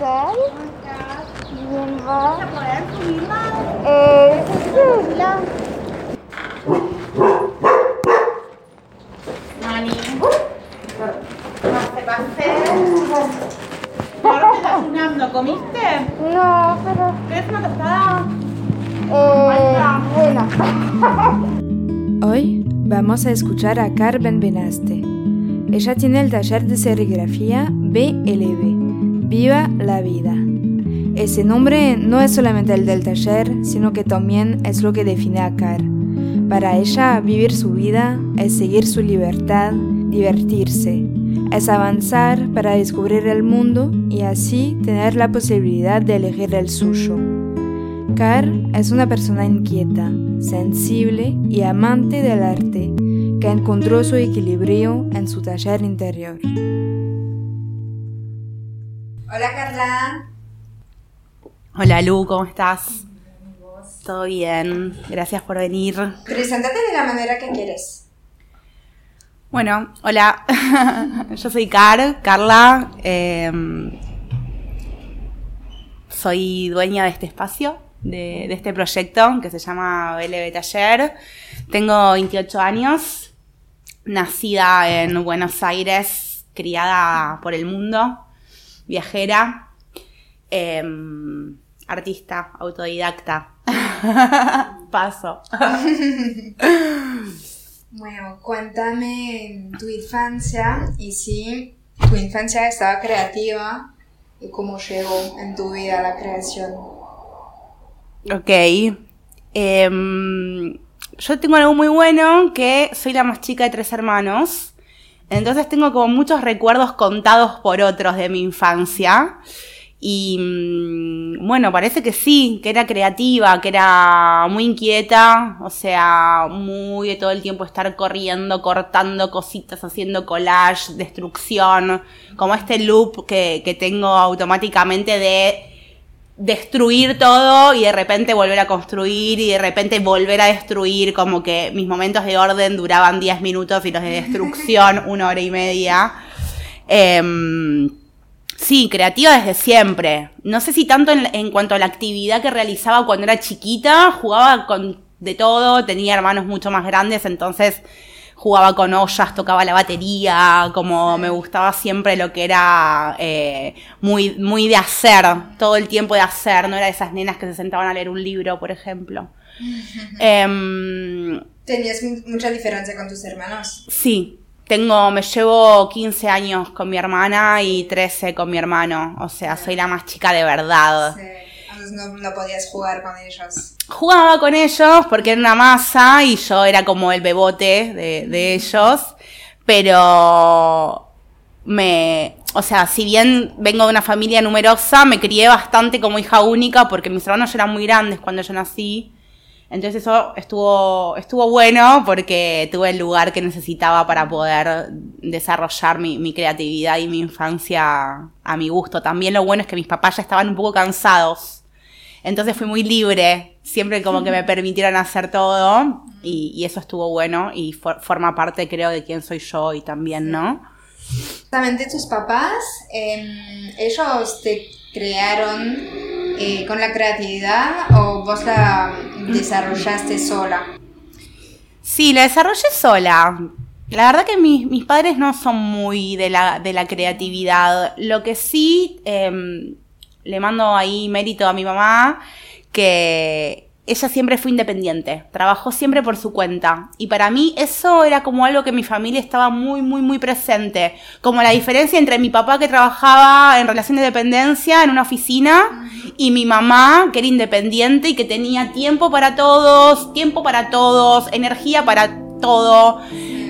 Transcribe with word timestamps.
Hola, 0.00 0.32
¿qué 0.34 0.88
tal? 0.88 1.24
Bien, 1.70 1.96
va. 2.06 2.38
Eh, 3.86 4.44
pase. 12.04 12.48
Ahora 14.24 14.50
te 14.50 14.56
estás 14.56 14.82
unando, 14.88 15.32
¿comiste? 15.32 15.86
No, 16.34 16.78
pero. 16.84 17.14
¿Querés 17.28 17.48
una 17.48 17.62
tostada? 17.68 18.26
Eh, 19.10 20.04
bueno. 20.16 20.48
Hoy 22.26 22.64
vamos 22.66 23.26
a 23.26 23.30
escuchar 23.30 23.78
a 23.78 23.94
Carmen 23.94 24.40
Benaste. 24.40 25.02
Ella 25.72 25.94
tiene 25.94 26.20
el 26.20 26.30
taller 26.30 26.64
de 26.64 26.76
serigrafía 26.76 27.68
BLB, 27.70 29.28
Viva 29.28 29.68
Vida. 30.00 30.34
Ese 31.16 31.44
nombre 31.44 31.96
no 31.96 32.20
es 32.20 32.32
solamente 32.32 32.74
el 32.74 32.86
del 32.86 33.04
taller, 33.04 33.50
sino 33.62 33.92
que 33.92 34.04
también 34.04 34.60
es 34.64 34.82
lo 34.82 34.92
que 34.92 35.04
define 35.04 35.40
a 35.40 35.54
Car. 35.54 35.82
Para 36.48 36.76
ella, 36.76 37.20
vivir 37.20 37.52
su 37.52 37.72
vida 37.72 38.20
es 38.36 38.56
seguir 38.56 38.86
su 38.86 39.00
libertad, 39.00 39.72
divertirse, 39.72 41.04
es 41.52 41.68
avanzar 41.68 42.48
para 42.52 42.72
descubrir 42.72 43.26
el 43.26 43.42
mundo 43.42 43.90
y 44.10 44.22
así 44.22 44.76
tener 44.84 45.16
la 45.16 45.30
posibilidad 45.30 46.02
de 46.02 46.16
elegir 46.16 46.54
el 46.54 46.68
suyo. 46.68 47.16
Car 48.14 48.50
es 48.74 48.90
una 48.90 49.08
persona 49.08 49.44
inquieta, 49.44 50.12
sensible 50.40 51.36
y 51.48 51.62
amante 51.62 52.22
del 52.22 52.42
arte, 52.42 52.92
que 53.40 53.50
encontró 53.50 54.04
su 54.04 54.16
equilibrio 54.16 55.06
en 55.12 55.26
su 55.26 55.42
taller 55.42 55.82
interior. 55.82 56.38
Hola 59.34 59.52
Carla. 59.52 60.26
Hola 61.74 62.02
Lu, 62.02 62.24
¿cómo 62.24 62.44
estás? 62.44 63.02
Todo 64.04 64.26
bien, 64.26 64.96
gracias 65.08 65.42
por 65.42 65.58
venir. 65.58 65.96
Preséntate 66.24 66.78
de 66.78 66.92
la 66.92 67.02
manera 67.02 67.36
que 67.40 67.50
quieres. 67.50 68.06
Bueno, 69.50 69.92
hola, 70.02 70.44
yo 71.34 71.50
soy 71.50 71.66
Car, 71.66 72.22
Carla, 72.22 72.92
eh, 73.02 73.50
soy 76.08 76.68
dueña 76.68 77.02
de 77.02 77.10
este 77.10 77.26
espacio, 77.26 77.78
de, 78.02 78.44
de, 78.46 78.54
este 78.54 78.72
proyecto 78.72 79.40
que 79.42 79.50
se 79.50 79.58
llama 79.58 80.16
BLB 80.16 80.52
Taller. 80.52 81.14
Tengo 81.72 82.12
28 82.12 82.60
años, 82.60 83.34
nacida 84.04 84.88
en 85.02 85.24
Buenos 85.24 85.60
Aires, 85.64 86.44
criada 86.54 87.40
por 87.40 87.52
el 87.52 87.66
mundo, 87.66 88.24
viajera, 88.86 89.70
eh, 90.50 90.82
artista, 91.86 92.52
autodidacta. 92.58 93.54
Paso. 94.90 95.42
Bueno, 97.96 98.40
cuéntame 98.42 99.70
tu 99.78 99.88
infancia 99.88 100.92
y 100.98 101.12
si 101.12 101.76
tu 102.10 102.16
infancia 102.16 102.66
estaba 102.66 102.98
creativa 102.98 103.94
y 104.40 104.50
cómo 104.50 104.78
llegó 104.78 105.38
en 105.38 105.54
tu 105.54 105.70
vida 105.72 106.02
la 106.02 106.16
creación. 106.16 106.72
Ok. 108.32 108.50
Eh, 109.54 110.80
yo 111.18 111.38
tengo 111.38 111.54
algo 111.54 111.74
muy 111.74 111.86
bueno 111.86 112.52
que 112.52 112.90
soy 112.94 113.12
la 113.12 113.22
más 113.22 113.40
chica 113.40 113.62
de 113.62 113.70
tres 113.70 113.92
hermanos. 113.92 114.73
Entonces 115.30 115.68
tengo 115.68 115.92
como 115.92 116.08
muchos 116.08 116.40
recuerdos 116.40 116.92
contados 116.92 117.60
por 117.60 117.80
otros 117.80 118.16
de 118.16 118.28
mi 118.28 118.40
infancia. 118.40 119.38
Y 120.06 120.36
bueno, 121.40 121.72
parece 121.72 122.02
que 122.02 122.12
sí, 122.12 122.60
que 122.62 122.68
era 122.68 122.86
creativa, 122.86 123.58
que 123.62 123.68
era 123.68 124.46
muy 124.50 124.64
inquieta, 124.64 125.56
o 125.62 125.70
sea, 125.70 126.46
muy 126.50 127.08
de 127.08 127.16
todo 127.16 127.30
el 127.30 127.40
tiempo 127.40 127.64
estar 127.64 127.96
corriendo, 127.96 128.60
cortando 128.60 129.30
cositas, 129.30 129.82
haciendo 129.82 130.26
collage, 130.26 130.92
destrucción, 130.92 132.02
como 132.36 132.54
este 132.54 132.80
loop 132.80 133.24
que, 133.24 133.62
que 133.64 133.72
tengo 133.72 134.08
automáticamente 134.08 135.18
de 135.18 135.73
destruir 136.36 137.18
todo 137.18 137.74
y 137.74 137.82
de 137.82 137.92
repente 137.92 138.34
volver 138.34 138.58
a 138.58 138.66
construir 138.66 139.38
y 139.38 139.50
de 139.50 139.58
repente 139.58 140.00
volver 140.00 140.40
a 140.40 140.46
destruir, 140.46 141.14
como 141.14 141.42
que 141.42 141.70
mis 141.74 141.86
momentos 141.86 142.24
de 142.24 142.36
orden 142.36 142.76
duraban 142.76 143.20
10 143.20 143.40
minutos 143.40 143.84
y 143.86 143.92
los 143.92 144.02
de 144.02 144.22
destrucción 144.22 145.04
una 145.06 145.28
hora 145.28 145.40
y 145.40 145.50
media. 145.50 146.12
Eh, 146.88 147.22
Sí, 148.56 148.88
creativa 148.88 149.36
desde 149.36 149.52
siempre. 149.52 150.30
No 150.42 150.58
sé 150.58 150.72
si 150.72 150.86
tanto 150.86 151.12
en, 151.12 151.28
en, 151.34 151.50
cuanto 151.50 151.74
a 151.74 151.78
la 151.78 151.84
actividad 151.84 152.40
que 152.40 152.50
realizaba 152.50 153.04
cuando 153.04 153.24
era 153.24 153.38
chiquita, 153.38 154.10
jugaba 154.12 154.64
con 154.64 155.02
de 155.20 155.34
todo, 155.34 155.84
tenía 155.84 156.14
hermanos 156.14 156.46
mucho 156.46 156.70
más 156.70 156.84
grandes, 156.86 157.24
entonces 157.24 157.82
jugaba 158.34 158.74
con 158.74 158.92
ollas, 158.94 159.34
tocaba 159.34 159.64
la 159.64 159.72
batería, 159.72 160.70
como 160.74 161.16
me 161.18 161.30
gustaba 161.30 161.72
siempre 161.72 162.16
lo 162.16 162.32
que 162.32 162.44
era 162.44 163.16
eh, 163.18 163.74
muy, 164.00 164.36
muy 164.38 164.68
de 164.68 164.76
hacer, 164.76 165.24
todo 165.58 165.76
el 165.76 165.88
tiempo 165.88 166.14
de 166.14 166.20
hacer, 166.20 166.68
no 166.68 166.76
era 166.76 166.86
de 166.86 166.92
esas 166.92 167.12
nenas 167.12 167.36
que 167.36 167.46
se 167.46 167.54
sentaban 167.54 167.88
a 167.88 167.94
leer 167.94 168.08
un 168.08 168.22
libro, 168.22 168.58
por 168.58 168.70
ejemplo. 168.70 169.28
eh, 170.20 171.40
¿Tenías 171.64 172.02
mucha 172.26 172.50
diferencia 172.50 172.94
con 172.96 173.08
tus 173.08 173.24
hermanos? 173.24 173.86
Sí, 173.88 174.38
tengo, 174.66 175.10
me 175.10 175.22
llevo 175.22 175.88
15 175.88 176.28
años 176.28 176.70
con 176.70 176.90
mi 176.90 176.96
hermana 176.96 177.62
y 177.62 177.84
13 177.84 178.34
con 178.34 178.50
mi 178.50 178.58
hermano. 178.58 179.16
O 179.20 179.28
sea, 179.28 179.56
soy 179.56 179.76
la 179.76 179.86
más 179.86 180.04
chica 180.04 180.32
de 180.32 180.44
verdad. 180.44 181.14
Sí. 181.14 181.22
No, 181.92 182.34
podías 182.34 182.68
jugar 182.70 183.02
con 183.02 183.16
ellos. 183.18 183.76
Jugaba 183.88 184.38
con 184.38 184.54
ellos 184.54 185.06
porque 185.08 185.32
era 185.32 185.40
una 185.40 185.54
masa 185.54 186.22
y 186.22 186.36
yo 186.36 186.64
era 186.64 186.84
como 186.84 187.12
el 187.12 187.20
bebote 187.20 187.92
de, 187.94 188.26
de 188.28 188.54
ellos. 188.54 189.00
Pero 189.66 191.08
me, 191.64 192.36
o 192.54 192.62
sea, 192.62 192.86
si 192.86 193.04
bien 193.04 193.54
vengo 193.58 193.84
de 193.84 193.90
una 193.90 194.02
familia 194.02 194.40
numerosa, 194.40 195.04
me 195.04 195.18
crié 195.18 195.48
bastante 195.48 196.00
como 196.00 196.18
hija 196.18 196.40
única 196.42 196.88
porque 196.88 197.10
mis 197.10 197.26
hermanos 197.26 197.54
eran 197.54 197.70
muy 197.70 197.84
grandes 197.86 198.20
cuando 198.20 198.42
yo 198.42 198.54
nací. 198.54 199.10
Entonces 199.70 200.02
eso 200.02 200.36
estuvo, 200.36 201.16
estuvo 201.16 201.50
bueno 201.50 202.04
porque 202.06 202.68
tuve 202.70 202.90
el 202.90 202.98
lugar 202.98 203.32
que 203.32 203.42
necesitaba 203.42 204.06
para 204.06 204.28
poder 204.28 204.90
desarrollar 204.90 205.98
mi, 205.98 206.32
creatividad 206.32 206.98
y 206.98 207.08
mi 207.08 207.18
infancia 207.18 208.30
a 208.44 208.56
mi 208.56 208.68
gusto. 208.68 209.02
También 209.02 209.34
lo 209.34 209.44
bueno 209.44 209.62
es 209.62 209.66
que 209.66 209.74
mis 209.74 209.88
papás 209.88 210.16
ya 210.16 210.22
estaban 210.22 210.48
un 210.48 210.54
poco 210.54 210.72
cansados. 210.72 211.63
Entonces 212.24 212.56
fui 212.56 212.66
muy 212.66 212.82
libre, 212.82 213.58
siempre 213.62 214.02
como 214.02 214.24
que 214.24 214.32
me 214.32 214.42
permitieron 214.42 214.96
hacer 214.96 215.30
todo 215.30 216.04
y, 216.22 216.52
y 216.54 216.64
eso 216.64 216.80
estuvo 216.80 217.10
bueno 217.10 217.52
y 217.54 217.72
for, 217.72 218.00
forma 218.00 218.34
parte 218.34 218.68
creo 218.68 218.90
de 218.90 219.04
quién 219.04 219.22
soy 219.22 219.38
yo 219.38 219.72
y 219.74 219.82
también, 219.82 220.30
¿no? 220.30 220.62
Justamente 221.08 221.86
tus 221.88 222.06
papás, 222.06 222.64
eh, 222.92 223.74
ellos 223.78 224.40
te 224.42 224.66
crearon 224.94 225.76
eh, 226.38 226.64
con 226.66 226.80
la 226.80 226.92
creatividad 226.92 227.90
o 227.94 228.24
vos 228.24 228.44
la 228.44 228.94
desarrollaste 229.28 230.18
sola? 230.18 230.62
Sí, 231.82 232.12
la 232.12 232.22
desarrollé 232.22 232.70
sola. 232.72 233.38
La 233.90 234.06
verdad 234.06 234.24
que 234.24 234.38
mis, 234.38 234.66
mis 234.66 234.84
padres 234.84 235.18
no 235.18 235.34
son 235.34 235.56
muy 235.56 236.16
de 236.16 236.30
la, 236.30 236.58
de 236.58 236.72
la 236.72 236.86
creatividad. 236.86 237.94
Lo 237.98 238.22
que 238.22 238.34
sí, 238.34 239.00
eh, 239.04 239.76
le 240.24 240.40
mando 240.40 240.74
ahí 240.74 241.08
mérito 241.08 241.46
a 241.46 241.52
mi 241.52 241.64
mamá, 241.64 242.20
que 242.72 243.68
ella 243.86 244.08
siempre 244.08 244.38
fue 244.38 244.50
independiente, 244.50 245.24
trabajó 245.30 245.70
siempre 245.70 246.02
por 246.02 246.16
su 246.16 246.32
cuenta. 246.32 246.88
Y 246.96 247.08
para 247.08 247.30
mí 247.30 247.54
eso 247.58 248.04
era 248.04 248.22
como 248.22 248.46
algo 248.46 248.64
que 248.64 248.72
mi 248.72 248.82
familia 248.82 249.20
estaba 249.20 249.50
muy, 249.50 249.82
muy, 249.82 250.00
muy 250.00 250.18
presente. 250.18 250.94
Como 251.20 251.42
la 251.42 251.50
diferencia 251.50 251.98
entre 251.98 252.18
mi 252.18 252.30
papá 252.30 252.58
que 252.58 252.66
trabajaba 252.66 253.60
en 253.60 253.66
relación 253.66 253.96
de 253.96 254.02
dependencia 254.02 254.82
en 254.82 254.90
una 254.90 255.02
oficina 255.02 255.90
y 256.16 256.30
mi 256.30 256.46
mamá 256.46 257.10
que 257.12 257.18
era 257.18 257.28
independiente 257.28 258.08
y 258.08 258.14
que 258.14 258.24
tenía 258.24 258.72
tiempo 258.72 259.10
para 259.10 259.36
todos, 259.36 260.14
tiempo 260.14 260.42
para 260.42 260.70
todos, 260.70 261.28
energía 261.32 261.84
para 261.84 262.16
todo. 262.40 263.02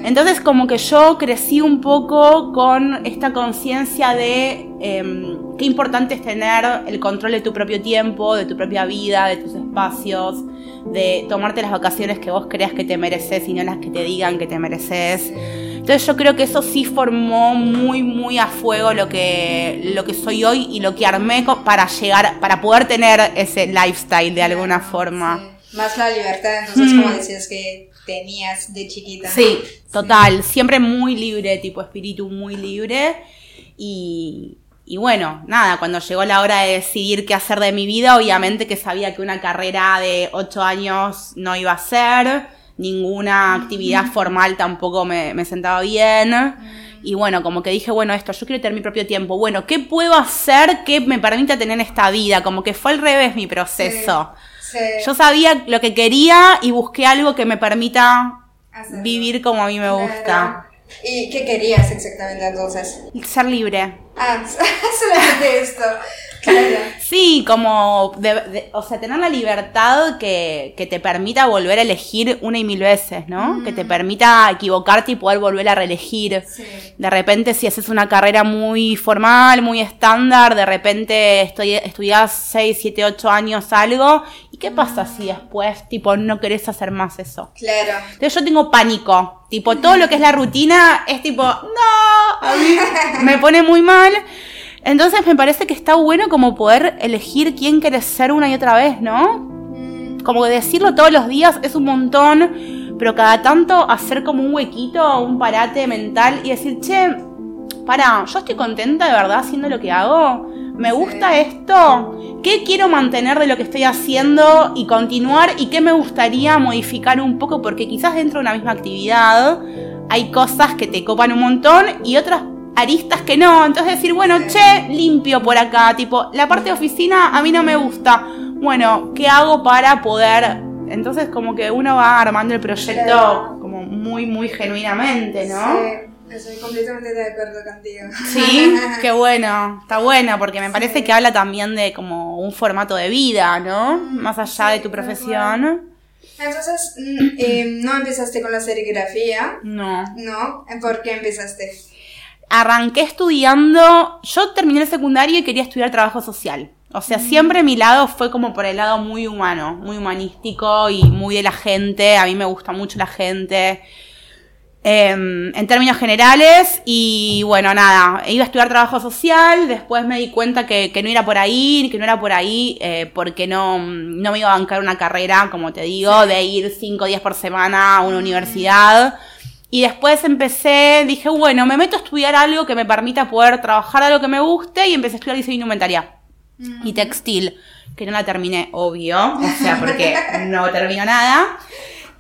Entonces 0.05 0.39
como 0.39 0.67
que 0.67 0.77
yo 0.77 1.17
crecí 1.17 1.63
un 1.63 1.81
poco 1.81 2.53
con 2.53 3.07
esta 3.07 3.33
conciencia 3.33 4.15
de 4.15 4.69
em, 4.79 5.57
qué 5.57 5.65
importante 5.65 6.13
es 6.13 6.21
tener 6.21 6.83
el 6.87 7.01
control 7.01 7.33
de 7.33 7.41
tu 7.41 7.55
propio 7.55 7.81
tiempo, 7.81 8.37
de 8.37 8.45
tu 8.45 8.55
propia 8.55 8.85
vida, 8.85 9.29
de 9.29 9.39
tus 9.39 9.55
espacios, 9.55 10.45
de 10.93 11.25
tomarte 11.31 11.63
las 11.63 11.71
vacaciones 11.71 12.19
que 12.19 12.31
vos 12.31 12.49
creas 12.51 12.75
que 12.75 12.85
te 12.85 12.99
mereces 12.99 13.49
y 13.49 13.55
no 13.55 13.65
las 13.65 13.79
que 13.79 13.89
te 13.89 14.05
digan 14.05 14.39
que 14.39 14.47
te 14.47 14.59
mereces. 14.59 15.33
Entonces 15.33 16.07
yo 16.07 16.17
creo 16.17 16.37
que 16.37 16.43
eso 16.43 16.61
sí 16.61 16.85
formó 16.85 17.55
muy, 17.55 18.03
muy 18.03 18.39
a 18.39 18.47
fuego 18.47 18.93
lo 18.93 19.09
que, 19.09 19.91
lo 19.95 20.05
que 20.05 20.13
soy 20.13 20.45
hoy 20.45 20.67
y 20.71 20.81
lo 20.81 20.95
que 20.95 21.07
armé 21.07 21.47
para 21.65 21.87
llegar, 21.89 22.41
para 22.41 22.61
poder 22.61 22.87
tener 22.87 23.33
ese 23.37 23.69
lifestyle 23.69 24.35
de 24.35 24.43
alguna 24.43 24.81
forma. 24.81 25.57
Más 25.73 25.97
la 25.97 26.11
libertad, 26.11 26.61
entonces 26.69 26.93
como 26.93 27.09
mm. 27.09 27.17
decías 27.17 27.49
que 27.49 27.94
tenías 28.07 28.73
de 28.73 28.89
chiquita. 28.89 29.29
Sí, 29.29 29.61
total, 29.93 30.43
siempre 30.43 30.79
muy 30.79 31.17
libre, 31.17 31.59
tipo 31.59 31.81
espíritu 31.81 32.29
muy 32.29 32.57
libre. 32.57 33.17
Y, 33.77 34.59
y 34.85 34.97
bueno, 34.97 35.43
nada, 35.47 35.79
cuando 35.79 35.99
llegó 35.99 36.25
la 36.25 36.41
hora 36.41 36.63
de 36.63 36.75
decidir 36.75 37.27
qué 37.27 37.35
hacer 37.35 37.61
de 37.61 37.73
mi 37.73 37.87
vida, 37.87 38.17
obviamente 38.17 38.67
que 38.67 38.77
sabía 38.77 39.15
que 39.15 39.23
una 39.23 39.41
carrera 39.41 39.99
de 40.01 40.29
ocho 40.33 40.63
años 40.63 41.33
no 41.37 41.57
iba 41.57 41.73
a 41.73 41.79
ser, 41.79 42.47
ninguna 42.77 43.55
actividad 43.55 44.07
formal 44.07 44.57
tampoco 44.57 45.05
me, 45.05 45.35
me 45.35 45.45
sentaba 45.45 45.81
bien. 45.81 46.35
Y 47.03 47.15
bueno, 47.15 47.43
como 47.43 47.63
que 47.63 47.69
dije, 47.69 47.91
bueno, 47.91 48.15
esto, 48.15 48.33
yo 48.33 48.47
quiero 48.47 48.63
tener 48.63 48.75
mi 48.75 48.81
propio 48.81 49.07
tiempo. 49.07 49.37
Bueno, 49.37 49.67
¿qué 49.67 49.79
puedo 49.79 50.15
hacer 50.15 50.85
que 50.85 51.01
me 51.01 51.19
permita 51.19 51.59
tener 51.59 51.79
esta 51.81 52.11
vida? 52.11 52.43
Como 52.43 52.63
que 52.63 52.73
fue 52.73 52.93
al 52.93 52.99
revés 52.99 53.37
mi 53.37 53.47
proceso. 53.47 54.33
Yo 55.05 55.15
sabía 55.15 55.65
lo 55.67 55.81
que 55.81 55.95
quería 55.95 56.59
y 56.63 56.71
busqué 56.71 57.07
algo 57.07 57.35
que 57.35 57.45
me 57.45 57.57
permita 57.57 58.41
vivir 59.03 59.43
como 59.43 59.63
a 59.63 59.67
mí 59.67 59.79
me 59.79 59.91
gusta. 59.91 60.69
¿Y 61.03 61.31
qué 61.31 61.45
querías 61.45 61.91
exactamente 61.91 62.47
entonces? 62.47 63.01
Ser 63.27 63.47
libre. 63.47 63.99
Ah, 64.17 64.45
solamente 64.99 65.61
esto. 65.61 65.83
Sí, 67.01 67.45
como, 67.47 68.13
o 68.73 68.83
sea, 68.83 69.01
tener 69.01 69.19
la 69.19 69.29
libertad 69.29 70.19
que, 70.19 70.75
que, 70.77 70.87
te 70.87 71.01
permita 71.01 71.47
volver 71.47 71.79
a 71.79 71.83
elegir 71.83 72.39
una 72.43 72.59
y 72.59 72.65
mil 72.65 72.81
veces, 72.81 73.29
¿no? 73.29 73.63
Que 73.65 73.73
te 73.73 73.85
mm. 73.85 73.89
permita 73.89 74.51
equivocarte 74.51 75.13
y 75.13 75.17
poder 75.17 75.39
volver 75.39 75.69
a 75.69 75.75
reelegir. 75.75 76.45
De 76.99 77.11
repente, 77.11 77.55
si 77.55 77.67
haces 77.67 77.89
una 77.89 78.09
carrera 78.09 78.45
muy 78.45 78.97
formal, 78.97 79.63
muy 79.63 79.81
estándar, 79.81 80.55
de 80.55 80.67
repente 80.67 81.43
estoy, 81.43 81.75
estudias 81.75 82.33
6, 82.51 82.79
7, 82.81 83.05
8 83.05 83.31
años 83.31 83.73
algo, 83.73 84.25
¿y 84.44 84.44
qué 84.65 84.71
pasa 84.71 85.05
si 85.05 85.27
después, 85.27 85.87
tipo, 85.91 86.17
no 86.17 86.41
querés 86.41 86.67
hacer 86.71 86.91
más 86.91 87.19
eso? 87.19 87.51
Claro. 87.55 88.03
Entonces 88.15 88.35
yo 88.35 88.43
tengo 88.43 88.71
pánico. 88.71 89.45
Tipo, 89.51 89.77
todo 89.77 89.99
lo 89.99 90.09
que 90.09 90.15
es 90.15 90.23
la 90.23 90.33
rutina 90.33 91.05
es 91.07 91.21
tipo, 91.21 91.43
no, 91.43 92.41
a 92.41 92.57
mí 92.57 92.79
me 93.25 93.37
pone 93.37 93.63
muy 93.63 93.83
mal. 93.83 94.11
Entonces 94.83 95.27
me 95.27 95.37
parece 95.37 95.67
que 95.67 95.75
está 95.75 95.97
bueno 95.97 96.31
como 96.31 96.55
poder 96.55 96.97
elegir 97.03 97.55
quién 97.55 97.83
quieres 97.83 98.07
ser 98.07 98.33
una 98.33 98.49
y 98.49 98.55
otra 98.55 98.75
vez, 98.75 99.03
¿no? 99.03 99.39
Mm. 99.39 100.21
Como 100.21 100.47
decirlo 100.47 100.95
todos 100.95 101.13
los 101.13 101.29
días 101.29 101.59
es 101.63 101.75
un 101.75 101.85
montón, 101.85 102.97
pero 102.99 103.15
cada 103.15 103.43
tanto 103.43 103.91
hacer 103.91 104.25
como 104.25 104.43
un 104.43 104.55
huequito, 104.55 105.21
un 105.21 105.39
parate 105.39 105.87
mental 105.87 106.41
y 106.43 106.49
decir, 106.49 106.81
che, 106.81 107.15
para, 107.85 108.25
yo 108.25 108.39
estoy 108.39 108.55
contenta 108.55 109.09
de 109.09 109.13
verdad 109.13 109.41
haciendo 109.41 109.69
lo 109.69 109.79
que 109.79 109.93
hago. 109.93 110.49
¿Me 110.75 110.91
gusta 110.91 111.39
esto? 111.39 112.19
¿Qué 112.43 112.65
quiero 112.65 112.89
mantener 112.89 113.39
de 113.39 113.47
lo 113.47 113.57
que 113.57 113.63
estoy 113.63 113.85
haciendo 113.85 114.73
y 114.75 114.87
continuar? 114.87 115.51
¿Y 115.57 115.67
qué 115.67 115.81
me 115.81 115.93
gustaría 115.93 116.59
modificar 116.59 117.21
un 117.21 117.39
poco? 117.39 117.63
Porque 117.63 117.87
quizás 117.87 118.17
dentro 118.17 118.41
de 118.41 118.43
una 118.43 118.55
misma 118.55 118.73
actividad 118.73 119.61
hay 120.11 120.33
cosas 120.33 120.75
que 120.75 120.89
te 120.89 121.05
copan 121.05 121.33
un 121.33 121.41
montón 121.41 121.85
y 122.03 122.17
otras 122.17 122.43
aristas 122.75 123.23
que 123.23 123.37
no. 123.37 123.65
Entonces 123.65 123.95
decir, 123.95 124.13
bueno, 124.15 124.37
che, 124.49 124.89
limpio 124.89 125.41
por 125.41 125.57
acá. 125.57 125.95
Tipo, 125.97 126.31
la 126.33 126.49
parte 126.49 126.65
de 126.65 126.73
oficina 126.73 127.29
a 127.29 127.41
mí 127.41 127.53
no 127.53 127.63
me 127.63 127.77
gusta. 127.77 128.27
Bueno, 128.55 129.13
¿qué 129.15 129.29
hago 129.29 129.63
para 129.63 130.03
poder...? 130.03 130.61
Entonces 130.89 131.29
como 131.29 131.55
que 131.55 131.71
uno 131.71 131.97
va 131.97 132.21
armando 132.21 132.53
el 132.53 132.61
proyecto 132.61 133.59
como 133.61 133.85
muy, 133.85 134.27
muy 134.27 134.49
genuinamente, 134.49 135.49
¿no? 135.49 135.55
Sí. 135.55 136.14
Estoy 136.31 136.57
completamente 136.57 137.15
de 137.15 137.33
acuerdo 137.33 137.63
contigo. 137.65 138.09
Sí, 138.33 138.75
qué 139.01 139.13
bueno, 139.13 139.79
está 139.83 139.99
bueno, 139.99 140.39
porque 140.39 140.61
me 140.61 140.71
parece 140.71 141.05
que 141.05 141.13
habla 141.13 141.33
también 141.33 141.75
de 141.77 141.93
como 141.93 142.39
un 142.39 142.53
formato 142.53 142.95
de 142.97 143.09
vida, 143.09 143.61
¿no? 143.61 143.99
Mm, 143.99 144.21
Más 144.21 144.39
allá 144.39 144.69
de 144.71 144.81
tu 144.81 144.91
profesión. 144.91 145.93
Entonces, 146.39 146.95
mm, 146.99 147.29
eh, 147.39 147.65
¿no 147.83 147.97
empezaste 147.97 148.41
con 148.41 148.51
la 148.51 148.61
serigrafía? 148.61 149.59
No. 149.63 150.05
¿No? 150.17 150.65
¿Por 150.81 151.03
qué 151.03 151.13
empezaste? 151.13 151.73
arranqué 152.49 153.01
estudiando, 153.01 154.21
yo 154.23 154.51
terminé 154.51 154.83
el 154.83 154.89
secundario 154.89 155.39
y 155.39 155.43
quería 155.43 155.63
estudiar 155.63 155.91
trabajo 155.91 156.21
social. 156.21 156.71
O 156.93 157.01
sea, 157.01 157.19
siempre 157.19 157.65
mi 157.65 157.75
lado 157.75 158.07
fue 158.07 158.31
como 158.31 158.55
por 158.55 158.65
el 158.65 158.77
lado 158.77 158.99
muy 158.99 159.27
humano, 159.27 159.75
muy 159.75 159.97
humanístico 159.97 160.89
y 160.89 161.03
muy 161.03 161.35
de 161.35 161.43
la 161.43 161.51
gente. 161.51 162.17
A 162.17 162.27
mí 162.27 162.37
me 162.37 162.45
gusta 162.45 162.71
mucho 162.71 162.99
la 162.99 163.09
gente. 163.09 163.83
Em, 164.87 165.51
en 165.57 165.67
términos 165.67 165.97
generales, 165.97 166.83
y 166.85 167.43
bueno, 167.47 167.73
nada, 167.73 168.23
iba 168.29 168.45
a 168.45 168.47
estudiar 168.47 168.69
trabajo 168.69 169.01
social, 169.01 169.67
después 169.67 170.05
me 170.05 170.19
di 170.19 170.29
cuenta 170.29 170.67
que, 170.67 170.93
no 171.03 171.09
era 171.09 171.25
por 171.25 171.39
ahí, 171.39 171.89
que 171.91 171.97
no 171.97 172.05
era 172.05 172.21
por 172.21 172.33
ahí, 172.33 172.77
eh, 172.83 173.11
porque 173.15 173.47
no, 173.47 173.79
no 173.79 174.33
me 174.33 174.41
iba 174.41 174.53
a 174.53 174.59
bancar 174.59 174.83
una 174.83 174.99
carrera, 174.99 175.49
como 175.51 175.73
te 175.73 175.81
digo, 175.81 176.27
de 176.27 176.43
ir 176.43 176.71
cinco 176.79 177.07
días 177.07 177.23
por 177.23 177.33
semana 177.33 177.97
a 177.97 178.01
una 178.03 178.19
universidad. 178.19 179.15
Y 179.71 179.81
después 179.81 180.23
empecé, 180.23 181.05
dije, 181.09 181.31
bueno, 181.31 181.65
me 181.65 181.79
meto 181.79 181.97
a 181.97 182.01
estudiar 182.01 182.35
algo 182.35 182.67
que 182.67 182.75
me 182.75 182.85
permita 182.85 183.31
poder 183.31 183.63
trabajar 183.63 184.03
a 184.03 184.11
lo 184.11 184.21
que 184.21 184.29
me 184.29 184.41
guste 184.41 184.87
y 184.87 184.93
empecé 184.93 185.15
a 185.15 185.17
estudiar 185.17 185.39
diseño 185.39 185.55
indumentaria 185.55 186.11
y 186.85 186.93
textil, 186.93 187.57
que 187.97 188.05
no 188.05 188.13
la 188.13 188.25
terminé, 188.25 188.69
obvio, 188.73 189.39
o 189.39 189.63
sea, 189.63 189.81
porque 189.81 190.15
no 190.47 190.69
terminó 190.69 191.07
nada. 191.07 191.59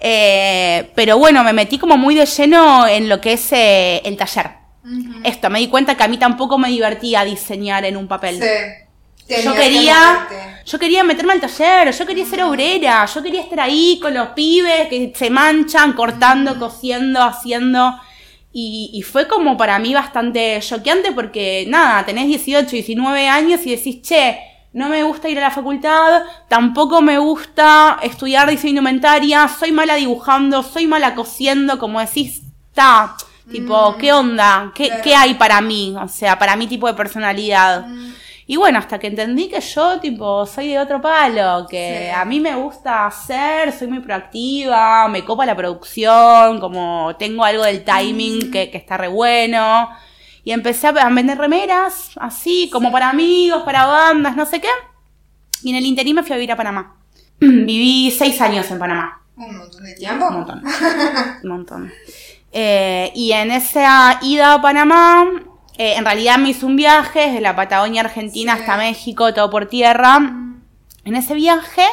Eh, 0.00 0.90
pero 0.94 1.18
bueno, 1.18 1.42
me 1.44 1.52
metí 1.52 1.78
como 1.78 1.96
muy 1.96 2.14
de 2.14 2.26
lleno 2.26 2.86
en 2.86 3.08
lo 3.08 3.20
que 3.20 3.34
es 3.34 3.52
eh, 3.52 4.02
el 4.04 4.16
taller. 4.16 4.50
Esto, 5.24 5.48
me 5.48 5.60
di 5.60 5.68
cuenta 5.68 5.96
que 5.96 6.02
a 6.02 6.08
mí 6.08 6.18
tampoco 6.18 6.58
me 6.58 6.68
divertía 6.68 7.24
diseñar 7.24 7.86
en 7.86 7.96
un 7.96 8.06
papel. 8.06 8.38
Sí 8.38 8.84
yo 9.28 9.54
quería, 9.54 10.28
yo 10.66 10.78
quería 10.78 11.02
meterme 11.02 11.32
al 11.32 11.40
taller, 11.40 11.92
yo 11.92 12.06
quería 12.06 12.26
ser 12.26 12.42
obrera, 12.42 13.06
yo 13.06 13.22
quería 13.22 13.40
estar 13.40 13.60
ahí 13.60 13.98
con 14.00 14.12
los 14.12 14.28
pibes 14.28 14.88
que 14.88 15.12
se 15.14 15.30
manchan, 15.30 15.94
cortando, 15.94 16.58
cosiendo, 16.58 17.22
haciendo. 17.22 17.98
Y, 18.56 19.02
fue 19.02 19.26
como 19.26 19.56
para 19.56 19.80
mí 19.80 19.92
bastante 19.92 20.60
choqueante 20.60 21.10
porque, 21.10 21.64
nada, 21.66 22.06
tenés 22.06 22.28
18, 22.28 22.70
19 22.70 23.26
años 23.26 23.60
y 23.64 23.70
decís, 23.70 24.00
che, 24.02 24.38
no 24.74 24.88
me 24.88 25.04
gusta 25.04 25.28
ir 25.28 25.38
a 25.38 25.42
la 25.42 25.50
facultad, 25.52 26.24
tampoco 26.48 27.00
me 27.00 27.16
gusta 27.16 27.98
estudiar 28.02 28.50
diseño 28.50 28.70
indumentaria, 28.70 29.46
soy 29.48 29.70
mala 29.70 29.94
dibujando, 29.94 30.64
soy 30.64 30.88
mala 30.88 31.14
cosiendo, 31.14 31.78
como 31.78 32.00
decís, 32.00 32.42
está, 32.68 33.14
tipo, 33.50 33.92
mm. 33.92 33.98
¿qué 33.98 34.12
onda? 34.12 34.72
¿Qué, 34.74 34.90
¿Qué, 35.02 35.14
hay 35.14 35.34
para 35.34 35.60
mí? 35.60 35.94
O 35.96 36.08
sea, 36.08 36.36
para 36.40 36.56
mi 36.56 36.66
tipo 36.66 36.88
de 36.88 36.94
personalidad. 36.94 37.86
Mm. 37.86 38.14
Y 38.48 38.56
bueno, 38.56 38.80
hasta 38.80 38.98
que 38.98 39.06
entendí 39.06 39.48
que 39.48 39.60
yo, 39.60 40.00
tipo, 40.00 40.44
soy 40.44 40.68
de 40.68 40.80
otro 40.80 41.00
palo, 41.00 41.66
que 41.70 42.10
a 42.10 42.24
mí 42.24 42.40
me 42.40 42.56
gusta 42.56 43.06
hacer, 43.06 43.72
soy 43.72 43.86
muy 43.86 44.00
proactiva, 44.00 45.06
me 45.06 45.24
copa 45.24 45.46
la 45.46 45.54
producción, 45.54 46.58
como 46.58 47.14
tengo 47.16 47.44
algo 47.44 47.62
del 47.62 47.84
timing 47.84 48.48
mm. 48.48 48.50
que, 48.50 48.70
que, 48.72 48.78
está 48.78 48.96
re 48.96 49.08
bueno. 49.08 49.88
Y 50.44 50.52
empecé 50.52 50.88
a 50.88 50.92
vender 50.92 51.38
remeras, 51.38 52.10
así, 52.16 52.68
como 52.70 52.92
para 52.92 53.10
amigos, 53.10 53.62
para 53.62 53.86
bandas, 53.86 54.36
no 54.36 54.44
sé 54.44 54.60
qué. 54.60 54.68
Y 55.62 55.70
en 55.70 55.76
el 55.76 55.86
interín 55.86 56.16
me 56.16 56.22
fui 56.22 56.32
a 56.32 56.36
vivir 56.36 56.52
a 56.52 56.56
Panamá. 56.56 56.96
Viví 57.40 58.10
seis 58.10 58.40
años 58.40 58.70
en 58.70 58.78
Panamá. 58.78 59.22
Un 59.36 59.58
montón 59.58 59.84
de 59.84 59.94
tiempo. 59.94 60.26
Un 60.28 60.34
montón. 60.34 60.62
Un 61.42 61.48
montón. 61.48 61.92
Eh, 62.52 63.10
y 63.14 63.32
en 63.32 63.50
esa 63.50 64.20
ida 64.22 64.54
a 64.54 64.62
Panamá 64.62 65.26
eh, 65.76 65.94
en 65.96 66.04
realidad 66.04 66.38
me 66.38 66.50
hice 66.50 66.66
un 66.66 66.76
viaje 66.76 67.26
desde 67.26 67.40
la 67.40 67.56
Patagonia 67.56 68.02
Argentina 68.02 68.52
hasta 68.52 68.76
México, 68.76 69.34
todo 69.34 69.50
por 69.50 69.66
tierra. 69.66 70.18
En 71.04 71.16
ese 71.16 71.34
viaje 71.34 71.84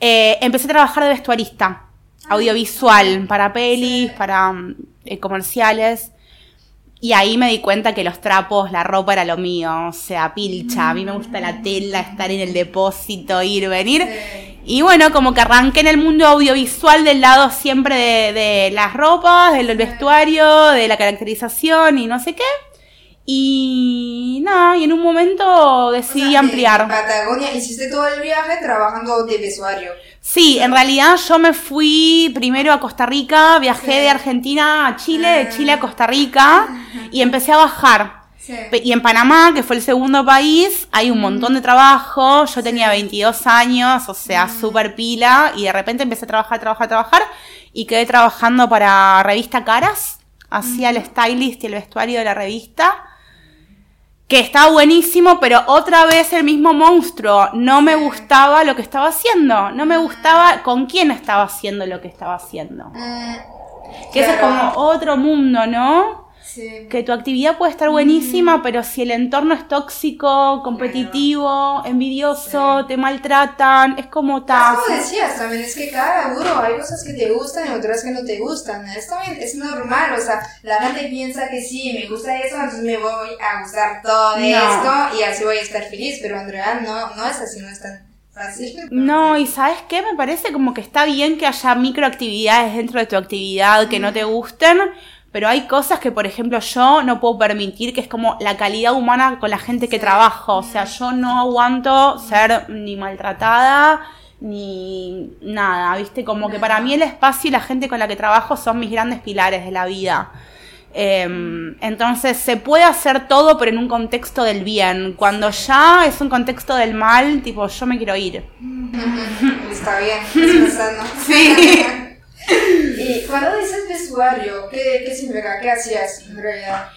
eh, 0.00 0.38
empecé 0.40 0.64
a 0.66 0.68
trabajar 0.68 1.04
de 1.04 1.10
vestuarista, 1.10 1.82
ah, 2.24 2.34
audiovisual, 2.34 3.26
para 3.26 3.52
pelis, 3.52 4.10
para 4.12 4.52
mm, 4.52 4.76
eh, 5.04 5.20
comerciales. 5.20 6.12
Y 7.04 7.12
ahí 7.12 7.36
me 7.36 7.50
di 7.50 7.58
cuenta 7.58 7.92
que 7.92 8.02
los 8.02 8.18
trapos, 8.22 8.72
la 8.72 8.82
ropa 8.82 9.12
era 9.12 9.26
lo 9.26 9.36
mío, 9.36 9.88
o 9.88 9.92
sea, 9.92 10.32
pilcha. 10.32 10.88
A 10.88 10.94
mí 10.94 11.04
me 11.04 11.12
gusta 11.12 11.38
la 11.38 11.60
tela, 11.60 12.00
estar 12.00 12.30
en 12.30 12.40
el 12.40 12.54
depósito, 12.54 13.42
ir, 13.42 13.68
venir. 13.68 14.08
Y 14.64 14.80
bueno, 14.80 15.12
como 15.12 15.34
que 15.34 15.42
arranqué 15.42 15.80
en 15.80 15.88
el 15.88 15.98
mundo 15.98 16.26
audiovisual 16.26 17.04
del 17.04 17.20
lado 17.20 17.50
siempre 17.50 17.94
de, 17.94 18.32
de 18.32 18.70
las 18.70 18.94
ropas, 18.94 19.52
del 19.52 19.76
vestuario, 19.76 20.68
de 20.68 20.88
la 20.88 20.96
caracterización 20.96 21.98
y 21.98 22.06
no 22.06 22.18
sé 22.18 22.34
qué. 22.34 22.42
Y 23.26 24.40
nada, 24.42 24.74
y 24.78 24.84
en 24.84 24.94
un 24.94 25.02
momento 25.02 25.90
decidí 25.90 26.36
ampliar. 26.36 26.80
En 26.80 26.88
Patagonia 26.88 27.52
hiciste 27.52 27.90
todo 27.90 28.08
el 28.08 28.22
viaje 28.22 28.62
trabajando 28.62 29.26
de 29.26 29.36
vestuario. 29.36 29.92
Sí, 30.26 30.58
en 30.58 30.72
realidad 30.72 31.16
yo 31.28 31.38
me 31.38 31.52
fui 31.52 32.32
primero 32.34 32.72
a 32.72 32.80
Costa 32.80 33.04
Rica, 33.04 33.58
viajé 33.58 34.00
de 34.00 34.08
Argentina 34.08 34.86
a 34.86 34.96
Chile, 34.96 35.28
de 35.28 35.48
Chile 35.50 35.72
a 35.72 35.78
Costa 35.78 36.06
Rica 36.06 36.66
y 37.12 37.20
empecé 37.20 37.52
a 37.52 37.58
bajar. 37.58 38.22
Y 38.82 38.92
en 38.92 39.02
Panamá, 39.02 39.52
que 39.54 39.62
fue 39.62 39.76
el 39.76 39.82
segundo 39.82 40.24
país, 40.24 40.88
hay 40.92 41.10
un 41.10 41.20
montón 41.20 41.52
de 41.52 41.60
trabajo. 41.60 42.46
Yo 42.46 42.62
tenía 42.62 42.88
22 42.88 43.46
años, 43.46 44.08
o 44.08 44.14
sea, 44.14 44.48
súper 44.48 44.94
pila, 44.94 45.52
y 45.56 45.64
de 45.64 45.72
repente 45.72 46.04
empecé 46.04 46.24
a 46.24 46.28
trabajar, 46.28 46.58
trabajar, 46.58 46.88
trabajar, 46.88 47.22
y 47.74 47.84
quedé 47.84 48.06
trabajando 48.06 48.66
para 48.66 49.22
revista 49.24 49.62
Caras. 49.62 50.20
Hacía 50.48 50.88
el 50.88 51.04
stylist 51.04 51.62
y 51.64 51.66
el 51.66 51.74
vestuario 51.74 52.18
de 52.20 52.24
la 52.24 52.34
revista 52.34 53.13
que 54.34 54.40
estaba 54.40 54.72
buenísimo, 54.72 55.38
pero 55.38 55.62
otra 55.66 56.06
vez 56.06 56.32
el 56.32 56.42
mismo 56.42 56.72
monstruo. 56.74 57.50
No 57.52 57.80
me 57.82 57.94
gustaba 57.94 58.64
lo 58.64 58.74
que 58.74 58.82
estaba 58.82 59.06
haciendo. 59.06 59.70
No 59.70 59.86
me 59.86 59.96
gustaba 59.96 60.64
con 60.64 60.86
quién 60.86 61.12
estaba 61.12 61.44
haciendo 61.44 61.86
lo 61.86 62.00
que 62.00 62.08
estaba 62.08 62.34
haciendo. 62.34 62.86
Mm, 62.86 63.36
que 64.12 64.18
ese 64.18 64.32
es 64.32 64.40
como 64.40 64.72
otro 64.74 65.16
mundo, 65.16 65.68
¿no? 65.68 66.23
Que 66.88 67.02
tu 67.02 67.12
actividad 67.12 67.58
puede 67.58 67.72
estar 67.72 67.90
buenísima, 67.90 68.58
mm. 68.58 68.62
pero 68.62 68.82
si 68.82 69.02
el 69.02 69.10
entorno 69.10 69.54
es 69.54 69.66
tóxico, 69.68 70.62
competitivo, 70.62 71.82
envidioso, 71.84 72.86
te 72.86 72.96
maltratan, 72.96 73.98
es 73.98 74.06
como 74.06 74.44
tal. 74.44 74.76
Como 74.76 74.96
decías, 74.96 75.36
también 75.36 75.62
es 75.62 75.74
que 75.74 75.90
cada 75.90 76.36
uno 76.36 76.60
hay 76.60 76.76
cosas 76.76 77.02
que 77.04 77.12
te 77.12 77.30
gustan 77.30 77.68
y 77.68 77.74
otras 77.74 78.02
que 78.02 78.10
no 78.10 78.24
te 78.24 78.38
gustan. 78.38 78.86
Es 78.88 79.08
también 79.08 79.36
es 79.40 79.54
normal, 79.54 80.14
o 80.18 80.20
sea, 80.20 80.40
la 80.62 80.80
gente 80.80 81.08
piensa 81.08 81.48
que 81.48 81.62
sí, 81.62 81.98
me 81.98 82.08
gusta 82.08 82.38
eso, 82.38 82.56
entonces 82.56 82.82
me 82.82 82.96
voy 82.96 83.30
a 83.40 83.62
gustar 83.62 84.02
todo 84.02 84.36
esto 84.36 85.18
y 85.18 85.22
así 85.22 85.44
voy 85.44 85.56
a 85.56 85.62
estar 85.62 85.84
feliz, 85.84 86.18
pero 86.22 86.40
en 86.40 86.48
realidad 86.48 86.80
no, 86.80 87.14
no 87.14 87.26
es 87.26 87.40
así, 87.40 87.60
no 87.60 87.68
es 87.68 87.80
tan 87.80 88.14
fácil. 88.32 88.74
No, 88.90 89.36
y 89.36 89.46
¿sabes 89.46 89.78
qué? 89.88 90.02
Me 90.02 90.16
parece 90.16 90.52
como 90.52 90.74
que 90.74 90.80
está 90.80 91.04
bien 91.04 91.38
que 91.38 91.46
haya 91.46 91.74
microactividades 91.74 92.74
dentro 92.74 93.00
de 93.00 93.06
tu 93.06 93.16
actividad 93.16 93.88
que 93.88 94.00
no 94.00 94.12
te 94.12 94.24
gusten, 94.24 94.78
pero 95.34 95.48
hay 95.48 95.62
cosas 95.62 95.98
que, 95.98 96.12
por 96.12 96.26
ejemplo, 96.28 96.60
yo 96.60 97.02
no 97.02 97.18
puedo 97.18 97.36
permitir, 97.36 97.92
que 97.92 98.00
es 98.00 98.06
como 98.06 98.36
la 98.38 98.56
calidad 98.56 98.94
humana 98.94 99.40
con 99.40 99.50
la 99.50 99.58
gente 99.58 99.88
que 99.88 99.98
trabajo. 99.98 100.58
O 100.58 100.62
sea, 100.62 100.84
yo 100.84 101.10
no 101.10 101.40
aguanto 101.40 102.20
ser 102.20 102.70
ni 102.70 102.94
maltratada, 102.94 104.02
ni 104.38 105.32
nada, 105.42 105.96
¿viste? 105.96 106.24
Como 106.24 106.48
que 106.50 106.60
para 106.60 106.80
mí 106.80 106.94
el 106.94 107.02
espacio 107.02 107.48
y 107.48 107.50
la 107.50 107.58
gente 107.58 107.88
con 107.88 107.98
la 107.98 108.06
que 108.06 108.14
trabajo 108.14 108.56
son 108.56 108.78
mis 108.78 108.92
grandes 108.92 109.18
pilares 109.22 109.64
de 109.64 109.72
la 109.72 109.86
vida. 109.86 110.30
Em, 110.92 111.74
entonces 111.80 112.36
se 112.36 112.56
puede 112.56 112.84
hacer 112.84 113.26
todo, 113.26 113.58
pero 113.58 113.72
en 113.72 113.78
un 113.78 113.88
contexto 113.88 114.44
del 114.44 114.62
bien. 114.62 115.14
Cuando 115.14 115.50
ya 115.50 116.04
es 116.06 116.20
un 116.20 116.28
contexto 116.28 116.76
del 116.76 116.94
mal, 116.94 117.42
tipo, 117.42 117.66
yo 117.66 117.86
me 117.86 117.96
quiero 117.96 118.14
ir. 118.14 118.44
Está 119.72 119.98
bien, 119.98 120.20
Sí. 121.26 122.13
Y 122.48 123.22
cuando 123.26 123.56
dices 123.58 123.88
vestuario, 123.88 124.68
¿qué, 124.70 125.02
qué 125.06 125.14
significa? 125.14 125.60
¿Qué 125.60 125.70
hacías 125.70 126.26
en 126.28 126.36
realidad? 126.36 126.88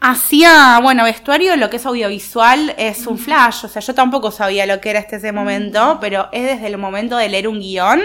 Hacía, 0.00 0.78
bueno, 0.80 1.02
vestuario, 1.02 1.56
lo 1.56 1.70
que 1.70 1.76
es 1.76 1.86
audiovisual, 1.86 2.72
es 2.78 3.08
un 3.08 3.18
flash. 3.18 3.64
O 3.64 3.68
sea, 3.68 3.82
yo 3.82 3.94
tampoco 3.94 4.30
sabía 4.30 4.64
lo 4.64 4.80
que 4.80 4.90
era 4.90 5.00
este 5.00 5.16
ese 5.16 5.32
momento, 5.32 5.98
pero 6.00 6.28
es 6.30 6.44
desde 6.44 6.68
el 6.68 6.78
momento 6.78 7.16
de 7.16 7.28
leer 7.28 7.48
un 7.48 7.58
guion 7.58 8.00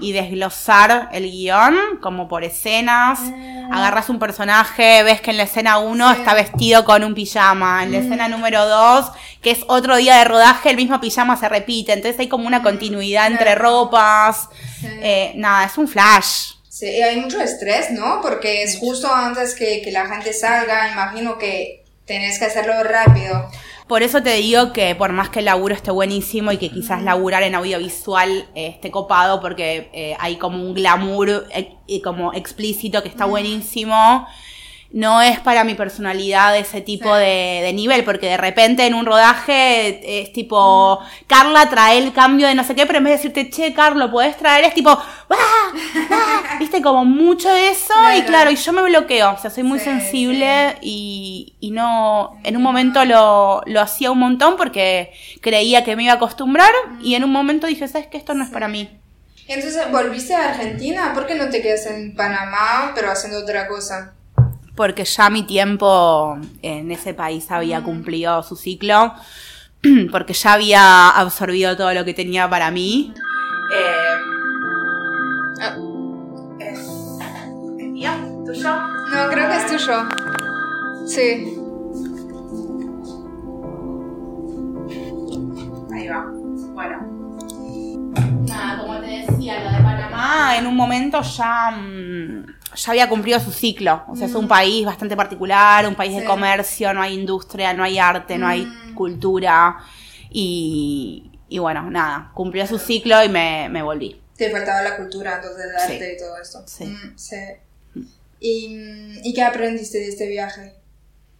y 0.00 0.12
desglosar 0.12 1.08
el 1.12 1.28
guion, 1.28 1.76
como 2.00 2.28
por 2.28 2.44
escenas. 2.44 3.18
Ah. 3.20 3.68
Agarras 3.72 4.10
un 4.10 4.20
personaje, 4.20 5.02
ves 5.02 5.20
que 5.20 5.32
en 5.32 5.38
la 5.38 5.42
escena 5.44 5.78
1 5.78 6.12
está 6.12 6.34
vestido 6.34 6.84
con 6.84 7.02
un 7.02 7.14
pijama. 7.14 7.82
En 7.82 7.90
la 7.90 7.98
escena 7.98 8.28
número 8.28 8.68
2, 8.68 9.10
que 9.42 9.50
es 9.50 9.64
otro 9.66 9.96
día 9.96 10.18
de 10.18 10.24
rodaje, 10.24 10.70
el 10.70 10.76
mismo 10.76 11.00
pijama 11.00 11.36
se 11.36 11.48
repite. 11.48 11.94
Entonces 11.94 12.20
hay 12.20 12.28
como 12.28 12.46
una 12.46 12.62
continuidad 12.62 13.26
entre 13.26 13.56
ropas. 13.56 14.48
Eh, 14.84 15.32
nada, 15.36 15.66
es 15.66 15.76
un 15.78 15.88
flash. 15.88 16.52
Sí, 16.68 16.86
hay 16.86 17.20
mucho 17.20 17.40
estrés, 17.40 17.90
¿no? 17.90 18.20
Porque 18.20 18.62
es 18.62 18.78
justo 18.78 19.12
antes 19.12 19.54
que, 19.54 19.80
que 19.82 19.92
la 19.92 20.06
gente 20.06 20.32
salga, 20.32 20.90
imagino 20.90 21.38
que 21.38 21.84
tenés 22.04 22.38
que 22.38 22.46
hacerlo 22.46 22.82
rápido. 22.82 23.48
Por 23.86 24.02
eso 24.02 24.22
te 24.22 24.34
digo 24.36 24.72
que 24.72 24.94
por 24.94 25.12
más 25.12 25.28
que 25.28 25.40
el 25.40 25.44
laburo 25.44 25.74
esté 25.74 25.90
buenísimo 25.90 26.50
y 26.52 26.56
que 26.56 26.70
quizás 26.70 27.02
laburar 27.02 27.42
en 27.42 27.54
audiovisual 27.54 28.48
eh, 28.54 28.68
esté 28.68 28.90
copado 28.90 29.42
porque 29.42 29.90
eh, 29.92 30.16
hay 30.18 30.36
como 30.36 30.62
un 30.62 30.72
glamour 30.72 31.46
eh, 31.50 31.74
y 31.86 32.00
como 32.00 32.32
explícito 32.32 33.02
que 33.02 33.10
está 33.10 33.26
buenísimo, 33.26 34.26
no 34.94 35.20
es 35.20 35.40
para 35.40 35.64
mi 35.64 35.74
personalidad 35.74 36.56
ese 36.56 36.80
tipo 36.80 37.12
de, 37.16 37.68
nivel, 37.74 38.04
porque 38.04 38.28
de 38.28 38.36
repente 38.36 38.86
en 38.86 38.94
un 38.94 39.04
rodaje 39.04 40.22
es 40.22 40.32
tipo, 40.32 41.00
Carla 41.26 41.68
trae 41.68 41.98
el 41.98 42.12
cambio 42.12 42.46
de 42.46 42.54
no 42.54 42.62
sé 42.62 42.76
qué, 42.76 42.86
pero 42.86 42.98
en 42.98 43.04
vez 43.04 43.14
de 43.14 43.16
decirte, 43.16 43.50
che, 43.50 43.74
Carlo, 43.74 44.08
¿puedes 44.08 44.36
traer? 44.36 44.66
Es 44.66 44.72
tipo, 44.72 44.90
¡Ah! 44.90 46.56
viste, 46.60 46.80
como 46.80 47.04
mucho 47.04 47.52
de 47.52 47.70
eso, 47.70 47.92
y 48.16 48.22
claro, 48.22 48.52
y 48.52 48.56
yo 48.56 48.72
me 48.72 48.82
bloqueo, 48.82 49.32
o 49.32 49.38
sea, 49.38 49.50
soy 49.50 49.64
muy 49.64 49.80
sensible 49.80 50.76
y, 50.80 51.54
y, 51.58 51.72
no, 51.72 52.38
en 52.44 52.56
un 52.56 52.62
momento 52.62 53.04
lo, 53.04 53.62
lo 53.66 53.80
hacía 53.80 54.12
un 54.12 54.20
montón 54.20 54.56
porque 54.56 55.12
creía 55.40 55.82
que 55.82 55.96
me 55.96 56.04
iba 56.04 56.12
a 56.12 56.16
acostumbrar, 56.16 56.70
y 57.02 57.16
en 57.16 57.24
un 57.24 57.32
momento 57.32 57.66
dije, 57.66 57.88
¿sabes 57.88 58.06
qué? 58.06 58.16
Esto 58.16 58.34
no 58.34 58.44
es 58.44 58.50
para 58.50 58.68
mí. 58.68 58.88
Entonces, 59.48 59.90
¿volviste 59.90 60.36
a 60.36 60.50
Argentina? 60.50 61.10
¿Por 61.14 61.26
qué 61.26 61.34
no 61.34 61.50
te 61.50 61.60
quedas 61.60 61.84
en 61.86 62.14
Panamá, 62.14 62.92
pero 62.94 63.10
haciendo 63.10 63.40
otra 63.40 63.66
cosa? 63.66 64.14
Porque 64.74 65.04
ya 65.04 65.30
mi 65.30 65.42
tiempo 65.44 66.36
en 66.62 66.90
ese 66.90 67.14
país 67.14 67.50
había 67.50 67.80
mm. 67.80 67.84
cumplido 67.84 68.42
su 68.42 68.56
ciclo, 68.56 69.14
porque 70.10 70.32
ya 70.32 70.54
había 70.54 71.10
absorbido 71.10 71.76
todo 71.76 71.92
lo 71.94 72.04
que 72.04 72.14
tenía 72.14 72.48
para 72.48 72.70
mí. 72.70 73.14
Eh, 73.72 74.16
ah. 75.60 75.76
¿Es, 76.58 76.78
mío? 77.78 78.10
¿Tuyo? 78.44 78.76
No, 78.76 79.30
creo 79.30 79.48
que 79.48 79.56
es 79.56 79.66
tuyo. 79.66 80.08
Sí. 81.06 81.58
Ahí 85.94 86.08
va. 86.08 86.26
Bueno. 86.74 87.14
Nada, 88.46 88.78
como 88.78 89.00
te 89.00 89.06
decía, 89.06 89.64
lo 89.64 89.70
de 89.76 89.82
Panamá 89.82 90.56
en 90.58 90.66
un 90.66 90.76
momento 90.76 91.22
ya... 91.22 91.70
Ya 92.74 92.90
había 92.90 93.08
cumplido 93.08 93.40
su 93.40 93.52
ciclo. 93.52 94.04
O 94.08 94.16
sea, 94.16 94.26
es 94.26 94.34
un 94.34 94.46
mm. 94.46 94.48
país 94.48 94.86
bastante 94.86 95.16
particular, 95.16 95.86
un 95.86 95.94
país 95.94 96.16
de 96.16 96.24
comercio, 96.24 96.92
no 96.92 97.02
hay 97.02 97.14
industria, 97.14 97.72
no 97.72 97.84
hay 97.84 97.98
arte, 97.98 98.38
no 98.38 98.46
hay 98.46 98.64
mm. 98.64 98.94
cultura. 98.94 99.78
Y, 100.30 101.30
y, 101.48 101.58
bueno, 101.58 101.90
nada, 101.90 102.30
cumplió 102.34 102.66
su 102.66 102.78
ciclo 102.78 103.22
y 103.22 103.28
me, 103.28 103.68
me, 103.68 103.82
volví. 103.82 104.20
Te 104.36 104.50
faltaba 104.50 104.82
la 104.82 104.96
cultura, 104.96 105.36
entonces, 105.36 105.66
el 105.66 105.76
arte 105.76 106.14
y 106.14 106.18
todo 106.18 106.36
esto. 106.40 106.62
Sí. 106.66 106.84
Mm, 106.86 107.16
sí. 107.16 107.36
¿Y, 108.40 109.20
¿Y, 109.22 109.32
qué 109.32 109.42
aprendiste 109.42 109.98
de 109.98 110.08
este 110.08 110.28
viaje? 110.28 110.74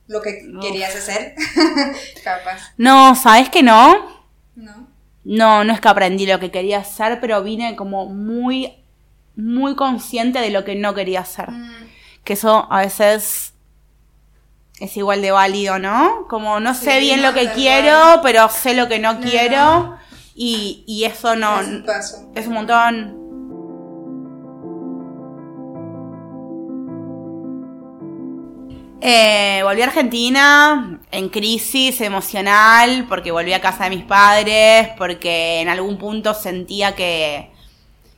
¿Lo 0.06 0.22
que 0.22 0.48
querías 0.60 0.94
hacer? 0.94 1.34
Capaz. 2.24 2.72
No, 2.76 3.14
¿sabes 3.14 3.48
que 3.48 3.62
no? 3.62 4.24
No. 4.54 4.88
No, 5.24 5.64
no 5.64 5.72
es 5.72 5.80
que 5.80 5.88
aprendí 5.88 6.26
lo 6.26 6.38
que 6.38 6.50
quería 6.50 6.78
hacer, 6.78 7.18
pero 7.20 7.42
vine 7.42 7.76
como 7.76 8.06
muy 8.06 8.83
muy 9.36 9.74
consciente 9.74 10.38
de 10.40 10.50
lo 10.50 10.64
que 10.64 10.74
no 10.74 10.94
quería 10.94 11.20
hacer. 11.20 11.50
Mm. 11.50 11.88
Que 12.24 12.34
eso 12.34 12.66
a 12.70 12.80
veces 12.80 13.54
es 14.80 14.96
igual 14.96 15.22
de 15.22 15.30
válido, 15.30 15.78
¿no? 15.78 16.26
Como 16.28 16.60
no 16.60 16.74
sé 16.74 17.00
bien 17.00 17.22
lo 17.22 17.32
que 17.32 17.50
quiero, 17.52 18.20
pero 18.22 18.48
sé 18.48 18.74
lo 18.74 18.88
que 18.88 18.98
no, 18.98 19.20
quiero. 19.20 19.96
Y, 20.34 20.82
y, 20.86 21.04
eso 21.04 21.36
no... 21.36 21.60
Es 21.60 21.68
un, 21.68 21.84
es 22.34 22.46
un 22.48 22.54
montón. 22.54 23.24
Eh, 29.00 29.60
volví 29.62 29.82
a 29.82 29.84
Argentina 29.84 30.98
en 31.12 31.28
crisis 31.28 32.00
emocional 32.00 33.06
porque 33.08 33.30
volví 33.30 33.52
a 33.52 33.60
casa 33.60 33.84
de 33.84 33.90
mis 33.90 34.04
padres, 34.04 34.88
porque 34.96 35.60
en 35.60 35.68
algún 35.68 35.98
punto 35.98 36.34
sentía 36.34 36.96
que, 36.96 37.53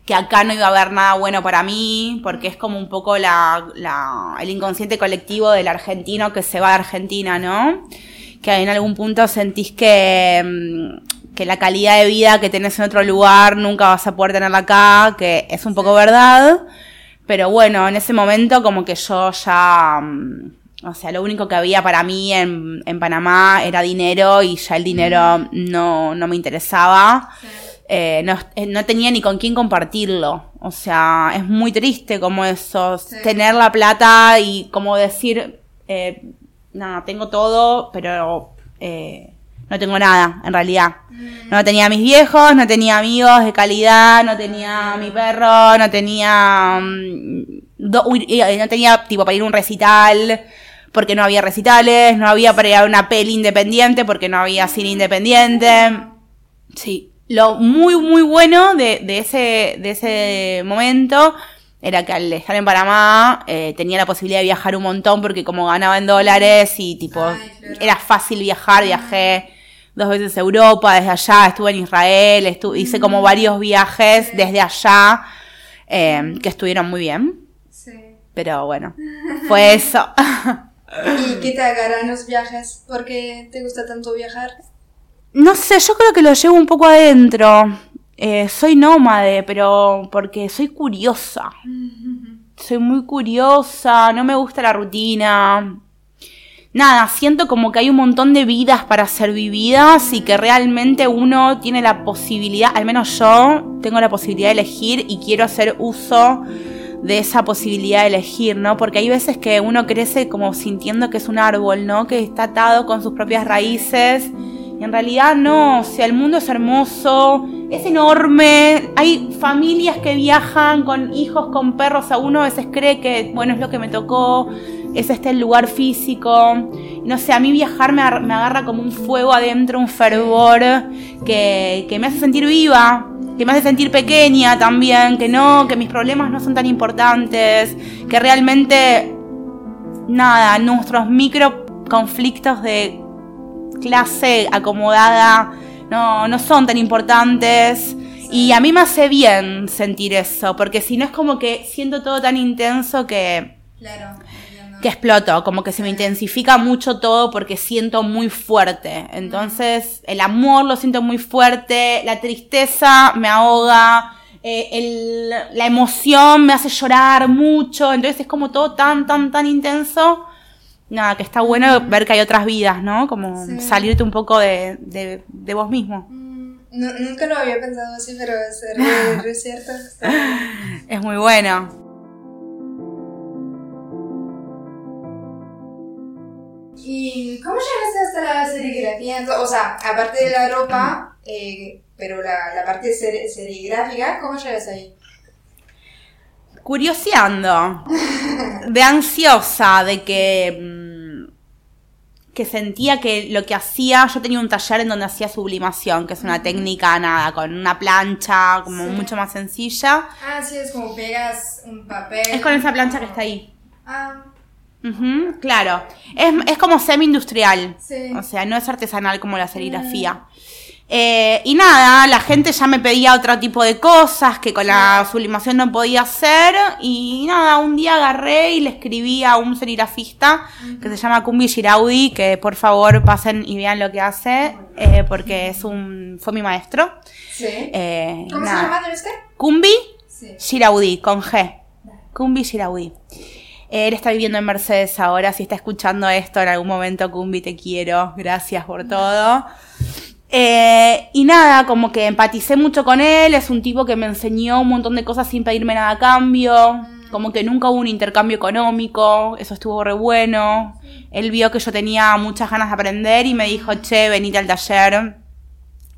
que 0.06 0.14
acá 0.14 0.44
no 0.44 0.54
iba 0.54 0.66
a 0.66 0.68
haber 0.68 0.92
nada 0.92 1.14
bueno 1.14 1.42
para 1.42 1.64
mí, 1.64 2.20
porque 2.22 2.46
es 2.46 2.56
como 2.56 2.78
un 2.78 2.88
poco 2.88 3.18
la, 3.18 3.66
la, 3.74 4.36
el 4.40 4.48
inconsciente 4.50 4.98
colectivo 4.98 5.50
del 5.50 5.66
argentino 5.66 6.32
que 6.32 6.44
se 6.44 6.60
va 6.60 6.68
de 6.68 6.74
Argentina, 6.76 7.40
¿no? 7.40 7.88
Que 8.40 8.54
en 8.54 8.68
algún 8.68 8.94
punto 8.94 9.26
sentís 9.26 9.72
que, 9.72 10.42
mm, 10.44 11.34
que 11.34 11.44
la 11.44 11.58
calidad 11.58 11.98
de 11.98 12.06
vida 12.06 12.40
que 12.40 12.48
tenés 12.48 12.78
en 12.78 12.84
otro 12.84 13.02
lugar 13.02 13.56
nunca 13.56 13.88
vas 13.88 14.06
a 14.06 14.14
poder 14.14 14.32
tenerla 14.32 14.58
acá, 14.58 15.16
que 15.18 15.48
es 15.50 15.66
un 15.66 15.74
poco 15.74 15.92
verdad, 15.92 16.60
pero 17.26 17.50
bueno, 17.50 17.88
en 17.88 17.96
ese 17.96 18.12
momento 18.12 18.62
como 18.62 18.84
que 18.84 18.94
yo 18.94 19.32
ya... 19.32 20.00
Mm, 20.00 20.52
o 20.84 20.94
sea, 20.94 21.10
lo 21.10 21.22
único 21.22 21.48
que 21.48 21.54
había 21.54 21.82
para 21.82 22.02
mí 22.02 22.32
en, 22.32 22.82
en 22.84 23.00
Panamá 23.00 23.62
era 23.64 23.80
dinero 23.80 24.42
y 24.42 24.56
ya 24.56 24.76
el 24.76 24.84
dinero 24.84 25.48
no, 25.50 26.14
no 26.14 26.28
me 26.28 26.36
interesaba. 26.36 27.30
Eh, 27.88 28.22
no, 28.24 28.38
eh, 28.54 28.66
no 28.66 28.84
tenía 28.84 29.10
ni 29.10 29.20
con 29.20 29.38
quién 29.38 29.54
compartirlo. 29.54 30.50
O 30.60 30.70
sea, 30.70 31.32
es 31.36 31.44
muy 31.44 31.72
triste 31.72 32.18
como 32.20 32.44
eso, 32.44 33.00
tener 33.22 33.54
la 33.54 33.70
plata 33.72 34.38
y 34.40 34.68
como 34.72 34.96
decir, 34.96 35.60
eh, 35.88 36.22
nada, 36.72 37.04
tengo 37.04 37.28
todo, 37.28 37.90
pero 37.92 38.50
eh, 38.80 39.32
no 39.68 39.78
tengo 39.78 39.98
nada, 39.98 40.42
en 40.44 40.52
realidad. 40.52 40.96
Mm. 41.10 41.48
No 41.50 41.64
tenía 41.64 41.86
a 41.86 41.88
mis 41.88 42.00
viejos, 42.02 42.54
no 42.54 42.66
tenía 42.66 42.98
amigos 42.98 43.44
de 43.44 43.52
calidad, 43.52 44.24
no 44.24 44.36
tenía 44.36 44.92
a 44.94 44.96
mi 44.96 45.10
perro, 45.10 45.78
no 45.78 45.90
tenía... 45.90 46.78
mm, 46.80 47.44
do- 47.78 48.04
uy, 48.06 48.26
eh, 48.28 48.56
no 48.58 48.68
tenía 48.68 49.04
tipo 49.04 49.24
para 49.24 49.34
ir 49.34 49.42
a 49.42 49.44
un 49.44 49.52
recital 49.52 50.40
porque 50.92 51.14
no 51.14 51.22
había 51.22 51.42
recitales, 51.42 52.16
no 52.16 52.26
había 52.26 52.54
para 52.54 52.68
ir 52.68 52.74
a 52.76 52.84
una 52.84 53.08
peli 53.08 53.34
independiente 53.34 54.04
porque 54.04 54.28
no 54.30 54.38
había 54.38 54.66
cine 54.66 54.90
independiente. 54.90 55.68
Sí, 56.74 57.12
lo 57.28 57.56
muy, 57.56 57.96
muy 57.96 58.22
bueno 58.22 58.74
de, 58.74 59.00
de 59.02 59.18
ese, 59.18 59.76
de 59.80 59.90
ese 59.90 60.62
momento 60.64 61.34
era 61.82 62.04
que 62.04 62.12
al 62.12 62.32
estar 62.32 62.56
en 62.56 62.64
Panamá 62.64 63.44
eh, 63.46 63.74
tenía 63.76 63.98
la 63.98 64.06
posibilidad 64.06 64.40
de 64.40 64.44
viajar 64.44 64.74
un 64.76 64.82
montón 64.82 65.20
porque 65.22 65.44
como 65.44 65.66
ganaba 65.66 65.98
en 65.98 66.06
dólares 66.06 66.74
y 66.78 66.96
tipo 66.96 67.24
Ay, 67.24 67.50
claro. 67.60 67.74
era 67.80 67.96
fácil 67.96 68.40
viajar, 68.40 68.84
viajé 68.84 69.50
dos 69.94 70.08
veces 70.08 70.36
a 70.36 70.40
Europa, 70.40 70.94
desde 70.94 71.10
allá, 71.10 71.46
estuve 71.48 71.70
en 71.70 71.78
Israel, 71.78 72.46
estu- 72.46 72.76
hice 72.78 73.00
como 73.00 73.22
varios 73.22 73.58
viajes 73.58 74.36
desde 74.36 74.60
allá 74.60 75.22
eh, 75.88 76.34
que 76.42 76.48
estuvieron 76.48 76.90
muy 76.90 77.00
bien, 77.00 77.40
Sí. 77.70 77.92
pero 78.34 78.66
bueno, 78.66 78.94
fue 79.48 79.74
eso. 79.74 80.06
¿Y 81.28 81.40
qué 81.40 81.52
te 81.52 81.62
agarran 81.62 82.08
los 82.08 82.26
viajes? 82.26 82.84
¿Por 82.86 83.04
qué 83.04 83.48
te 83.52 83.62
gusta 83.62 83.86
tanto 83.86 84.12
viajar? 84.14 84.50
No 85.36 85.54
sé, 85.54 85.78
yo 85.80 85.92
creo 85.92 86.14
que 86.14 86.22
lo 86.22 86.32
llevo 86.32 86.54
un 86.54 86.64
poco 86.64 86.86
adentro. 86.86 87.78
Eh, 88.16 88.48
soy 88.48 88.74
nómade, 88.74 89.42
pero 89.42 90.08
porque 90.10 90.48
soy 90.48 90.68
curiosa. 90.68 91.50
Soy 92.58 92.78
muy 92.78 93.04
curiosa, 93.04 94.14
no 94.14 94.24
me 94.24 94.34
gusta 94.34 94.62
la 94.62 94.72
rutina. 94.72 95.78
Nada, 96.72 97.06
siento 97.08 97.46
como 97.48 97.70
que 97.70 97.80
hay 97.80 97.90
un 97.90 97.96
montón 97.96 98.32
de 98.32 98.46
vidas 98.46 98.82
para 98.84 99.06
ser 99.06 99.34
vividas 99.34 100.14
y 100.14 100.22
que 100.22 100.38
realmente 100.38 101.06
uno 101.06 101.60
tiene 101.60 101.82
la 101.82 102.02
posibilidad, 102.02 102.70
al 102.74 102.86
menos 102.86 103.18
yo 103.18 103.78
tengo 103.82 104.00
la 104.00 104.08
posibilidad 104.08 104.48
de 104.48 104.60
elegir 104.60 105.04
y 105.06 105.18
quiero 105.18 105.44
hacer 105.44 105.76
uso 105.78 106.44
de 107.02 107.18
esa 107.18 107.44
posibilidad 107.44 108.00
de 108.00 108.06
elegir, 108.06 108.56
¿no? 108.56 108.78
Porque 108.78 109.00
hay 109.00 109.10
veces 109.10 109.36
que 109.36 109.60
uno 109.60 109.86
crece 109.86 110.30
como 110.30 110.54
sintiendo 110.54 111.10
que 111.10 111.18
es 111.18 111.28
un 111.28 111.38
árbol, 111.38 111.84
¿no? 111.84 112.06
Que 112.06 112.20
está 112.20 112.44
atado 112.44 112.86
con 112.86 113.02
sus 113.02 113.12
propias 113.12 113.44
raíces. 113.44 114.30
En 114.78 114.92
realidad 114.92 115.34
no, 115.34 115.80
o 115.80 115.84
sea, 115.84 116.04
el 116.04 116.12
mundo 116.12 116.36
es 116.36 116.48
hermoso, 116.50 117.48
es 117.70 117.86
enorme, 117.86 118.90
hay 118.94 119.34
familias 119.40 119.96
que 119.98 120.14
viajan 120.14 120.84
con 120.84 121.14
hijos, 121.14 121.48
con 121.50 121.78
perros, 121.78 122.12
a 122.12 122.18
uno 122.18 122.42
a 122.42 122.44
veces 122.44 122.66
cree 122.70 123.00
que, 123.00 123.32
bueno, 123.34 123.54
es 123.54 123.58
lo 123.58 123.70
que 123.70 123.78
me 123.78 123.88
tocó, 123.88 124.50
es 124.94 125.08
este 125.08 125.30
el 125.30 125.40
lugar 125.40 125.66
físico. 125.66 126.70
No 127.04 127.16
sé, 127.16 127.32
a 127.32 127.40
mí 127.40 127.52
viajar 127.52 127.92
me, 127.92 128.02
me 128.20 128.34
agarra 128.34 128.64
como 128.66 128.82
un 128.82 128.92
fuego 128.92 129.32
adentro, 129.32 129.78
un 129.78 129.88
fervor 129.88 130.60
que, 131.24 131.86
que 131.88 131.98
me 131.98 132.08
hace 132.08 132.18
sentir 132.18 132.44
viva, 132.46 133.06
que 133.38 133.46
me 133.46 133.52
hace 133.52 133.62
sentir 133.62 133.90
pequeña 133.90 134.58
también, 134.58 135.16
que 135.16 135.28
no, 135.28 135.66
que 135.68 135.76
mis 135.76 135.88
problemas 135.88 136.30
no 136.30 136.38
son 136.38 136.54
tan 136.54 136.66
importantes, 136.66 137.76
que 138.08 138.20
realmente, 138.20 139.14
nada, 140.06 140.58
nuestros 140.58 141.08
micro 141.08 141.64
conflictos 141.88 142.62
de 142.62 143.05
clase 143.80 144.48
acomodada 144.52 145.52
no, 145.90 146.26
no 146.28 146.38
son 146.38 146.66
tan 146.66 146.76
importantes. 146.78 147.96
Y 148.30 148.50
a 148.52 148.60
mí 148.60 148.72
me 148.72 148.80
hace 148.80 149.08
bien 149.08 149.68
sentir 149.68 150.12
eso, 150.12 150.56
porque 150.56 150.80
si 150.80 150.96
no 150.96 151.04
es 151.04 151.10
como 151.12 151.38
que 151.38 151.64
siento 151.64 152.02
todo 152.02 152.20
tan 152.20 152.36
intenso 152.36 153.06
que, 153.06 153.56
Claro. 153.78 154.16
entiendo. 154.18 154.78
que 154.82 154.88
exploto, 154.88 155.44
como 155.44 155.62
que 155.62 155.70
se 155.72 155.82
me 155.82 155.90
intensifica 155.90 156.58
mucho 156.58 156.98
todo 156.98 157.30
porque 157.30 157.56
siento 157.56 158.02
muy 158.02 158.28
fuerte. 158.28 159.06
Entonces, 159.12 160.02
el 160.08 160.20
amor 160.20 160.64
lo 160.64 160.74
siento 160.76 161.02
muy 161.02 161.18
fuerte, 161.18 162.02
la 162.04 162.20
tristeza 162.20 163.12
me 163.14 163.28
ahoga, 163.28 164.12
eh, 164.42 164.68
el- 164.72 165.30
la 165.56 165.66
emoción 165.66 166.46
me 166.46 166.52
hace 166.52 166.68
llorar 166.68 167.28
mucho, 167.28 167.92
entonces 167.92 168.22
es 168.22 168.26
como 168.26 168.50
todo 168.50 168.72
tan, 168.74 169.06
tan, 169.06 169.30
tan 169.30 169.46
intenso. 169.46 170.24
Nada, 170.88 171.16
que 171.16 171.22
está 171.24 171.40
bueno 171.40 171.80
ver 171.88 172.06
que 172.06 172.12
hay 172.12 172.20
otras 172.20 172.44
vidas, 172.46 172.82
¿no? 172.82 173.08
Como 173.08 173.44
Sí. 173.46 173.60
salirte 173.60 174.02
un 174.04 174.10
poco 174.12 174.38
de, 174.38 174.76
de, 174.80 175.24
de 175.26 175.54
vos 175.54 175.68
mismo. 175.68 176.06
Mm, 176.08 176.58
no- 176.70 176.92
nunca 177.00 177.26
lo 177.26 177.36
había 177.36 177.60
pensado 177.60 177.94
así, 177.96 178.14
pero 178.18 178.32
es 178.34 178.62
re, 178.76 179.22
re 179.22 179.34
cierto. 179.34 179.72
Es 180.88 181.02
muy 181.02 181.16
bueno. 181.16 181.68
¿Y 186.78 187.40
cómo 187.42 187.56
llegaste 187.56 187.98
hasta 188.06 188.34
la 188.34 188.46
serigrafía? 188.52 189.26
O 189.40 189.46
sea, 189.46 189.76
aparte 189.76 190.24
de 190.24 190.30
la 190.30 190.48
ropa, 190.50 191.16
eh, 191.24 191.80
pero 191.96 192.22
la, 192.22 192.54
la 192.54 192.64
parte 192.64 192.92
ser- 192.92 193.28
serigráfica, 193.28 194.20
¿cómo 194.20 194.38
llegas 194.38 194.68
ahí? 194.68 194.94
Curioseando, 196.66 197.84
de 198.66 198.82
ansiosa, 198.82 199.84
de 199.84 200.02
que, 200.02 200.58
mm, 200.60 202.34
que 202.34 202.44
sentía 202.44 203.00
que 203.00 203.28
lo 203.30 203.46
que 203.46 203.54
hacía, 203.54 204.08
yo 204.12 204.20
tenía 204.20 204.40
un 204.40 204.48
taller 204.48 204.80
en 204.80 204.88
donde 204.88 205.04
hacía 205.04 205.28
sublimación, 205.28 206.08
que 206.08 206.14
es 206.14 206.24
una 206.24 206.42
técnica 206.42 206.98
nada, 206.98 207.30
con 207.32 207.54
una 207.56 207.78
plancha 207.78 208.62
como 208.64 208.84
Sí. 208.84 208.90
mucho 208.90 209.14
más 209.14 209.30
sencilla. 209.30 210.08
Ah, 210.26 210.42
sí, 210.42 210.56
es 210.56 210.72
como 210.72 210.92
pegas 210.96 211.62
un 211.66 211.86
papel. 211.86 212.26
Es 212.32 212.40
con 212.40 212.52
esa 212.52 212.72
plancha 212.72 212.98
que 212.98 213.04
está 213.04 213.20
ahí. 213.20 213.54
Ah, 213.86 214.24
claro, 215.40 215.84
es, 216.16 216.34
es 216.48 216.58
como 216.58 216.80
semi-industrial, 216.80 217.76
sí. 217.78 218.12
o 218.16 218.24
sea, 218.24 218.44
no 218.44 218.56
es 218.56 218.68
artesanal 218.68 219.20
como 219.20 219.38
la 219.38 219.46
serigrafía. 219.46 220.24
Eh, 220.88 221.42
y 221.44 221.54
nada, 221.54 222.06
la 222.06 222.20
gente 222.20 222.52
ya 222.52 222.68
me 222.68 222.78
pedía 222.78 223.14
otro 223.14 223.38
tipo 223.40 223.62
de 223.64 223.80
cosas 223.80 224.38
que 224.38 224.54
con 224.54 224.68
la 224.68 225.04
sublimación 225.10 225.56
no 225.56 225.72
podía 225.72 226.02
hacer. 226.02 226.54
Y 226.80 227.24
nada, 227.26 227.58
un 227.58 227.74
día 227.76 227.96
agarré 227.96 228.52
y 228.52 228.60
le 228.60 228.70
escribí 228.70 229.24
a 229.24 229.36
un 229.36 229.56
serigrafista 229.56 230.46
que 230.80 230.88
se 230.88 230.96
llama 230.96 231.24
Kumbi 231.24 231.48
Shiraudi, 231.48 232.10
que 232.10 232.36
por 232.38 232.54
favor 232.54 233.02
pasen 233.04 233.42
y 233.46 233.56
vean 233.56 233.80
lo 233.80 233.90
que 233.90 234.00
hace, 234.00 234.56
eh, 234.76 235.04
porque 235.08 235.48
es 235.48 235.64
un, 235.64 236.18
fue 236.20 236.32
mi 236.32 236.42
maestro. 236.42 236.92
Sí. 237.32 237.46
Eh, 237.48 238.26
¿Cómo 238.30 238.44
nada. 238.44 238.56
se 238.60 238.62
llama 238.64 238.80
usted? 238.94 239.10
Kumbi 239.36 239.72
Sí. 240.08 240.34
Shiraudi, 240.38 240.98
con 240.98 241.20
G. 241.20 241.60
Kumbi 242.14 242.42
Shiraudi. 242.44 242.92
Él 243.68 243.92
está 243.92 244.12
viviendo 244.12 244.38
en 244.38 244.44
Mercedes 244.44 244.98
ahora. 245.00 245.32
Si 245.34 245.42
está 245.42 245.56
escuchando 245.56 246.08
esto 246.08 246.40
en 246.40 246.48
algún 246.48 246.68
momento, 246.68 247.10
Kumbi, 247.10 247.40
te 247.42 247.54
quiero. 247.56 248.14
Gracias 248.16 248.64
por 248.64 248.86
todo. 248.88 249.44
Eh, 250.28 251.08
y 251.12 251.24
nada, 251.24 251.66
como 251.66 251.92
que 251.92 252.06
empaticé 252.06 252.56
mucho 252.56 252.84
con 252.84 253.00
él. 253.00 253.34
Es 253.34 253.50
un 253.50 253.62
tipo 253.62 253.84
que 253.84 253.96
me 253.96 254.06
enseñó 254.06 254.60
un 254.60 254.68
montón 254.68 254.96
de 254.96 255.04
cosas 255.04 255.28
sin 255.28 255.44
pedirme 255.44 255.74
nada 255.74 255.90
a 255.90 255.98
cambio. 255.98 256.80
Como 257.10 257.32
que 257.32 257.44
nunca 257.44 257.70
hubo 257.70 257.80
un 257.80 257.86
intercambio 257.86 258.36
económico. 258.36 259.36
Eso 259.38 259.54
estuvo 259.54 259.84
re 259.84 259.92
bueno. 259.92 260.80
Él 261.10 261.30
vio 261.30 261.50
que 261.50 261.58
yo 261.58 261.72
tenía 261.72 262.16
muchas 262.16 262.50
ganas 262.50 262.68
de 262.68 262.74
aprender 262.74 263.26
y 263.26 263.34
me 263.34 263.46
dijo, 263.46 263.74
che, 263.76 264.08
venite 264.08 264.38
al 264.38 264.46
taller. 264.46 265.16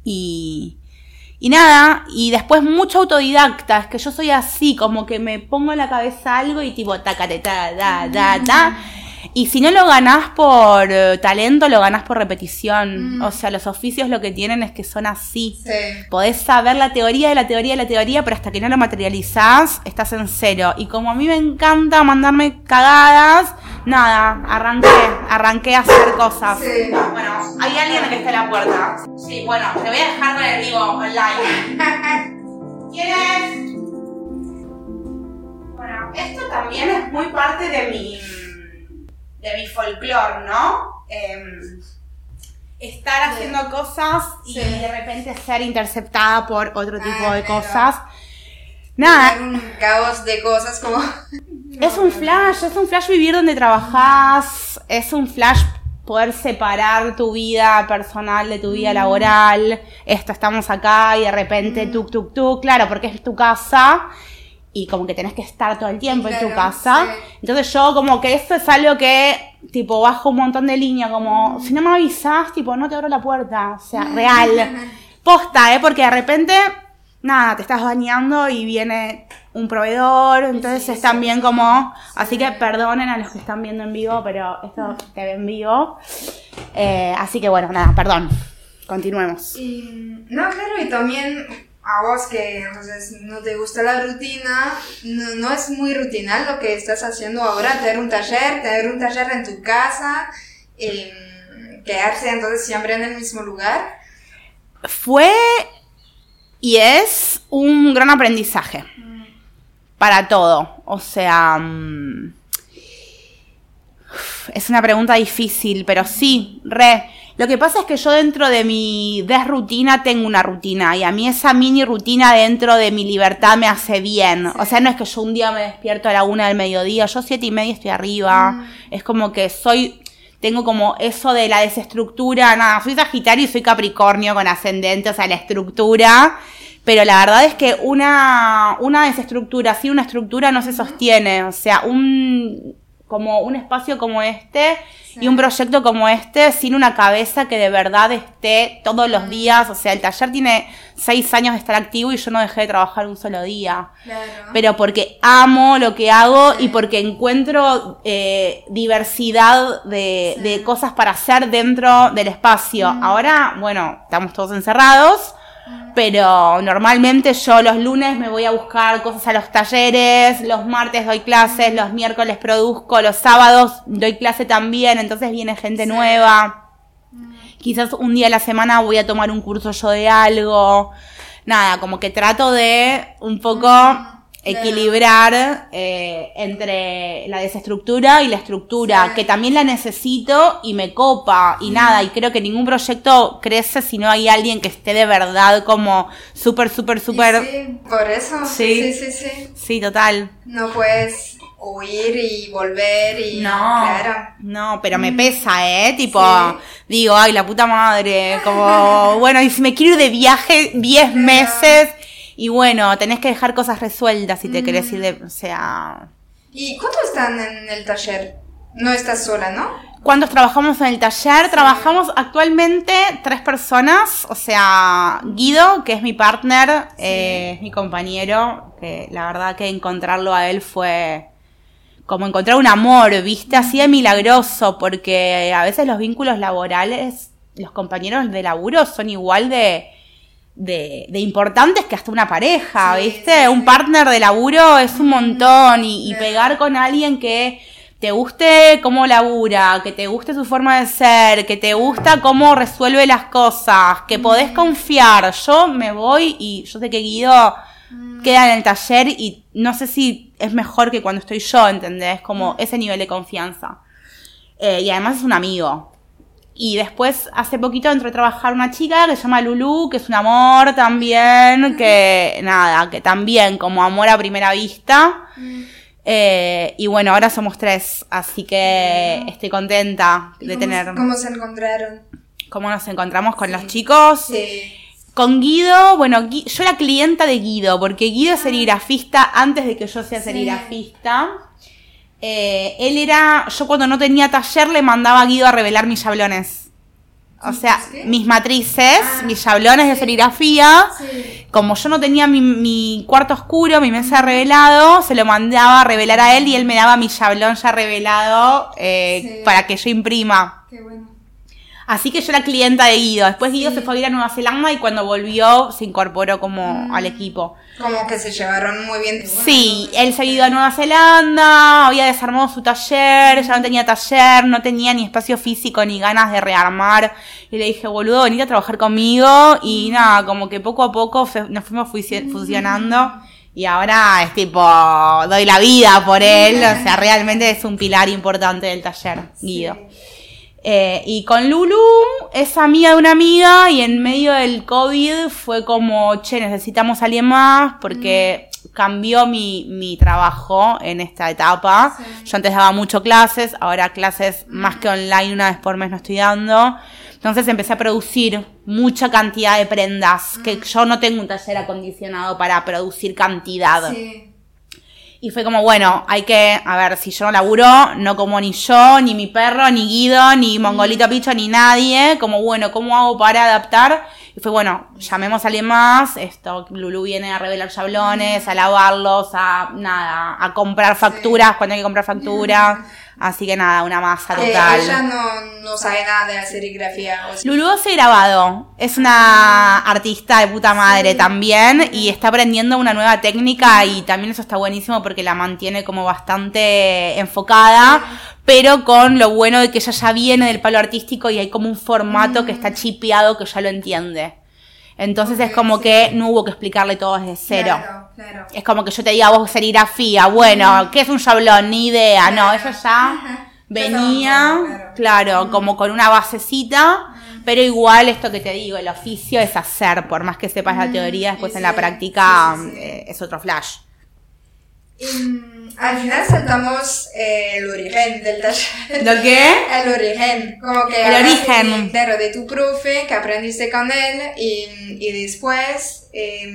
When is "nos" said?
282.68-282.88, 331.48-331.64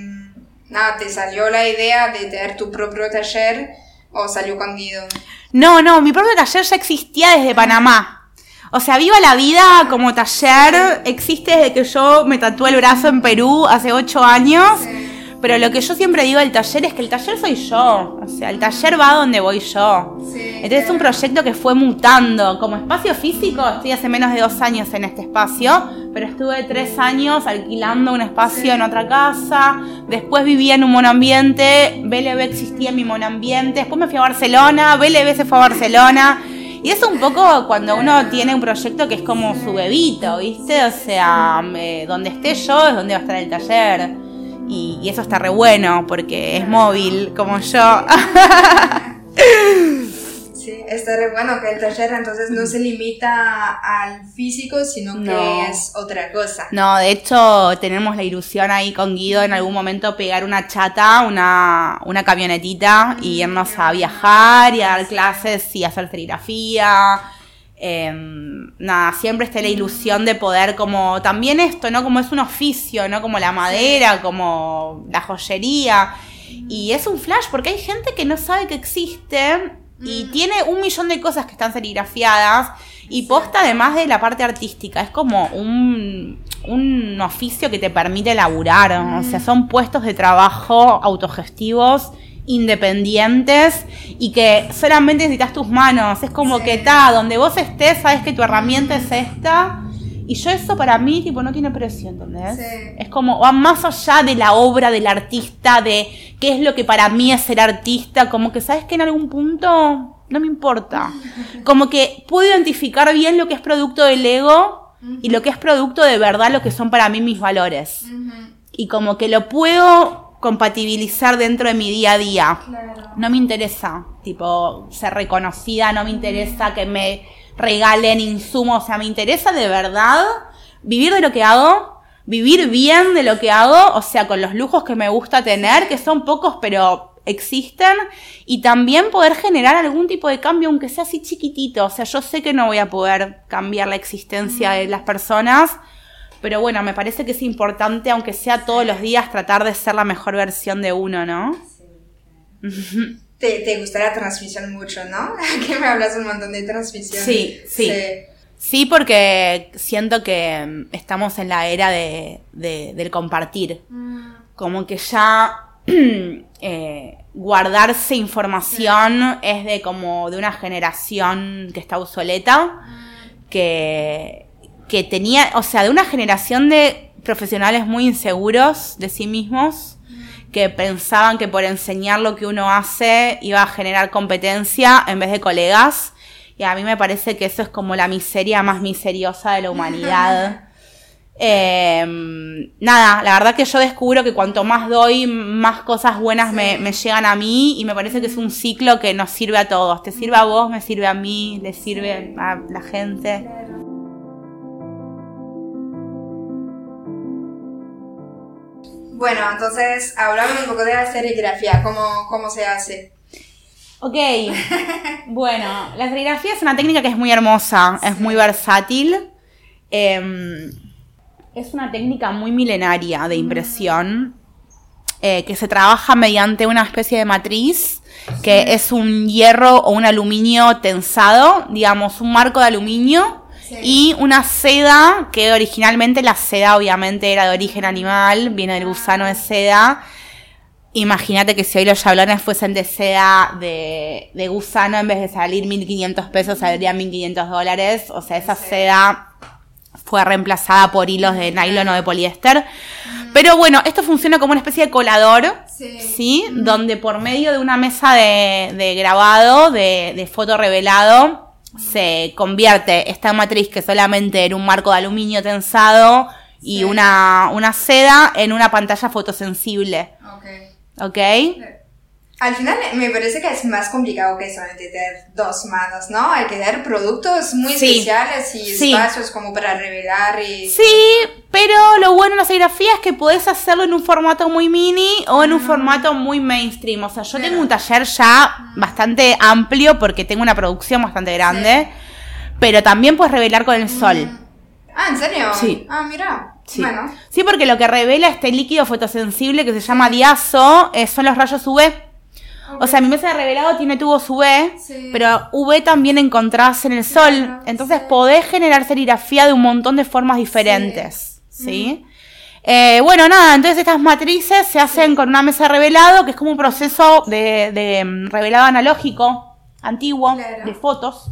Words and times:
nada, 0.70 0.98
te 0.98 1.10
salió 1.10 1.50
la 1.50 1.68
idea 1.68 2.10
de 2.10 2.26
tener 2.26 2.58
tu 2.58 2.72
propio 2.72 3.10
taller 3.10 3.72
o 4.12 4.28
salió 4.28 4.58
con 4.58 4.76
Guido. 4.76 5.04
No, 5.52 5.82
no, 5.82 6.02
mi 6.02 6.12
propio 6.12 6.36
taller 6.36 6.64
ya 6.64 6.76
existía 6.76 7.38
desde 7.38 7.56
Panamá. 7.56 8.32
O 8.72 8.80
sea, 8.80 8.98
Viva 8.98 9.20
la 9.20 9.36
Vida 9.36 9.88
como 9.90 10.16
taller 10.16 11.04
existe 11.06 11.56
desde 11.56 11.74
que 11.74 11.84
yo 11.84 12.26
me 12.26 12.40
tatué 12.40 12.72
el 12.72 12.78
brazo 12.78 13.08
en 13.08 13.22
Perú 13.22 13.68
hace 13.68 13.94
ocho 13.94 14.24
años. 14.24 14.80
Pero 15.44 15.58
lo 15.58 15.72
que 15.72 15.82
yo 15.82 15.94
siempre 15.94 16.24
digo 16.24 16.40
del 16.40 16.54
taller 16.54 16.86
es 16.86 16.94
que 16.94 17.02
el 17.02 17.10
taller 17.10 17.38
soy 17.38 17.56
yo. 17.56 18.18
O 18.24 18.28
sea, 18.30 18.50
el 18.50 18.60
taller 18.60 18.98
va 18.98 19.16
donde 19.16 19.42
voy 19.42 19.60
yo. 19.60 20.16
Sí, 20.32 20.40
Entonces 20.40 20.86
es 20.86 20.90
un 20.90 20.98
proyecto 20.98 21.44
que 21.44 21.54
fue 21.54 21.76
mutando. 21.76 22.58
Como 22.60 22.78
espacio 22.78 23.14
físico, 23.14 23.62
estoy 23.68 23.92
hace 23.92 24.08
menos 24.08 24.34
de 24.34 24.40
dos 24.40 24.62
años 24.62 24.94
en 24.94 25.04
este 25.04 25.24
espacio, 25.24 25.90
pero 26.14 26.28
estuve 26.28 26.64
tres 26.64 26.98
años 26.98 27.46
alquilando 27.46 28.14
un 28.14 28.22
espacio 28.22 28.74
en 28.74 28.84
otra 28.84 29.06
casa. 29.06 29.82
Después 30.08 30.46
vivía 30.46 30.76
en 30.76 30.86
un 30.86 30.92
monoambiente. 30.92 32.02
BLB 32.06 32.40
existía 32.40 32.92
en 32.92 32.96
mi 32.96 33.04
monoambiente. 33.04 33.82
Después 33.82 34.00
me 34.00 34.08
fui 34.08 34.16
a 34.16 34.22
Barcelona. 34.22 34.96
BLB 34.96 35.36
se 35.36 35.44
fue 35.44 35.58
a 35.58 35.62
Barcelona. 35.68 36.42
Y 36.82 36.90
es 36.90 37.04
un 37.04 37.20
poco 37.20 37.68
cuando 37.68 37.98
uno 37.98 38.28
tiene 38.30 38.56
un 38.56 38.62
proyecto 38.62 39.10
que 39.10 39.16
es 39.16 39.22
como 39.24 39.56
su 39.62 39.74
bebito, 39.74 40.38
¿viste? 40.38 40.86
O 40.86 40.92
sea, 40.92 41.62
eh, 41.76 42.06
donde 42.08 42.30
esté 42.30 42.56
yo 42.56 42.88
es 42.88 42.96
donde 42.96 43.14
va 43.14 43.20
a 43.20 43.22
estar 43.24 43.36
el 43.36 43.50
taller. 43.50 44.23
Y, 44.68 45.00
y 45.04 45.10
eso 45.10 45.22
está 45.22 45.40
re 45.40 45.50
bueno 45.50 46.06
porque 46.08 46.58
es 46.58 46.68
móvil, 46.68 47.34
como 47.36 47.60
yo. 47.60 48.06
Sí, 50.56 50.82
está 50.88 51.18
re 51.18 51.30
bueno 51.32 51.60
que 51.60 51.72
el 51.72 51.80
taller 51.82 52.14
entonces 52.14 52.50
no 52.50 52.66
se 52.66 52.80
limita 52.80 53.74
al 53.84 54.26
físico, 54.34 54.86
sino 54.86 55.16
que 55.16 55.20
No. 55.32 55.64
es 55.64 55.92
otra 55.94 56.32
cosa. 56.32 56.68
No, 56.72 56.96
de 57.00 57.12
hecho 57.12 57.78
tenemos 57.82 58.16
la 58.16 58.24
ilusión 58.24 58.72
ahí 58.72 58.94
con 58.94 59.14
Guido 59.14 59.44
en 59.44 59.52
algún 59.52 59.74
momento 59.74 60.16
pegar 60.16 60.46
una 60.46 60.66
chata, 60.68 61.26
una, 61.28 62.00
una 62.06 62.24
camionetita 62.24 63.18
y 63.22 63.42
irnos 63.42 63.78
a 63.78 63.92
viajar 63.92 64.74
y 64.74 64.82
a 64.84 64.90
dar 64.90 65.08
clases 65.08 65.76
y 65.76 65.84
hacer 65.84 66.10
serigrafía. 66.10 67.20
Em, 67.76 68.72
nada, 68.78 69.14
siempre 69.14 69.46
está 69.46 69.62
la 69.62 69.68
ilusión 69.68 70.26
de 70.26 70.36
poder 70.36 70.76
como 70.76 71.22
también 71.22 71.60
esto, 71.60 71.90
¿no? 71.92 72.04
Como 72.04 72.20
es 72.20 72.32
un 72.32 72.40
oficio, 72.40 73.10
¿no? 73.10 73.22
Como 73.22 73.40
la 73.40 73.52
madera, 73.52 74.22
como 74.22 75.06
la 75.12 75.22
joyería. 75.22 76.14
Y 76.70 76.92
es 76.92 77.08
un 77.08 77.20
flash 77.20 77.46
porque 77.52 77.72
hay 77.72 77.80
gente 77.80 78.14
que 78.16 78.26
no 78.26 78.38
sabe 78.38 78.68
que 78.68 78.76
existe 78.76 79.72
y 80.02 80.26
tiene 80.26 80.64
un 80.68 80.82
millón 80.82 81.08
de 81.08 81.20
cosas 81.22 81.46
que 81.46 81.54
están 81.54 81.74
serigrafiadas 81.74 82.72
y 83.10 83.24
posta 83.24 83.62
además 83.62 83.96
de 83.96 84.06
la 84.06 84.20
parte 84.20 84.44
artística. 84.44 85.02
Es 85.02 85.10
como 85.10 85.48
un, 85.48 86.44
un 86.68 87.22
oficio 87.22 87.70
que 87.70 87.80
te 87.80 87.90
permite 87.90 88.36
laburar. 88.36 88.92
O 89.20 89.24
sea, 89.24 89.40
son 89.40 89.68
puestos 89.68 90.04
de 90.04 90.14
trabajo 90.14 91.02
autogestivos 91.04 92.12
independientes 92.46 93.86
y 94.20 94.32
que 94.32 94.70
solamente 94.74 95.24
necesitas 95.24 95.54
tus 95.54 95.68
manos. 95.68 96.24
Es 96.24 96.32
como 96.32 96.60
que 96.60 96.76
está, 96.76 97.12
donde 97.12 97.38
vos 97.38 97.56
estés, 97.58 98.02
sabes 98.02 98.22
que 98.24 98.34
tu 98.34 98.44
herramienta 98.44 98.96
es 98.96 99.12
esta. 99.12 99.80
Y 100.26 100.36
yo 100.36 100.52
eso 100.52 100.78
para 100.78 100.98
mí, 100.98 101.22
tipo, 101.22 101.44
no 101.44 101.52
tiene 101.52 101.70
precio, 101.72 102.10
¿entendés? 102.10 102.58
Sí. 102.58 102.96
Es 102.98 103.10
como, 103.10 103.40
va 103.40 103.52
más 103.52 103.84
allá 103.84 104.24
de 104.24 104.36
la 104.36 104.54
obra 104.54 104.90
del 104.90 105.06
artista, 105.06 105.82
de 105.82 106.08
qué 106.40 106.54
es 106.54 106.62
lo 106.62 106.76
que 106.76 106.86
para 106.86 107.10
mí 107.10 107.32
es 107.34 107.42
ser 107.42 107.60
artista, 107.60 108.30
como 108.30 108.52
que 108.52 108.62
sabes 108.62 108.86
que 108.86 108.96
en 108.96 109.02
algún 109.02 109.28
punto 109.30 110.14
no 110.30 110.40
me 110.40 110.48
importa. 110.48 111.12
Como 111.64 111.90
que 111.90 112.26
puedo 112.28 112.50
identificar 112.50 113.14
bien 113.14 113.38
lo 113.38 113.48
que 113.48 113.54
es 113.54 113.62
producto 113.62 114.04
del 114.04 114.26
ego 114.26 114.96
y 115.22 115.30
lo 115.30 115.42
que 115.42 115.50
es 115.50 115.58
producto 115.58 116.02
de 116.02 116.18
verdad, 116.18 116.52
lo 116.52 116.62
que 116.62 116.72
son 116.72 116.90
para 116.90 117.10
mí 117.10 117.22
mis 117.22 117.40
valores. 117.40 118.06
Y 118.72 118.88
como 118.88 119.18
que 119.18 119.28
lo 119.28 119.50
puedo 119.50 120.33
compatibilizar 120.44 121.38
dentro 121.38 121.70
de 121.70 121.74
mi 121.74 121.90
día 121.90 122.12
a 122.12 122.18
día. 122.18 122.60
Claro. 122.66 122.94
No 123.16 123.30
me 123.30 123.38
interesa, 123.38 124.06
tipo, 124.24 124.90
ser 124.92 125.14
reconocida, 125.14 125.94
no 125.94 126.04
me 126.04 126.10
interesa 126.10 126.74
que 126.74 126.86
me 126.86 127.26
regalen 127.56 128.20
insumos, 128.20 128.84
o 128.84 128.86
sea, 128.86 128.98
me 128.98 129.06
interesa 129.06 129.54
de 129.54 129.70
verdad 129.70 130.22
vivir 130.82 131.14
de 131.14 131.22
lo 131.22 131.32
que 131.32 131.46
hago, 131.46 132.02
vivir 132.26 132.68
bien 132.68 133.14
de 133.14 133.24
lo 133.24 133.40
que 133.40 133.52
hago, 133.52 133.96
o 133.96 134.02
sea, 134.02 134.28
con 134.28 134.42
los 134.42 134.54
lujos 134.54 134.84
que 134.84 134.98
me 134.98 135.08
gusta 135.08 135.46
tener, 135.46 135.88
que 135.88 135.98
son 135.98 136.26
pocos, 136.26 136.58
pero 136.62 137.16
existen, 137.24 137.96
y 138.46 138.60
también 138.60 139.12
poder 139.12 139.36
generar 139.36 139.78
algún 139.78 140.08
tipo 140.08 140.28
de 140.28 140.42
cambio, 140.42 140.68
aunque 140.68 140.90
sea 140.90 141.04
así 141.04 141.22
chiquitito, 141.22 141.86
o 141.86 141.90
sea, 141.90 142.04
yo 142.04 142.22
sé 142.22 142.42
que 142.44 142.52
no 142.52 142.66
voy 142.66 142.80
a 142.80 142.90
poder 142.90 143.44
cambiar 143.48 143.88
la 143.88 143.96
existencia 143.96 144.72
de 144.72 144.88
las 144.88 145.04
personas, 145.04 145.80
pero 146.44 146.62
bueno, 146.62 146.84
me 146.84 146.94
parece 146.94 147.26
que 147.26 147.32
es 147.32 147.42
importante, 147.42 148.12
aunque 148.12 148.34
sea 148.34 148.66
todos 148.66 148.86
los 148.86 149.02
días, 149.02 149.32
tratar 149.32 149.64
de 149.64 149.74
ser 149.74 149.96
la 149.96 150.04
mejor 150.04 150.36
versión 150.36 150.84
de 150.84 150.94
uno, 150.94 151.26
¿no? 151.26 151.58
Te, 153.40 153.60
te 153.62 153.80
gusta 153.80 154.00
la 154.00 154.14
transmisión 154.14 154.72
mucho, 154.72 155.04
¿no? 155.06 155.34
que 155.68 155.80
me 155.80 155.88
hablas 155.88 156.16
un 156.18 156.26
montón 156.28 156.52
de 156.52 156.64
transmisión. 156.64 157.24
Sí, 157.24 157.60
sí. 157.68 157.92
Sí, 158.58 158.86
porque 158.86 159.72
siento 159.76 160.24
que 160.24 160.66
mm, 160.66 160.96
estamos 160.96 161.38
en 161.40 161.50
la 161.50 161.68
era 161.68 161.90
de, 161.90 162.40
de- 162.54 162.94
del 162.96 163.10
compartir. 163.10 163.82
Como 164.56 164.86
que 164.88 164.96
ya 164.98 165.58
eh, 165.88 167.18
guardarse 167.34 168.16
información 168.16 169.40
es 169.42 169.66
de 169.66 169.82
como 169.82 170.30
de 170.30 170.38
una 170.38 170.54
generación 170.54 171.72
que 171.74 171.80
está 171.82 171.98
obsoleta, 171.98 172.80
que, 173.50 174.43
que 174.94 175.04
tenía, 175.04 175.50
o 175.56 175.64
sea, 175.64 175.82
de 175.82 175.90
una 175.90 176.06
generación 176.06 176.70
de 176.70 177.10
profesionales 177.24 177.88
muy 177.88 178.06
inseguros 178.06 179.00
de 179.00 179.10
sí 179.10 179.26
mismos, 179.26 179.98
que 180.52 180.70
pensaban 180.70 181.40
que 181.40 181.48
por 181.48 181.64
enseñar 181.64 182.20
lo 182.20 182.36
que 182.36 182.46
uno 182.46 182.70
hace 182.70 183.40
iba 183.42 183.64
a 183.64 183.66
generar 183.66 184.12
competencia 184.12 185.04
en 185.08 185.18
vez 185.18 185.32
de 185.32 185.40
colegas. 185.40 186.14
Y 186.60 186.64
a 186.64 186.76
mí 186.76 186.84
me 186.84 186.96
parece 186.96 187.36
que 187.36 187.46
eso 187.46 187.64
es 187.64 187.70
como 187.70 187.96
la 187.96 188.08
miseria 188.08 188.62
más 188.62 188.82
miseriosa 188.82 189.54
de 189.54 189.64
la 189.64 189.72
humanidad. 189.72 190.66
Eh, 191.36 192.06
nada, 192.80 193.24
la 193.24 193.34
verdad 193.34 193.56
que 193.56 193.66
yo 193.66 193.80
descubro 193.80 194.24
que 194.24 194.36
cuanto 194.36 194.64
más 194.64 194.88
doy, 194.88 195.26
más 195.26 195.80
cosas 195.80 196.20
buenas 196.20 196.54
me, 196.54 196.78
me 196.78 196.92
llegan 196.92 197.26
a 197.26 197.36
mí 197.36 197.82
y 197.82 197.86
me 197.86 197.96
parece 197.96 198.22
que 198.22 198.28
es 198.28 198.38
un 198.38 198.52
ciclo 198.52 199.00
que 199.00 199.16
nos 199.16 199.32
sirve 199.32 199.58
a 199.58 199.68
todos. 199.68 200.04
Te 200.04 200.12
sirve 200.12 200.36
a 200.36 200.44
vos, 200.44 200.70
me 200.70 200.80
sirve 200.80 201.08
a 201.08 201.16
mí, 201.16 201.60
le 201.64 201.74
sirve 201.74 202.36
a 202.38 202.62
la 202.70 202.82
gente. 202.84 203.50
Bueno, 209.24 209.40
entonces, 209.54 210.14
hablamos 210.18 210.60
un 210.64 210.66
poco 210.66 210.84
de 210.84 210.94
la 210.94 211.10
serigrafía, 211.10 211.82
cómo, 211.82 212.28
cómo 212.28 212.50
se 212.50 212.66
hace. 212.66 213.14
Ok, 214.02 214.18
bueno, 215.28 215.96
la 215.96 216.10
serigrafía 216.10 216.54
es 216.54 216.62
una 216.62 216.76
técnica 216.76 217.02
que 217.02 217.08
es 217.08 217.16
muy 217.16 217.32
hermosa, 217.32 218.02
es 218.04 218.20
muy 218.20 218.36
versátil. 218.36 219.30
Em, 219.90 220.70
es 221.56 221.74
una 221.74 221.90
técnica 221.90 222.32
muy 222.32 222.52
milenaria 222.52 223.30
de 223.30 223.38
impresión 223.38 224.36
eh, 225.22 225.46
que 225.46 225.56
se 225.56 225.70
trabaja 225.70 226.16
mediante 226.16 226.68
una 226.68 226.84
especie 226.84 227.18
de 227.18 227.24
matriz 227.24 228.02
que 228.42 228.74
es 228.74 228.92
un 228.92 229.30
hierro 229.30 229.78
o 229.78 229.92
un 229.92 230.04
aluminio 230.04 230.80
tensado, 230.82 231.66
digamos, 231.70 232.20
un 232.20 232.34
marco 232.34 232.60
de 232.60 232.66
aluminio 232.66 233.43
y 233.82 234.16
una 234.20 234.44
seda, 234.44 235.30
que 235.32 235.54
originalmente 235.54 236.22
la 236.22 236.36
seda 236.36 236.78
obviamente 236.78 237.32
era 237.32 237.46
de 237.46 237.56
origen 237.56 237.86
animal, 237.86 238.50
viene 238.50 238.74
del 238.74 238.86
gusano 238.86 239.26
de 239.26 239.36
seda. 239.36 240.04
Imagínate 240.94 241.56
que 241.56 241.64
si 241.64 241.80
hoy 241.80 241.86
los 241.86 242.02
chablones 242.02 242.42
fuesen 242.42 242.74
de 242.74 242.84
seda 242.84 243.58
de, 243.60 244.30
de 244.34 244.48
gusano, 244.48 244.98
en 244.98 245.08
vez 245.08 245.20
de 245.20 245.28
salir 245.28 245.66
1.500 245.66 246.30
pesos, 246.30 246.60
saldrían 246.60 247.00
1.500 247.00 247.50
dólares. 247.50 248.06
O 248.10 248.22
sea, 248.22 248.38
esa 248.38 248.56
seda 248.56 249.30
fue 250.06 250.24
reemplazada 250.24 250.92
por 250.92 251.10
hilos 251.10 251.36
de 251.36 251.52
nylon 251.52 251.88
o 251.88 251.94
de 251.94 252.04
poliéster. 252.04 252.66
Pero 253.34 253.58
bueno, 253.58 253.82
esto 253.86 254.04
funciona 254.04 254.38
como 254.38 254.52
una 254.52 254.60
especie 254.60 254.86
de 254.86 254.92
colador, 254.92 255.56
¿sí? 255.68 256.46
Donde 256.52 256.98
por 256.98 257.20
medio 257.20 257.52
de 257.52 257.58
una 257.58 257.78
mesa 257.78 258.14
de, 258.14 258.96
grabado, 258.98 259.72
de, 259.72 260.14
de 260.16 260.28
foto 260.28 260.58
revelado, 260.58 261.53
se 261.78 262.34
convierte 262.36 263.10
esta 263.10 263.34
matriz 263.34 263.70
que 263.70 263.82
solamente 263.82 264.46
era 264.46 264.56
un 264.56 264.66
marco 264.66 264.92
de 264.92 264.98
aluminio 264.98 265.42
tensado 265.42 266.28
y 266.62 266.84
una, 266.84 267.50
una 267.54 267.74
seda 267.74 268.32
en 268.36 268.54
una 268.54 268.72
pantalla 268.72 269.10
fotosensible. 269.10 270.14
Ok. 270.36 270.46
¿Ok? 271.02 271.18
Al 272.44 272.56
final 272.56 272.78
me 272.96 273.10
parece 273.10 273.40
que 273.40 273.48
es 273.48 273.64
más 273.64 273.88
complicado 273.88 274.38
que 274.38 274.54
solamente 274.54 274.90
tener 274.90 275.28
dos 275.34 275.64
manos, 275.64 276.10
¿no? 276.10 276.30
Hay 276.30 276.44
que 276.48 276.58
tener 276.58 276.84
productos 276.84 277.54
muy 277.54 277.72
especiales 277.72 278.54
y 278.54 278.70
espacios 278.70 279.32
como 279.32 279.54
para 279.54 279.76
revelar 279.76 280.42
y... 280.42 280.70
Sí, 280.70 280.84
pero 281.52 281.74
lo 282.02 282.16
bueno 282.16 282.32
de 282.32 282.42
la 282.42 282.46
serigrafía 282.46 282.96
es 282.96 283.00
que 283.00 283.14
puedes 283.14 283.48
hacerlo 283.48 283.86
en 283.86 283.94
un 283.94 284.04
formato 284.04 284.50
muy 284.50 284.68
mini 284.68 285.24
o 285.30 285.46
en 285.46 285.54
un 285.54 285.62
formato 285.62 286.14
muy 286.14 286.42
mainstream. 286.42 287.02
O 287.06 287.10
sea, 287.10 287.24
yo 287.24 287.40
tengo 287.40 287.62
un 287.62 287.70
taller 287.70 288.04
ya 288.04 288.74
bastante 288.76 289.38
amplio 289.40 289.98
porque 289.98 290.26
tengo 290.26 290.42
una 290.42 290.54
producción 290.54 291.02
bastante 291.02 291.34
grande, 291.36 291.88
pero 292.60 292.84
también 292.84 293.16
puedes 293.16 293.32
revelar 293.32 293.64
con 293.64 293.76
el 293.76 293.88
sol. 293.88 294.38
Ah, 294.94 295.08
¿en 295.12 295.18
serio? 295.18 295.46
Sí. 295.54 295.88
Ah, 295.90 296.02
mira. 296.02 296.56
Sí. 296.68 296.82
Bueno. 296.82 297.10
sí, 297.30 297.46
porque 297.46 297.66
lo 297.66 297.78
que 297.78 297.88
revela 297.88 298.28
este 298.28 298.52
líquido 298.52 298.86
fotosensible 298.86 299.64
que 299.64 299.72
se 299.72 299.80
llama 299.80 300.10
diazo 300.10 300.92
eh, 300.94 301.08
son 301.08 301.24
los 301.24 301.38
rayos 301.38 301.66
UV. 301.66 302.12
O 302.80 302.88
sea, 302.88 303.02
mi 303.02 303.08
mesa 303.08 303.30
de 303.30 303.34
revelado 303.34 303.78
tiene 303.78 303.98
tubos 303.98 304.30
UV, 304.30 304.44
pero 305.12 305.50
UV 305.52 305.84
también 305.84 306.18
encontrás 306.18 306.86
en 306.86 306.94
el 306.94 307.04
sol. 307.04 307.60
Entonces 307.66 308.02
podés 308.02 308.46
generar 308.46 308.86
serigrafía 308.86 309.48
de 309.48 309.54
un 309.54 309.62
montón 309.62 309.96
de 309.96 310.06
formas 310.06 310.38
diferentes. 310.38 311.42
¿Sí? 311.50 312.06
Eh, 312.64 313.02
bueno, 313.02 313.28
nada, 313.28 313.56
entonces 313.56 313.78
estas 313.80 314.00
matrices 314.00 314.66
se 314.66 314.80
hacen 314.80 315.16
con 315.16 315.28
una 315.30 315.42
mesa 315.42 315.64
de 315.64 315.70
revelado, 315.70 316.24
que 316.24 316.32
es 316.32 316.38
como 316.38 316.52
un 316.52 316.58
proceso 316.58 317.24
de, 317.28 318.04
mm, 318.06 318.28
revelado 318.30 318.66
analógico, 318.66 319.58
antiguo, 319.82 320.36
de 320.36 320.74
fotos. 320.74 321.30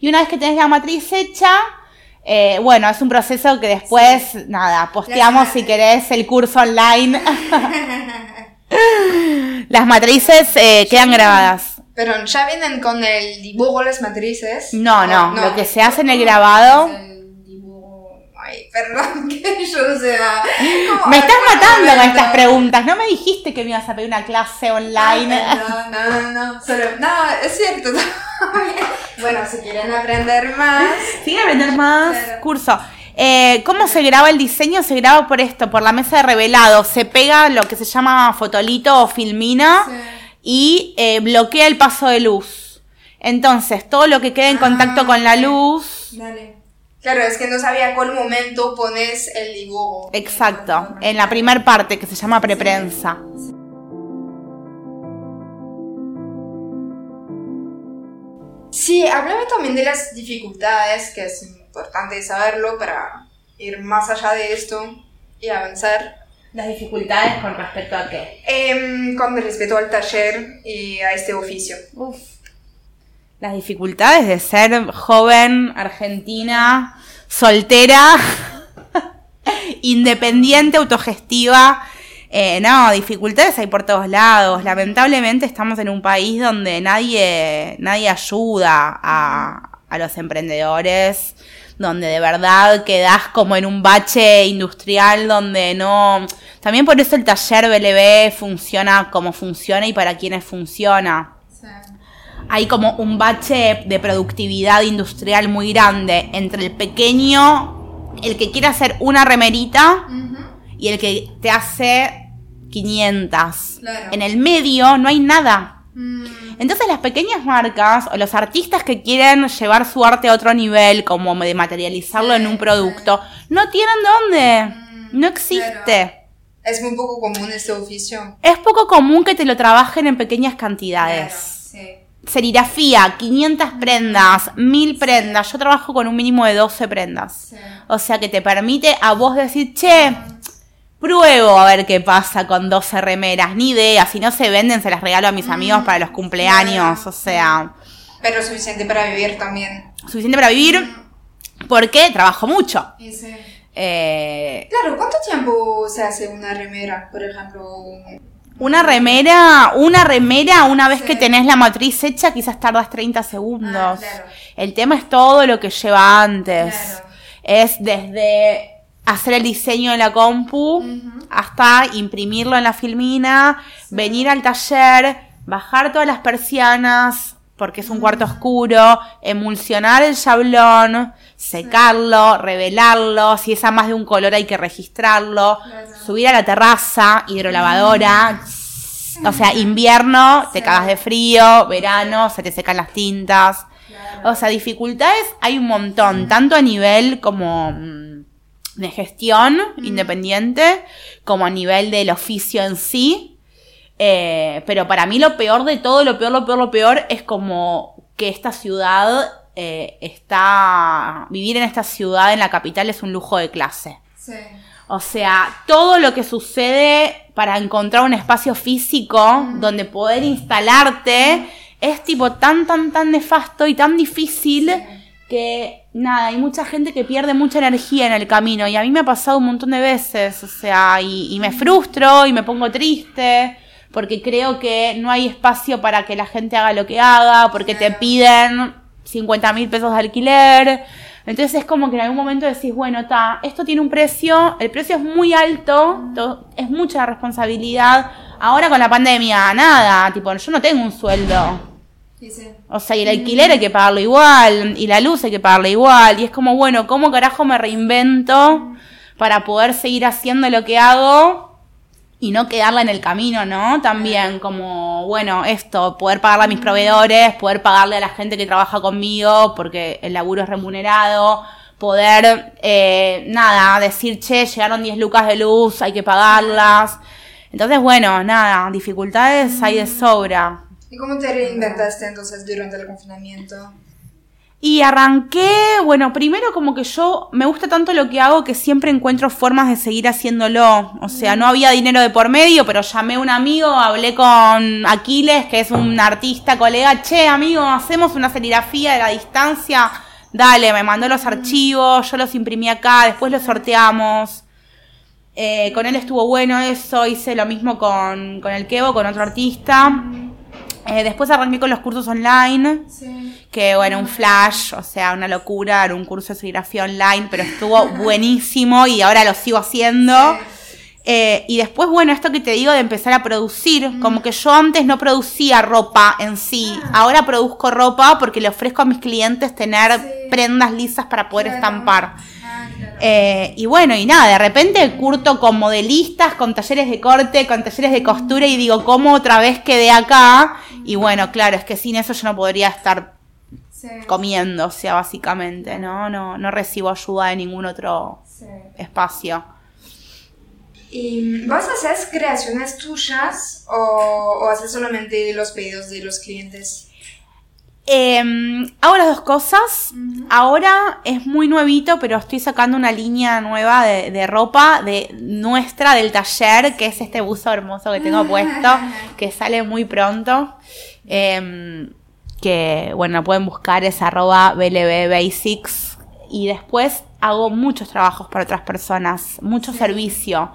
Y 0.00 0.08
una 0.08 0.20
vez 0.20 0.28
que 0.28 0.36
tenés 0.36 0.56
la 0.56 0.66
matriz 0.66 1.12
hecha, 1.12 1.52
eh, 2.24 2.58
bueno, 2.60 2.88
es 2.88 3.00
un 3.00 3.08
proceso 3.08 3.60
que 3.60 3.68
después, 3.68 4.48
nada, 4.48 4.90
posteamos 4.92 5.48
si 5.48 5.62
querés 5.64 6.10
el 6.10 6.26
curso 6.26 6.60
online. 6.60 7.22
Las 9.68 9.86
matrices 9.86 10.48
eh, 10.56 10.86
quedan 10.90 11.10
grabadas. 11.10 11.80
Pero 11.94 12.24
ya 12.24 12.46
vienen 12.46 12.80
con 12.80 13.02
el 13.04 13.42
dibujo 13.42 13.82
las 13.82 14.00
matrices. 14.00 14.72
No, 14.72 15.06
no, 15.06 15.34
lo 15.34 15.54
que 15.54 15.64
se 15.64 15.82
hace 15.82 16.00
en 16.00 16.10
el 16.10 16.20
grabado. 16.20 16.88
El 16.88 17.44
dibujo... 17.44 18.08
Ay, 18.36 18.68
perdón, 18.72 19.28
que 19.28 19.66
yo 19.66 19.88
no 19.88 19.98
sé. 19.98 20.18
Me 21.08 21.18
estás 21.18 21.36
matando 21.46 21.92
con 21.94 22.08
estas 22.08 22.32
preguntas. 22.32 22.84
No 22.86 22.96
me 22.96 23.06
dijiste 23.06 23.52
que 23.52 23.64
me 23.64 23.70
ibas 23.70 23.88
a 23.88 23.94
pedir 23.94 24.08
una 24.08 24.24
clase 24.24 24.70
online. 24.70 25.42
no, 25.44 25.90
no, 25.90 26.22
no, 26.22 26.32
no, 26.32 26.64
solo, 26.64 26.84
no, 26.98 27.08
es 27.44 27.56
cierto. 27.56 27.90
bueno, 29.18 29.40
si 29.50 29.58
quieren 29.58 29.92
aprender 29.92 30.56
más. 30.56 30.84
Si 31.24 31.32
quieren 31.32 31.48
aprender 31.48 31.72
más, 31.76 32.16
curso. 32.40 32.78
Eh, 33.22 33.62
¿Cómo 33.66 33.86
se 33.86 34.00
graba 34.00 34.30
el 34.30 34.38
diseño? 34.38 34.82
Se 34.82 34.94
graba 34.94 35.28
por 35.28 35.42
esto, 35.42 35.70
por 35.70 35.82
la 35.82 35.92
mesa 35.92 36.16
de 36.16 36.22
revelado. 36.22 36.84
Se 36.84 37.04
pega 37.04 37.50
lo 37.50 37.60
que 37.64 37.76
se 37.76 37.84
llama 37.84 38.32
fotolito 38.32 39.02
o 39.02 39.08
filmina 39.08 39.84
y 40.42 40.94
eh, 40.96 41.20
bloquea 41.20 41.66
el 41.66 41.76
paso 41.76 42.08
de 42.08 42.20
luz. 42.20 42.80
Entonces, 43.18 43.90
todo 43.90 44.06
lo 44.06 44.22
que 44.22 44.32
quede 44.32 44.48
en 44.48 44.56
contacto 44.56 45.04
con 45.04 45.22
la 45.22 45.32
ah, 45.32 45.36
luz. 45.36 46.12
Dale. 46.12 46.56
Claro, 47.02 47.20
es 47.20 47.36
que 47.36 47.46
no 47.46 47.58
sabía 47.58 47.94
cuál 47.94 48.14
momento 48.14 48.74
pones 48.74 49.30
el 49.36 49.52
dibujo. 49.52 50.08
Exacto, 50.14 50.96
en 51.02 51.18
la 51.18 51.28
primera 51.28 51.62
parte 51.62 51.98
que 51.98 52.06
se 52.06 52.14
llama 52.14 52.40
preprensa. 52.40 53.18
Sí, 58.70 59.06
háblame 59.06 59.44
también 59.44 59.74
de 59.74 59.84
las 59.84 60.14
dificultades 60.14 61.10
que 61.14 61.26
es 61.26 61.59
importante 61.70 62.20
saberlo 62.20 62.76
para 62.78 63.26
ir 63.56 63.78
más 63.80 64.10
allá 64.10 64.32
de 64.32 64.52
esto 64.52 65.04
y 65.40 65.48
avanzar. 65.48 66.16
¿Las 66.52 66.66
dificultades 66.66 67.40
con 67.40 67.54
respecto 67.54 67.96
a 67.96 68.10
qué? 68.10 68.42
Eh, 68.44 69.14
con 69.16 69.36
respecto 69.36 69.76
al 69.76 69.88
taller 69.88 70.60
y 70.64 70.98
a 70.98 71.12
este 71.12 71.32
oficio. 71.32 71.76
Uf. 71.94 72.16
Las 73.38 73.54
dificultades 73.54 74.26
de 74.26 74.40
ser 74.40 74.90
joven, 74.90 75.72
argentina, 75.76 77.00
soltera, 77.28 78.16
independiente, 79.82 80.76
autogestiva. 80.76 81.86
Eh, 82.30 82.60
no, 82.60 82.90
dificultades 82.90 83.56
hay 83.60 83.68
por 83.68 83.86
todos 83.86 84.08
lados. 84.08 84.64
Lamentablemente 84.64 85.46
estamos 85.46 85.78
en 85.78 85.88
un 85.88 86.02
país 86.02 86.42
donde 86.42 86.80
nadie, 86.80 87.76
nadie 87.78 88.08
ayuda 88.08 88.98
a, 89.00 89.78
a 89.88 89.98
los 89.98 90.18
emprendedores 90.18 91.36
donde 91.80 92.08
de 92.08 92.20
verdad 92.20 92.84
quedás 92.84 93.28
como 93.28 93.56
en 93.56 93.64
un 93.64 93.82
bache 93.82 94.46
industrial 94.46 95.26
donde 95.26 95.74
no... 95.74 96.26
También 96.60 96.84
por 96.84 97.00
eso 97.00 97.16
el 97.16 97.24
taller 97.24 97.70
BLB 97.70 98.36
funciona 98.38 99.08
como 99.10 99.32
funciona 99.32 99.86
y 99.86 99.94
para 99.94 100.18
quienes 100.18 100.44
funciona. 100.44 101.36
Hay 102.50 102.66
como 102.66 102.96
un 102.96 103.16
bache 103.16 103.84
de 103.86 103.98
productividad 103.98 104.82
industrial 104.82 105.48
muy 105.48 105.72
grande 105.72 106.28
entre 106.34 106.66
el 106.66 106.72
pequeño, 106.72 108.12
el 108.22 108.36
que 108.36 108.50
quiere 108.50 108.66
hacer 108.66 108.96
una 109.00 109.24
remerita 109.24 110.06
y 110.76 110.88
el 110.88 110.98
que 110.98 111.30
te 111.40 111.50
hace 111.50 112.28
500. 112.70 113.80
En 114.12 114.20
el 114.20 114.36
medio 114.36 114.98
no 114.98 115.08
hay 115.08 115.20
nada. 115.20 115.79
Mm. 115.94 116.26
Entonces 116.58 116.86
las 116.86 116.98
pequeñas 116.98 117.44
marcas 117.44 118.08
o 118.12 118.16
los 118.16 118.34
artistas 118.34 118.84
que 118.84 119.02
quieren 119.02 119.48
llevar 119.48 119.90
su 119.90 120.04
arte 120.04 120.28
a 120.28 120.34
otro 120.34 120.54
nivel, 120.54 121.04
como 121.04 121.34
de 121.34 121.54
materializarlo 121.54 122.34
en 122.34 122.46
un 122.46 122.58
producto, 122.58 123.20
no 123.48 123.68
tienen 123.70 123.96
dónde. 124.04 124.74
Mm, 125.12 125.20
no 125.20 125.26
existe. 125.26 126.20
Es 126.62 126.82
muy 126.82 126.94
poco 126.94 127.20
común 127.20 127.50
este 127.52 127.72
oficio. 127.72 128.36
Es 128.42 128.58
poco 128.58 128.86
común 128.86 129.24
que 129.24 129.34
te 129.34 129.44
lo 129.44 129.56
trabajen 129.56 130.06
en 130.06 130.16
pequeñas 130.16 130.54
cantidades. 130.54 131.72
Serigrafía, 132.26 133.16
500 133.18 133.70
prendas, 133.80 134.50
1000 134.54 134.98
prendas. 134.98 135.50
Yo 135.50 135.58
trabajo 135.58 135.94
con 135.94 136.06
un 136.06 136.14
mínimo 136.14 136.44
de 136.44 136.54
12 136.54 136.86
prendas. 136.86 137.54
O 137.88 137.98
sea 137.98 138.20
que 138.20 138.28
te 138.28 138.42
permite 138.42 138.94
a 139.00 139.14
vos 139.14 139.34
decir, 139.34 139.74
che, 139.74 140.14
Pruebo 141.00 141.58
a 141.58 141.64
ver 141.64 141.86
qué 141.86 142.00
pasa 142.00 142.46
con 142.46 142.68
12 142.68 143.00
remeras, 143.00 143.56
ni 143.56 143.70
idea. 143.70 144.04
Si 144.04 144.20
no 144.20 144.30
se 144.30 144.50
venden, 144.50 144.82
se 144.82 144.90
las 144.90 145.00
regalo 145.00 145.28
a 145.28 145.32
mis 145.32 145.46
mm, 145.46 145.52
amigos 145.52 145.82
para 145.84 145.98
los 145.98 146.10
cumpleaños, 146.10 147.06
o 147.06 147.12
sea. 147.12 147.72
Pero 148.20 148.42
suficiente 148.42 148.84
para 148.84 149.06
vivir 149.06 149.38
también. 149.38 149.92
Suficiente 149.96 150.36
para 150.36 150.50
vivir, 150.50 150.78
mm. 150.78 151.68
porque 151.68 152.10
trabajo 152.12 152.46
mucho. 152.46 152.92
Sí. 152.98 153.34
Eh, 153.74 154.68
claro, 154.68 154.98
¿cuánto 154.98 155.16
tiempo 155.24 155.88
se 155.88 156.02
hace 156.02 156.28
una 156.28 156.52
remera, 156.52 157.08
por 157.10 157.22
ejemplo? 157.22 157.66
Una 158.58 158.82
remera, 158.82 159.72
una 159.76 160.04
remera, 160.04 160.64
una 160.64 160.86
vez 160.86 161.00
que 161.00 161.16
tenés 161.16 161.46
la 161.46 161.56
matriz 161.56 162.04
hecha, 162.04 162.34
quizás 162.34 162.60
tardas 162.60 162.90
30 162.90 163.22
segundos. 163.22 163.74
Ah, 163.74 163.96
claro. 163.96 164.24
El 164.54 164.74
tema 164.74 164.96
es 164.96 165.08
todo 165.08 165.46
lo 165.46 165.58
que 165.58 165.70
lleva 165.70 166.22
antes. 166.22 166.74
Claro. 166.74 167.06
Es 167.42 167.76
desde 167.82 168.79
hacer 169.10 169.34
el 169.34 169.42
diseño 169.42 169.92
en 169.92 169.98
la 169.98 170.12
compu 170.12 170.84
hasta 171.30 171.86
imprimirlo 171.94 172.56
en 172.56 172.64
la 172.64 172.72
filmina, 172.72 173.62
venir 173.90 174.28
al 174.28 174.42
taller, 174.42 175.16
bajar 175.46 175.92
todas 175.92 176.06
las 176.06 176.18
persianas, 176.18 177.36
porque 177.56 177.82
es 177.82 177.90
un 177.90 178.00
cuarto 178.00 178.24
oscuro, 178.24 178.98
emulsionar 179.20 180.02
el 180.02 180.14
shablón, 180.14 181.12
secarlo, 181.36 182.38
revelarlo, 182.38 183.36
si 183.36 183.52
es 183.52 183.62
a 183.64 183.70
más 183.70 183.88
de 183.88 183.94
un 183.94 184.04
color 184.04 184.34
hay 184.34 184.44
que 184.44 184.56
registrarlo, 184.56 185.58
subir 186.04 186.28
a 186.28 186.32
la 186.32 186.44
terraza, 186.44 187.24
hidrolavadora, 187.28 188.40
o 189.24 189.32
sea, 189.32 189.52
invierno, 189.54 190.48
te 190.52 190.62
cagas 190.62 190.86
de 190.86 190.96
frío, 190.96 191.66
verano, 191.66 192.30
se 192.30 192.42
te 192.42 192.50
secan 192.50 192.76
las 192.76 192.92
tintas. 192.92 193.66
O 194.24 194.34
sea, 194.34 194.48
dificultades 194.48 195.24
hay 195.40 195.58
un 195.58 195.66
montón, 195.66 196.28
tanto 196.28 196.56
a 196.56 196.62
nivel 196.62 197.20
como 197.20 197.72
mm, 197.72 198.09
de 198.80 198.90
gestión 198.90 199.58
independiente, 199.76 200.84
como 201.24 201.46
a 201.46 201.50
nivel 201.50 201.90
del 201.90 202.10
oficio 202.10 202.62
en 202.62 202.76
sí. 202.76 203.38
Eh, 203.98 204.62
pero 204.66 204.88
para 204.88 205.06
mí 205.06 205.18
lo 205.18 205.36
peor 205.36 205.64
de 205.64 205.76
todo, 205.76 206.04
lo 206.04 206.18
peor, 206.18 206.32
lo 206.32 206.46
peor, 206.46 206.58
lo 206.58 206.70
peor 206.70 207.06
es 207.10 207.22
como 207.22 208.08
que 208.16 208.28
esta 208.28 208.52
ciudad 208.52 209.30
eh, 209.56 209.98
está. 210.00 211.26
Vivir 211.30 211.56
en 211.58 211.64
esta 211.64 211.82
ciudad, 211.82 212.32
en 212.32 212.38
la 212.38 212.50
capital, 212.50 212.88
es 212.88 213.02
un 213.02 213.12
lujo 213.12 213.36
de 213.36 213.50
clase. 213.50 213.98
Sí. 214.16 214.34
O 214.88 215.00
sea, 215.00 215.62
todo 215.66 215.98
lo 215.98 216.14
que 216.14 216.24
sucede 216.24 217.30
para 217.34 217.58
encontrar 217.58 218.02
un 218.02 218.14
espacio 218.14 218.54
físico 218.54 219.46
donde 219.54 219.84
poder 219.84 220.24
instalarte 220.24 221.48
es 221.80 222.02
tipo 222.02 222.32
tan, 222.32 222.66
tan, 222.66 222.90
tan 222.90 223.10
nefasto 223.10 223.66
y 223.66 223.74
tan 223.74 223.96
difícil 223.96 224.70
que 225.30 225.86
nada, 225.94 226.26
hay 226.26 226.36
mucha 226.36 226.66
gente 226.66 226.92
que 226.92 227.04
pierde 227.04 227.32
mucha 227.32 227.58
energía 227.60 228.06
en 228.06 228.12
el 228.12 228.26
camino 228.26 228.68
y 228.68 228.76
a 228.76 228.82
mí 228.82 228.90
me 228.90 229.00
ha 229.00 229.04
pasado 229.04 229.38
un 229.38 229.46
montón 229.46 229.70
de 229.70 229.80
veces, 229.80 230.44
o 230.44 230.46
sea, 230.46 231.00
y, 231.00 231.38
me 231.40 231.52
frustro 231.52 232.26
y 232.26 232.34
me 232.34 232.42
pongo 232.42 232.70
triste 232.70 233.56
porque 233.90 234.20
creo 234.20 234.58
que 234.58 234.94
no 234.98 235.10
hay 235.10 235.26
espacio 235.26 235.80
para 235.80 236.04
que 236.04 236.14
la 236.16 236.26
gente 236.26 236.58
haga 236.58 236.74
lo 236.74 236.84
que 236.84 237.00
haga, 237.00 237.50
porque 237.50 237.74
te 237.74 237.90
piden 237.92 238.74
50 239.04 239.52
mil 239.54 239.70
pesos 239.70 239.90
de 239.90 239.98
alquiler 239.98 240.84
entonces 241.26 241.60
es 241.60 241.64
como 241.64 241.90
que 241.90 241.96
en 241.96 242.02
algún 242.02 242.16
momento 242.16 242.46
decís, 242.46 242.74
bueno, 242.74 243.06
ta, 243.06 243.40
esto 243.42 243.64
tiene 243.64 243.80
un 243.80 243.90
precio, 243.90 244.56
el 244.58 244.70
precio 244.70 244.96
es 244.96 245.02
muy 245.02 245.32
alto, 245.32 246.10
es 246.56 246.68
mucha 246.68 247.06
responsabilidad. 247.06 248.10
Ahora 248.40 248.68
con 248.68 248.78
la 248.78 248.88
pandemia, 248.88 249.54
nada, 249.54 250.12
tipo, 250.12 250.34
yo 250.34 250.50
no 250.52 250.60
tengo 250.60 250.82
un 250.82 250.92
sueldo. 250.92 251.69
O 252.68 252.80
sea, 252.80 252.96
y 252.96 253.02
el 253.02 253.08
alquiler 253.08 253.50
hay 253.50 253.58
que 253.58 253.70
pagarlo 253.70 254.00
igual, 254.00 254.74
y 254.76 254.86
la 254.86 255.00
luz 255.00 255.24
hay 255.24 255.30
que 255.30 255.40
pagarlo 255.40 255.68
igual, 255.68 256.20
y 256.20 256.24
es 256.24 256.30
como, 256.30 256.54
bueno, 256.54 256.86
¿cómo 256.86 257.10
carajo 257.10 257.44
me 257.44 257.56
reinvento 257.56 258.74
para 259.16 259.44
poder 259.44 259.74
seguir 259.74 260.04
haciendo 260.04 260.48
lo 260.50 260.64
que 260.64 260.78
hago 260.78 261.58
y 262.20 262.32
no 262.32 262.48
quedarla 262.48 262.82
en 262.82 262.90
el 262.90 263.00
camino, 263.00 263.46
¿no? 263.46 263.80
También 263.80 264.38
como, 264.38 265.06
bueno, 265.06 265.44
esto, 265.46 265.96
poder 265.96 266.20
pagarle 266.20 266.44
a 266.44 266.48
mis 266.48 266.60
proveedores, 266.60 267.34
poder 267.36 267.62
pagarle 267.62 267.96
a 267.96 268.00
la 268.00 268.10
gente 268.10 268.36
que 268.36 268.46
trabaja 268.46 268.80
conmigo, 268.82 269.54
porque 269.54 269.98
el 270.02 270.12
laburo 270.12 270.42
es 270.42 270.48
remunerado, 270.48 271.42
poder, 271.78 272.52
eh, 272.62 273.24
nada, 273.28 273.80
decir, 273.80 274.20
che, 274.20 274.44
llegaron 274.44 274.82
10 274.82 274.98
lucas 274.98 275.26
de 275.26 275.36
luz, 275.36 275.80
hay 275.80 275.92
que 275.92 276.02
pagarlas. 276.02 276.98
Entonces, 277.50 277.80
bueno, 277.80 278.22
nada, 278.22 278.70
dificultades 278.70 279.62
hay 279.62 279.76
de 279.76 279.86
sobra. 279.86 280.69
¿Y 280.90 280.96
cómo 280.96 281.18
te 281.18 281.32
reinventaste 281.32 282.06
entonces 282.06 282.44
durante 282.44 282.76
el 282.76 282.86
confinamiento? 282.86 283.72
Y 284.62 284.82
arranqué, 284.82 285.50
bueno, 285.84 286.12
primero 286.12 286.52
como 286.52 286.74
que 286.74 286.84
yo 286.84 287.30
me 287.32 287.46
gusta 287.46 287.66
tanto 287.68 287.94
lo 287.94 288.10
que 288.10 288.20
hago 288.20 288.44
que 288.44 288.54
siempre 288.54 288.90
encuentro 288.90 289.30
formas 289.30 289.68
de 289.68 289.76
seguir 289.76 290.06
haciéndolo. 290.06 290.92
O 291.00 291.08
sea, 291.08 291.34
no 291.34 291.46
había 291.46 291.70
dinero 291.70 292.00
de 292.00 292.10
por 292.10 292.28
medio, 292.28 292.66
pero 292.66 292.82
llamé 292.82 293.14
a 293.14 293.20
un 293.20 293.30
amigo, 293.30 293.68
hablé 293.68 294.14
con 294.14 294.84
Aquiles, 294.84 295.46
que 295.46 295.60
es 295.60 295.70
un 295.70 295.98
artista, 295.98 296.58
colega, 296.58 297.00
che, 297.00 297.26
amigo, 297.26 297.62
hacemos 297.62 298.16
una 298.16 298.28
serigrafía 298.28 298.92
de 298.94 298.98
la 298.98 299.08
distancia. 299.08 299.90
Dale, 300.32 300.72
me 300.74 300.82
mandó 300.82 301.08
los 301.08 301.24
archivos, 301.24 302.10
yo 302.10 302.16
los 302.18 302.34
imprimí 302.34 302.68
acá, 302.68 303.04
después 303.06 303.32
los 303.32 303.42
sorteamos. 303.42 304.44
Eh, 305.36 305.72
con 305.72 305.86
él 305.86 305.96
estuvo 305.96 306.26
bueno 306.26 306.58
eso, 306.58 307.06
hice 307.06 307.34
lo 307.34 307.46
mismo 307.46 307.78
con, 307.78 308.42
con 308.42 308.52
el 308.52 308.66
Kevo, 308.66 308.92
con 308.92 309.06
otro 309.06 309.22
artista. 309.22 310.04
Eh, 310.86 311.04
después 311.04 311.30
arranqué 311.30 311.60
con 311.60 311.70
los 311.70 311.80
cursos 311.80 312.08
online, 312.08 312.82
que 313.50 313.76
bueno, 313.76 313.98
un 313.98 314.08
flash, 314.08 314.74
o 314.74 314.82
sea, 314.82 315.12
una 315.12 315.28
locura, 315.28 315.84
era 315.84 315.94
un 315.94 316.04
curso 316.04 316.32
de 316.32 316.40
serigrafía 316.40 316.84
online, 316.84 317.28
pero 317.30 317.42
estuvo 317.42 317.86
buenísimo 317.88 318.86
y 318.86 319.02
ahora 319.02 319.24
lo 319.24 319.34
sigo 319.34 319.58
haciendo. 319.58 320.14
Eh, 321.04 321.44
y 321.48 321.56
después, 321.56 321.88
bueno, 321.88 322.12
esto 322.12 322.30
que 322.30 322.40
te 322.40 322.52
digo 322.52 322.72
de 322.72 322.78
empezar 322.78 323.12
a 323.12 323.22
producir, 323.22 323.98
como 324.00 324.22
que 324.22 324.32
yo 324.32 324.52
antes 324.52 324.84
no 324.84 324.98
producía 324.98 325.62
ropa 325.62 326.14
en 326.18 326.36
sí, 326.36 326.78
ah. 326.84 326.90
ahora 327.00 327.24
produzco 327.24 327.70
ropa 327.70 328.18
porque 328.18 328.40
le 328.40 328.48
ofrezco 328.48 328.82
a 328.82 328.84
mis 328.84 328.98
clientes 328.98 329.54
tener 329.54 330.28
prendas 330.30 330.72
lisas 330.72 331.06
para 331.06 331.28
poder 331.28 331.48
estampar. 331.48 332.16
Eh, 333.02 333.54
y 333.56 333.64
bueno, 333.64 333.94
y 333.94 334.04
nada, 334.04 334.28
de 334.28 334.38
repente 334.38 334.90
curto 334.92 335.40
con 335.40 335.58
modelistas, 335.58 336.34
con 336.34 336.54
talleres 336.54 336.90
de 336.90 337.00
corte, 337.00 337.46
con 337.46 337.64
talleres 337.64 337.92
de 337.92 338.02
costura 338.02 338.46
y 338.46 338.58
digo, 338.58 338.84
¿cómo 338.84 339.14
otra 339.14 339.38
vez 339.38 339.58
quedé 339.60 339.90
acá? 339.90 340.56
Y 340.84 340.96
bueno, 340.96 341.30
claro, 341.32 341.56
es 341.56 341.64
que 341.64 341.76
sin 341.76 341.96
eso 341.96 342.12
yo 342.12 342.28
no 342.28 342.36
podría 342.36 342.68
estar 342.68 343.14
comiendo, 344.06 344.66
o 344.66 344.70
sea, 344.70 344.94
básicamente, 344.94 345.78
¿no? 345.78 346.10
No, 346.10 346.36
no 346.38 346.50
recibo 346.50 346.90
ayuda 346.90 347.28
de 347.28 347.36
ningún 347.36 347.66
otro 347.66 348.22
espacio. 348.76 349.44
¿Y 350.90 351.46
vos 351.46 351.64
haces 351.68 352.08
creaciones 352.10 352.76
tuyas 352.78 353.64
o, 353.68 354.40
o 354.42 354.48
haces 354.48 354.72
solamente 354.72 355.32
los 355.34 355.52
pedidos 355.52 355.88
de 355.88 356.02
los 356.02 356.18
clientes? 356.18 356.89
Eh, 357.92 358.22
hago 358.80 358.96
las 358.96 359.08
dos 359.08 359.20
cosas. 359.22 359.92
Ahora 360.28 361.00
es 361.02 361.26
muy 361.26 361.48
nuevito, 361.48 361.98
pero 361.98 362.18
estoy 362.18 362.38
sacando 362.38 362.76
una 362.76 362.92
línea 362.92 363.40
nueva 363.40 363.84
de, 363.84 364.26
ropa 364.28 364.80
de 364.82 365.12
nuestra, 365.20 365.96
del 365.96 366.12
taller, 366.12 366.76
que 366.76 366.86
es 366.86 367.00
este 367.00 367.20
buzo 367.20 367.52
hermoso 367.52 367.90
que 367.90 367.98
tengo 367.98 368.24
puesto, 368.28 368.68
que 369.16 369.32
sale 369.32 369.64
muy 369.64 369.84
pronto. 369.86 370.54
Em, 371.04 371.92
que, 372.40 372.92
bueno, 372.94 373.24
pueden 373.24 373.44
buscar, 373.44 373.82
es 373.82 374.00
arroba 374.02 374.54
BLB 374.54 375.10
Basics. 375.10 375.98
Y 376.30 376.46
después 376.46 377.02
hago 377.20 377.50
muchos 377.50 377.88
trabajos 377.88 378.28
para 378.28 378.44
otras 378.44 378.60
personas, 378.60 379.42
mucho 379.42 379.72
servicio. 379.72 380.52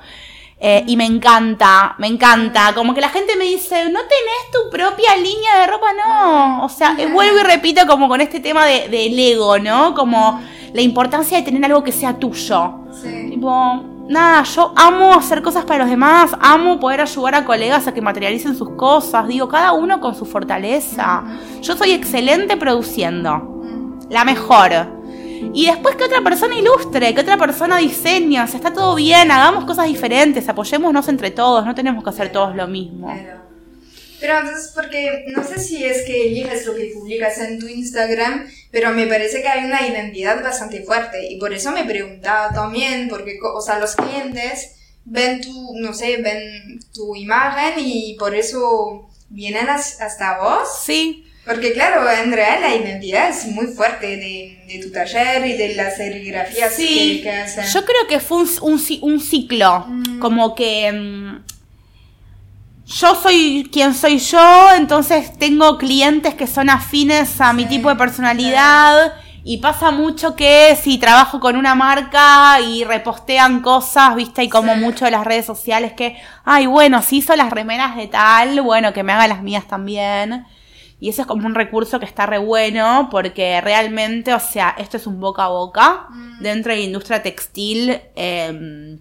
Eh, 0.68 0.84
y 0.88 0.98
me 0.98 1.06
encanta, 1.06 1.94
me 2.00 2.08
encanta. 2.08 2.74
Como 2.74 2.96
que 2.96 3.00
la 3.00 3.10
gente 3.10 3.36
me 3.36 3.46
dice, 3.46 3.84
¿no 3.92 4.00
tenés 4.00 4.52
tu 4.52 4.68
propia 4.72 5.16
línea 5.16 5.60
de 5.60 5.68
ropa? 5.68 5.86
No. 5.94 6.66
O 6.66 6.70
sea, 6.70 6.96
eh, 6.98 7.06
vuelvo 7.06 7.38
y 7.38 7.44
repito 7.44 7.86
como 7.86 8.10
con 8.10 8.20
este 8.20 8.40
tema 8.40 8.66
de, 8.66 8.90
del 8.90 9.20
ego, 9.20 9.60
¿no? 9.60 9.94
Como 9.94 10.42
la 10.74 10.82
importancia 10.82 11.38
de 11.38 11.44
tener 11.44 11.64
algo 11.66 11.84
que 11.84 11.92
sea 11.92 12.18
tuyo. 12.18 12.80
Sí. 13.00 13.30
Tipo, 13.30 13.84
nada, 14.10 14.42
yo 14.42 14.74
amo 14.76 15.14
hacer 15.14 15.44
cosas 15.44 15.66
para 15.66 15.82
los 15.84 15.90
demás, 15.92 16.36
amo 16.42 16.80
poder 16.80 17.02
ayudar 17.02 17.36
a 17.36 17.46
colegas 17.46 17.86
a 17.88 17.94
que 17.94 18.02
materialicen 18.02 18.58
sus 18.58 18.72
cosas. 18.72 19.28
Digo, 19.28 19.48
cada 19.48 19.72
uno 19.74 20.02
con 20.02 20.16
su 20.16 20.26
fortaleza. 20.26 21.26
Yo 21.62 21.78
soy 21.78 21.92
excelente 21.92 22.58
produciendo. 22.58 23.62
La 24.10 24.26
mejor. 24.26 25.05
Y 25.54 25.68
después 25.68 25.96
que 25.96 26.04
otra 26.04 26.22
persona 26.22 26.58
ilustre, 26.58 27.14
que 27.14 27.22
otra 27.22 27.38
persona 27.38 27.78
diseñe, 27.78 28.42
o 28.42 28.48
sea, 28.48 28.58
está 28.58 28.74
todo 28.74 28.96
bien, 28.96 29.32
hagamos 29.32 29.66
cosas 29.66 29.88
diferentes, 29.88 30.48
apoyémonos 30.48 31.08
entre 31.08 31.32
todos, 31.32 31.66
no 31.66 31.76
tenemos 31.76 32.04
que 32.04 32.10
hacer 32.10 32.32
todos 32.32 32.56
lo 32.56 32.68
mismo. 32.68 33.14
Pero 34.20 34.40
entonces, 34.40 34.72
porque 34.74 35.26
no 35.36 35.44
sé 35.44 35.60
si 35.60 35.84
es 35.84 36.06
que 36.06 36.28
eliges 36.28 36.66
lo 36.66 36.74
que 36.74 36.92
publicas 36.94 37.38
en 37.40 37.60
tu 37.60 37.68
Instagram, 37.68 38.48
pero 38.72 38.92
me 38.92 39.08
parece 39.08 39.42
que 39.42 39.48
hay 39.48 39.66
una 39.66 39.86
identidad 39.88 40.42
bastante 40.44 40.84
fuerte. 40.84 41.32
Y 41.32 41.38
por 41.38 41.54
eso 41.54 41.72
me 41.72 41.84
preguntaba 41.84 42.54
también, 42.54 43.08
porque, 43.10 43.38
o 43.42 43.62
sea, 43.62 43.80
los 43.80 43.96
clientes 43.96 44.76
ven 45.04 45.42
tu, 45.42 45.78
no 45.78 45.94
sé, 45.94 46.18
ven 46.18 46.80
tu 46.94 47.16
imagen 47.16 47.74
y 47.78 48.16
por 48.18 48.34
eso 48.34 49.10
vienen 49.30 49.70
hasta 49.70 50.40
vos. 50.40 50.68
Sí. 50.84 51.25
Porque 51.46 51.74
claro, 51.74 52.10
en 52.10 52.32
realidad 52.32 52.60
la 52.60 52.76
identidad 52.76 53.30
es 53.30 53.46
muy 53.46 53.68
fuerte 53.68 54.18
de, 54.18 54.80
tu 54.82 54.92
taller 54.92 55.46
y 55.46 55.54
de 55.54 55.76
las 55.76 55.96
serigrafías 55.96 56.74
sí, 56.74 57.22
que, 57.22 57.32
hacen. 57.32 57.66
Yo 57.72 57.86
creo 57.86 58.08
que 58.10 58.20
fue 58.20 58.40
un, 58.62 58.82
un, 59.02 59.20
ciclo, 59.20 59.86
mm. 59.88 60.20
como 60.20 60.56
que 60.56 60.92
mm, 60.92 61.44
yo 62.88 63.16
soy 63.16 63.70
quien 63.72 63.94
soy 63.94 64.18
yo, 64.18 64.74
entonces 64.76 65.38
tengo 65.38 65.78
clientes 65.78 66.34
que 66.34 66.48
son 66.48 66.70
afines 66.70 67.40
a 67.40 67.54
mi 67.54 67.66
tipo 67.66 67.90
de 67.90 67.96
personalidad. 67.96 69.14
Y 69.48 69.58
pasa 69.58 69.92
mucho 69.92 70.36
que 70.36 70.76
si 70.76 70.98
trabajo 70.98 71.40
con 71.40 71.56
una 71.56 71.76
marca 71.76 72.60
y 72.62 72.84
repostean 72.84 73.62
cosas, 73.62 74.16
viste, 74.16 74.44
y 74.44 74.50
como 74.50 74.76
mucho 74.76 75.06
de 75.06 75.12
las 75.12 75.24
redes 75.24 75.46
sociales 75.46 75.94
que, 75.94 76.18
ay, 76.44 76.66
bueno, 76.66 77.04
si 77.04 77.18
hizo 77.18 77.36
las 77.36 77.52
remeras 77.52 77.96
de 77.96 78.08
tal, 78.08 78.60
bueno, 78.62 78.92
que 78.92 79.04
me 79.04 79.14
haga 79.14 79.28
las 79.28 79.44
mías 79.44 79.68
también. 79.68 80.48
Y 81.00 81.10
eso 81.10 81.22
es 81.22 81.28
como 81.28 81.46
un 81.46 81.56
recurso 81.56 82.00
que 82.00 82.06
está 82.06 82.26
re 82.26 82.38
bueno 82.38 83.10
porque 83.12 83.60
realmente, 83.62 84.34
o 84.34 84.40
sea, 84.40 84.76
esto 84.78 84.98
es 84.98 85.08
un 85.08 85.20
boca 85.20 85.46
a 85.46 85.50
boca. 85.50 86.08
Mm. 86.10 86.42
Dentro 86.42 86.72
de 86.72 86.80
la 86.80 86.86
industria 86.86 87.22
textil 87.22 88.00
em, 88.16 89.00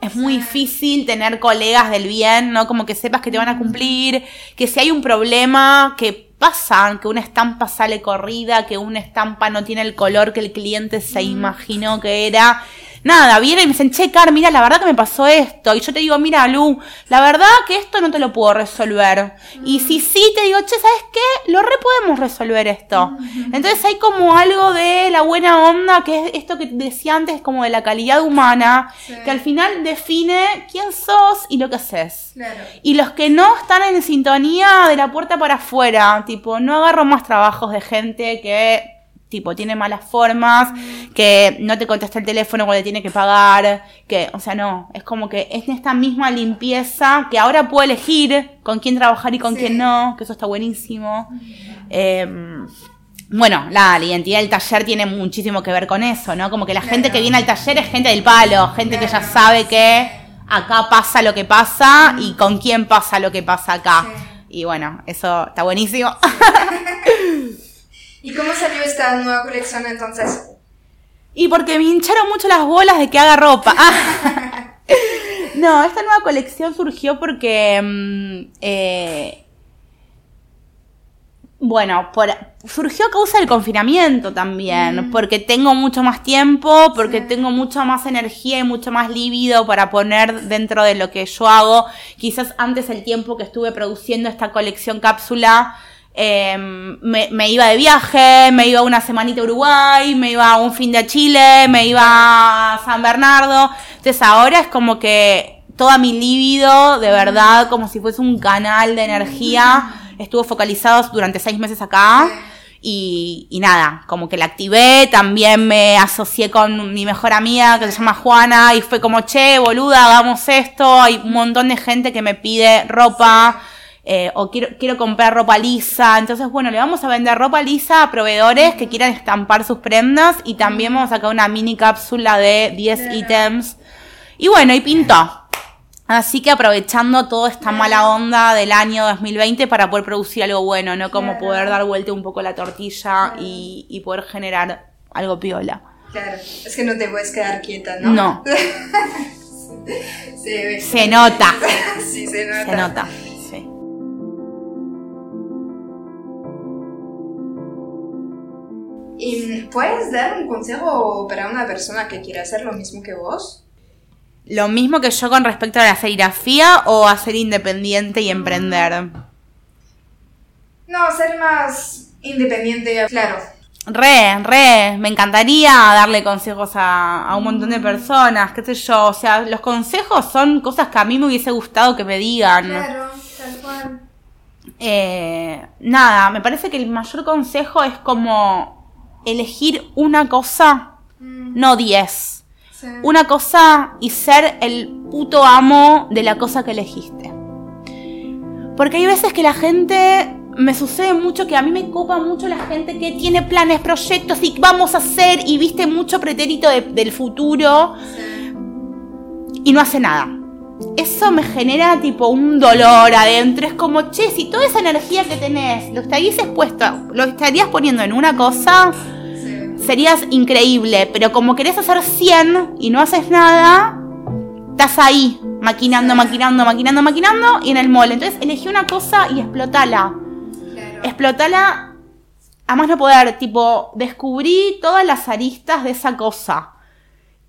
es 0.00 0.16
muy 0.16 0.38
difícil 0.38 1.06
tener 1.06 1.38
colegas 1.38 1.90
del 1.90 2.08
bien, 2.08 2.52
¿no? 2.52 2.66
Como 2.66 2.86
que 2.86 2.94
sepas 2.94 3.20
que 3.20 3.30
te 3.30 3.38
van 3.38 3.48
a 3.48 3.58
cumplir, 3.58 4.24
que 4.56 4.66
si 4.66 4.80
hay 4.80 4.90
un 4.90 5.00
problema, 5.00 5.94
que 5.96 6.32
pasan, 6.38 6.98
que 6.98 7.06
una 7.06 7.20
estampa 7.20 7.68
sale 7.68 8.02
corrida, 8.02 8.66
que 8.66 8.76
una 8.76 8.98
estampa 8.98 9.48
no 9.48 9.62
tiene 9.62 9.82
el 9.82 9.94
color 9.94 10.32
que 10.32 10.40
el 10.40 10.50
cliente 10.50 11.00
se 11.00 11.22
imaginó 11.22 12.00
que 12.00 12.26
era 12.26 12.64
nada, 13.04 13.40
vienen 13.40 13.64
y 13.64 13.66
me 13.66 13.72
dicen, 13.72 13.90
che, 13.90 14.10
Car, 14.10 14.32
mira, 14.32 14.50
la 14.50 14.62
verdad 14.62 14.80
que 14.80 14.86
me 14.86 14.94
pasó 14.94 15.26
esto. 15.26 15.74
Y 15.74 15.80
yo 15.80 15.92
te 15.92 16.00
digo, 16.00 16.18
mira, 16.18 16.46
Lu, 16.48 16.78
la 17.08 17.20
verdad 17.20 17.48
que 17.66 17.76
esto 17.76 18.00
no 18.00 18.10
te 18.10 18.18
lo 18.18 18.32
puedo 18.32 18.54
resolver. 18.54 19.34
Y 19.64 19.80
si 19.80 20.00
sí, 20.00 20.22
te 20.34 20.42
digo, 20.42 20.58
che, 20.60 20.76
¿sabes 20.76 21.04
qué? 21.12 21.52
Lo 21.52 21.62
re 21.62 21.76
podemos 21.82 22.18
resolver 22.18 22.66
esto. 22.68 23.16
Entonces 23.52 23.84
hay 23.84 23.96
como 23.96 24.36
algo 24.36 24.72
de 24.72 25.10
la 25.10 25.22
buena 25.22 25.62
onda, 25.68 26.04
que 26.04 26.26
es 26.26 26.30
esto 26.34 26.58
que 26.58 26.66
decía 26.66 27.16
antes, 27.16 27.40
como 27.40 27.64
de 27.64 27.70
la 27.70 27.82
calidad 27.82 28.22
humana, 28.22 28.92
que 29.24 29.30
al 29.30 29.40
final 29.40 29.84
define 29.84 30.66
quién 30.70 30.92
sos 30.92 31.46
y 31.48 31.58
lo 31.58 31.68
que 31.68 31.76
haces. 31.76 32.34
Y 32.82 32.94
los 32.94 33.10
que 33.10 33.30
no 33.30 33.56
están 33.56 33.82
en 33.82 34.02
sintonía 34.02 34.86
de 34.88 34.96
la 34.96 35.10
puerta 35.10 35.38
para 35.38 35.54
afuera, 35.54 36.24
tipo, 36.26 36.60
no 36.60 36.76
agarro 36.76 37.04
más 37.04 37.24
trabajos 37.24 37.72
de 37.72 37.80
gente 37.80 38.40
que 38.40 38.91
tipo, 39.32 39.56
tiene 39.56 39.74
malas 39.74 40.04
formas, 40.04 40.78
que 41.14 41.56
no 41.60 41.78
te 41.78 41.86
contesta 41.86 42.18
el 42.18 42.26
teléfono 42.26 42.66
cuando 42.66 42.84
tiene 42.84 43.02
que 43.02 43.10
pagar, 43.10 43.82
que, 44.06 44.28
o 44.34 44.38
sea, 44.38 44.54
no, 44.54 44.90
es 44.92 45.02
como 45.02 45.30
que 45.30 45.48
es 45.50 45.70
esta 45.70 45.94
misma 45.94 46.30
limpieza 46.30 47.28
que 47.30 47.38
ahora 47.38 47.70
puedo 47.70 47.82
elegir 47.82 48.50
con 48.62 48.78
quién 48.78 48.94
trabajar 48.96 49.34
y 49.34 49.38
con 49.38 49.56
quién 49.56 49.78
no, 49.78 50.16
que 50.18 50.24
eso 50.24 50.34
está 50.34 50.44
buenísimo. 50.44 51.30
Em, 51.88 52.66
bueno, 53.30 53.68
la, 53.70 53.98
identidad 53.98 54.40
del 54.40 54.50
taller 54.50 54.84
tiene 54.84 55.06
muchísimo 55.06 55.62
que 55.62 55.72
ver 55.72 55.86
con 55.86 56.02
eso, 56.02 56.36
¿no? 56.36 56.50
Como 56.50 56.66
que 56.66 56.74
la 56.74 56.82
gente 56.82 57.10
que 57.10 57.22
viene 57.22 57.38
al 57.38 57.46
taller 57.46 57.78
es 57.78 57.88
gente 57.88 58.10
del 58.10 58.22
palo, 58.22 58.68
gente 58.74 58.98
que 58.98 59.06
ya 59.06 59.22
sabe 59.22 59.64
que 59.64 60.10
acá 60.46 60.88
pasa 60.90 61.22
lo 61.22 61.32
que 61.32 61.46
pasa 61.46 62.16
y 62.18 62.34
con 62.34 62.58
quién 62.58 62.84
pasa 62.84 63.18
lo 63.18 63.32
que 63.32 63.42
pasa 63.42 63.72
acá. 63.72 64.04
Y 64.50 64.64
bueno, 64.64 65.00
eso 65.06 65.46
está 65.48 65.62
buenísimo. 65.62 66.10
¿Y 68.22 68.34
cómo 68.34 68.52
salió 68.54 68.82
esta 68.82 69.16
nueva 69.16 69.42
colección 69.42 69.84
entonces? 69.86 70.48
Y 71.34 71.48
porque 71.48 71.78
me 71.78 71.84
hincharon 71.84 72.28
mucho 72.28 72.46
las 72.46 72.64
bolas 72.64 72.98
de 72.98 73.10
que 73.10 73.18
haga 73.18 73.36
ropa. 73.36 73.74
no, 75.56 75.82
esta 75.82 76.02
nueva 76.02 76.20
colección 76.22 76.74
surgió 76.74 77.18
porque... 77.18 77.80
Mm, 77.82 78.52
eh, 78.60 79.38
bueno, 81.64 82.10
por, 82.12 82.28
surgió 82.64 83.06
a 83.06 83.10
causa 83.10 83.38
del 83.38 83.46
confinamiento 83.46 84.32
también, 84.32 85.08
mm. 85.08 85.10
porque 85.12 85.38
tengo 85.38 85.76
mucho 85.76 86.02
más 86.02 86.24
tiempo, 86.24 86.92
porque 86.94 87.20
tengo 87.20 87.52
mucha 87.52 87.84
más 87.84 88.04
energía 88.04 88.58
y 88.58 88.64
mucho 88.64 88.90
más 88.90 89.08
lívido 89.10 89.64
para 89.64 89.88
poner 89.88 90.42
dentro 90.42 90.82
de 90.82 90.96
lo 90.96 91.10
que 91.12 91.24
yo 91.24 91.46
hago. 91.48 91.86
Quizás 92.18 92.54
antes 92.58 92.90
el 92.90 93.04
tiempo 93.04 93.36
que 93.36 93.44
estuve 93.44 93.70
produciendo 93.70 94.28
esta 94.28 94.50
colección 94.50 94.98
cápsula 94.98 95.76
Em, 96.14 96.98
me, 97.00 97.48
iba 97.48 97.68
de 97.68 97.76
viaje, 97.78 98.50
me 98.52 98.66
iba 98.66 98.82
una 98.82 99.00
semanita 99.00 99.40
a 99.40 99.44
Uruguay, 99.44 100.14
me 100.14 100.32
iba 100.32 100.56
un 100.58 100.74
fin 100.74 100.92
de 100.92 101.06
Chile, 101.06 101.68
me 101.68 101.86
iba 101.86 102.74
a 102.74 102.84
San 102.84 103.02
Bernardo. 103.02 103.70
Entonces 103.96 104.20
ahora 104.20 104.60
es 104.60 104.66
como 104.66 104.98
que 104.98 105.62
toda 105.76 105.96
mi 105.98 106.12
líbido, 106.12 107.00
de 107.00 107.10
verdad, 107.10 107.68
como 107.68 107.88
si 107.88 107.98
fuese 107.98 108.20
un 108.20 108.38
canal 108.38 108.94
de 108.94 109.04
energía, 109.04 109.90
estuvo 110.18 110.44
focalizado 110.44 111.08
durante 111.12 111.38
seis 111.38 111.58
meses 111.58 111.80
acá. 111.80 112.28
Y, 112.84 113.46
y, 113.48 113.60
nada, 113.60 114.02
como 114.08 114.28
que 114.28 114.36
la 114.36 114.46
activé, 114.46 115.08
también 115.10 115.68
me 115.68 115.96
asocié 115.98 116.50
con 116.50 116.92
mi 116.92 117.06
mejor 117.06 117.32
amiga 117.32 117.78
que 117.78 117.86
se 117.86 117.98
llama 117.98 118.12
Juana 118.12 118.74
y 118.74 118.82
fue 118.82 119.00
como, 119.00 119.20
che, 119.20 119.60
boluda, 119.60 120.04
hagamos 120.04 120.48
esto, 120.48 121.00
hay 121.00 121.20
un 121.24 121.32
montón 121.32 121.68
de 121.68 121.76
gente 121.76 122.12
que 122.12 122.22
me 122.22 122.34
pide 122.34 122.82
ropa, 122.88 123.62
eh, 124.04 124.32
o 124.34 124.50
quiero, 124.50 124.68
quiero 124.78 124.96
comprar 124.96 125.34
ropa 125.34 125.58
lisa. 125.58 126.18
Entonces, 126.18 126.48
bueno, 126.50 126.70
le 126.70 126.78
vamos 126.78 127.04
a 127.04 127.08
vender 127.08 127.38
ropa 127.38 127.62
lisa 127.62 128.02
a 128.02 128.10
proveedores 128.10 128.74
que 128.74 128.88
quieran 128.88 129.12
estampar 129.12 129.64
sus 129.64 129.78
prendas 129.78 130.36
y 130.44 130.54
también 130.54 130.94
vamos 130.94 131.12
a 131.12 131.16
sacar 131.16 131.30
una 131.30 131.48
mini 131.48 131.76
cápsula 131.76 132.38
de 132.38 132.72
10 132.76 133.14
ítems. 133.14 133.76
Y 134.38 134.48
bueno, 134.48 134.74
y 134.74 134.80
pintó. 134.80 135.42
Así 136.08 136.42
que 136.42 136.50
aprovechando 136.50 137.28
toda 137.28 137.48
esta 137.48 137.70
mala 137.70 138.08
onda 138.08 138.54
del 138.54 138.72
año 138.72 139.06
2020 139.06 139.66
para 139.68 139.88
poder 139.88 140.04
producir 140.04 140.42
algo 140.42 140.62
bueno, 140.62 140.96
¿no? 140.96 141.10
Como 141.10 141.38
poder 141.38 141.68
dar 141.68 141.84
vuelta 141.84 142.12
un 142.12 142.22
poco 142.22 142.42
la 142.42 142.54
tortilla 142.54 143.34
y, 143.38 144.02
poder 144.04 144.24
generar 144.24 144.90
algo 145.14 145.38
piola. 145.38 145.80
Claro, 146.10 146.36
es 146.36 146.76
que 146.76 146.84
no 146.84 146.98
te 146.98 147.08
puedes 147.08 147.30
quedar 147.30 147.62
quieta, 147.62 147.98
¿no? 148.00 148.10
No. 148.10 148.44
se, 150.42 150.80
se 150.80 151.08
nota. 151.08 151.54
sí, 151.98 152.26
se 152.26 152.44
nota. 152.44 152.70
Se 152.70 152.76
nota. 152.76 153.08
¿Y 159.24 159.68
puedes 159.70 160.10
dar 160.10 160.36
un 160.38 160.48
consejo 160.48 161.28
para 161.28 161.48
una 161.48 161.64
persona 161.64 162.08
que 162.08 162.20
quiere 162.20 162.40
hacer 162.40 162.64
lo 162.64 162.72
mismo 162.72 163.04
que 163.04 163.14
vos? 163.14 163.64
Lo 164.46 164.66
mismo 164.66 165.00
que 165.00 165.12
yo 165.12 165.30
con 165.30 165.44
respecto 165.44 165.78
a 165.78 165.84
la 165.84 165.94
serigrafía 165.94 166.82
o 166.86 167.06
a 167.06 167.16
ser 167.16 167.36
independiente 167.36 168.20
y 168.20 168.30
emprender. 168.30 169.10
No, 170.88 171.16
ser 171.16 171.38
más 171.38 172.10
independiente, 172.22 173.06
claro. 173.08 173.36
Re, 173.86 174.42
re, 174.42 174.98
me 174.98 175.08
encantaría 175.08 175.70
darle 175.70 176.24
consejos 176.24 176.72
a, 176.74 177.32
un 177.38 177.44
montón 177.44 177.70
de 177.70 177.78
personas, 177.78 178.50
qué 178.50 178.64
sé 178.64 178.74
yo, 178.74 179.06
o 179.06 179.14
sea, 179.14 179.42
los 179.42 179.60
consejos 179.60 180.32
son 180.32 180.60
cosas 180.60 180.88
que 180.88 180.98
a 180.98 181.04
mí 181.04 181.16
me 181.16 181.26
hubiese 181.26 181.52
gustado 181.52 181.94
que 181.94 182.04
me 182.04 182.18
digan. 182.18 182.66
Claro, 182.66 183.04
tal 183.38 183.56
cual. 183.62 184.00
Eh, 184.80 185.64
nada, 185.78 186.30
me 186.30 186.40
parece 186.40 186.68
que 186.70 186.76
el 186.76 186.88
mayor 186.88 187.24
consejo 187.24 187.84
es 187.84 187.96
como 187.98 188.81
elegir 189.24 189.90
una 189.94 190.28
cosa, 190.28 190.96
mm. 191.20 191.58
no 191.58 191.76
diez. 191.76 192.44
Una 193.04 193.28
cosa 193.28 193.92
y 194.00 194.10
ser 194.10 194.58
el 194.60 194.88
puto 195.08 195.44
amo 195.44 196.08
de 196.10 196.24
la 196.24 196.36
cosa 196.36 196.64
que 196.64 196.72
elegiste. 196.72 197.32
Porque 198.76 198.96
hay 198.96 199.06
veces 199.06 199.32
que 199.32 199.44
la 199.44 199.54
gente 199.54 200.36
me 200.56 200.74
sucede 200.74 201.14
mucho 201.14 201.46
que 201.46 201.56
a 201.56 201.62
mí 201.62 201.70
me 201.70 201.90
copa 201.90 202.18
mucho 202.18 202.48
la 202.48 202.58
gente 202.66 202.98
que 202.98 203.12
tiene 203.12 203.42
planes, 203.42 203.80
proyectos 203.80 204.38
y 204.42 204.56
vamos 204.58 204.94
a 204.94 204.98
hacer 204.98 205.40
y 205.46 205.58
viste 205.58 205.86
mucho 205.86 206.20
pretérito 206.20 206.68
del 206.68 207.12
futuro 207.12 207.94
y 209.64 209.72
no 209.72 209.80
hace 209.80 210.00
nada. 210.00 210.41
Eso 210.96 211.30
me 211.30 211.42
genera 211.42 212.00
tipo 212.00 212.28
un 212.28 212.58
dolor 212.60 213.14
adentro. 213.14 213.66
Es 213.66 213.74
como, 213.74 214.10
che, 214.10 214.30
si 214.30 214.46
toda 214.50 214.66
esa 214.66 214.80
energía 214.80 215.24
que 215.24 215.36
tenés 215.36 215.92
lo 215.92 216.00
estarías 216.00 216.38
expuesto, 216.38 216.84
lo 217.12 217.24
estarías 217.24 217.68
poniendo 217.68 218.02
en 218.02 218.12
una 218.12 218.36
cosa, 218.36 218.92
serías 219.84 220.24
increíble, 220.30 221.08
pero 221.12 221.32
como 221.32 221.56
querés 221.56 221.78
hacer 221.78 222.02
100 222.02 222.76
y 222.78 222.90
no 222.90 223.00
haces 223.00 223.30
nada, 223.30 223.98
estás 224.70 224.98
ahí, 224.98 225.40
maquinando, 225.60 226.14
maquinando, 226.14 226.64
maquinando, 226.64 227.02
maquinando 227.02 227.60
y 227.62 227.70
en 227.70 227.76
el 227.76 227.88
mole. 227.88 228.14
Entonces 228.14 228.38
elegí 228.40 228.68
una 228.68 228.86
cosa 228.86 229.28
y 229.30 229.40
explotala. 229.40 230.14
Explotala 231.02 231.94
a 232.66 232.76
más 232.76 232.88
no 232.88 232.96
poder, 232.96 233.38
tipo, 233.38 233.92
descubrí 233.96 234.78
todas 234.80 235.04
las 235.04 235.28
aristas 235.28 235.84
de 235.84 235.90
esa 235.90 236.16
cosa. 236.16 236.70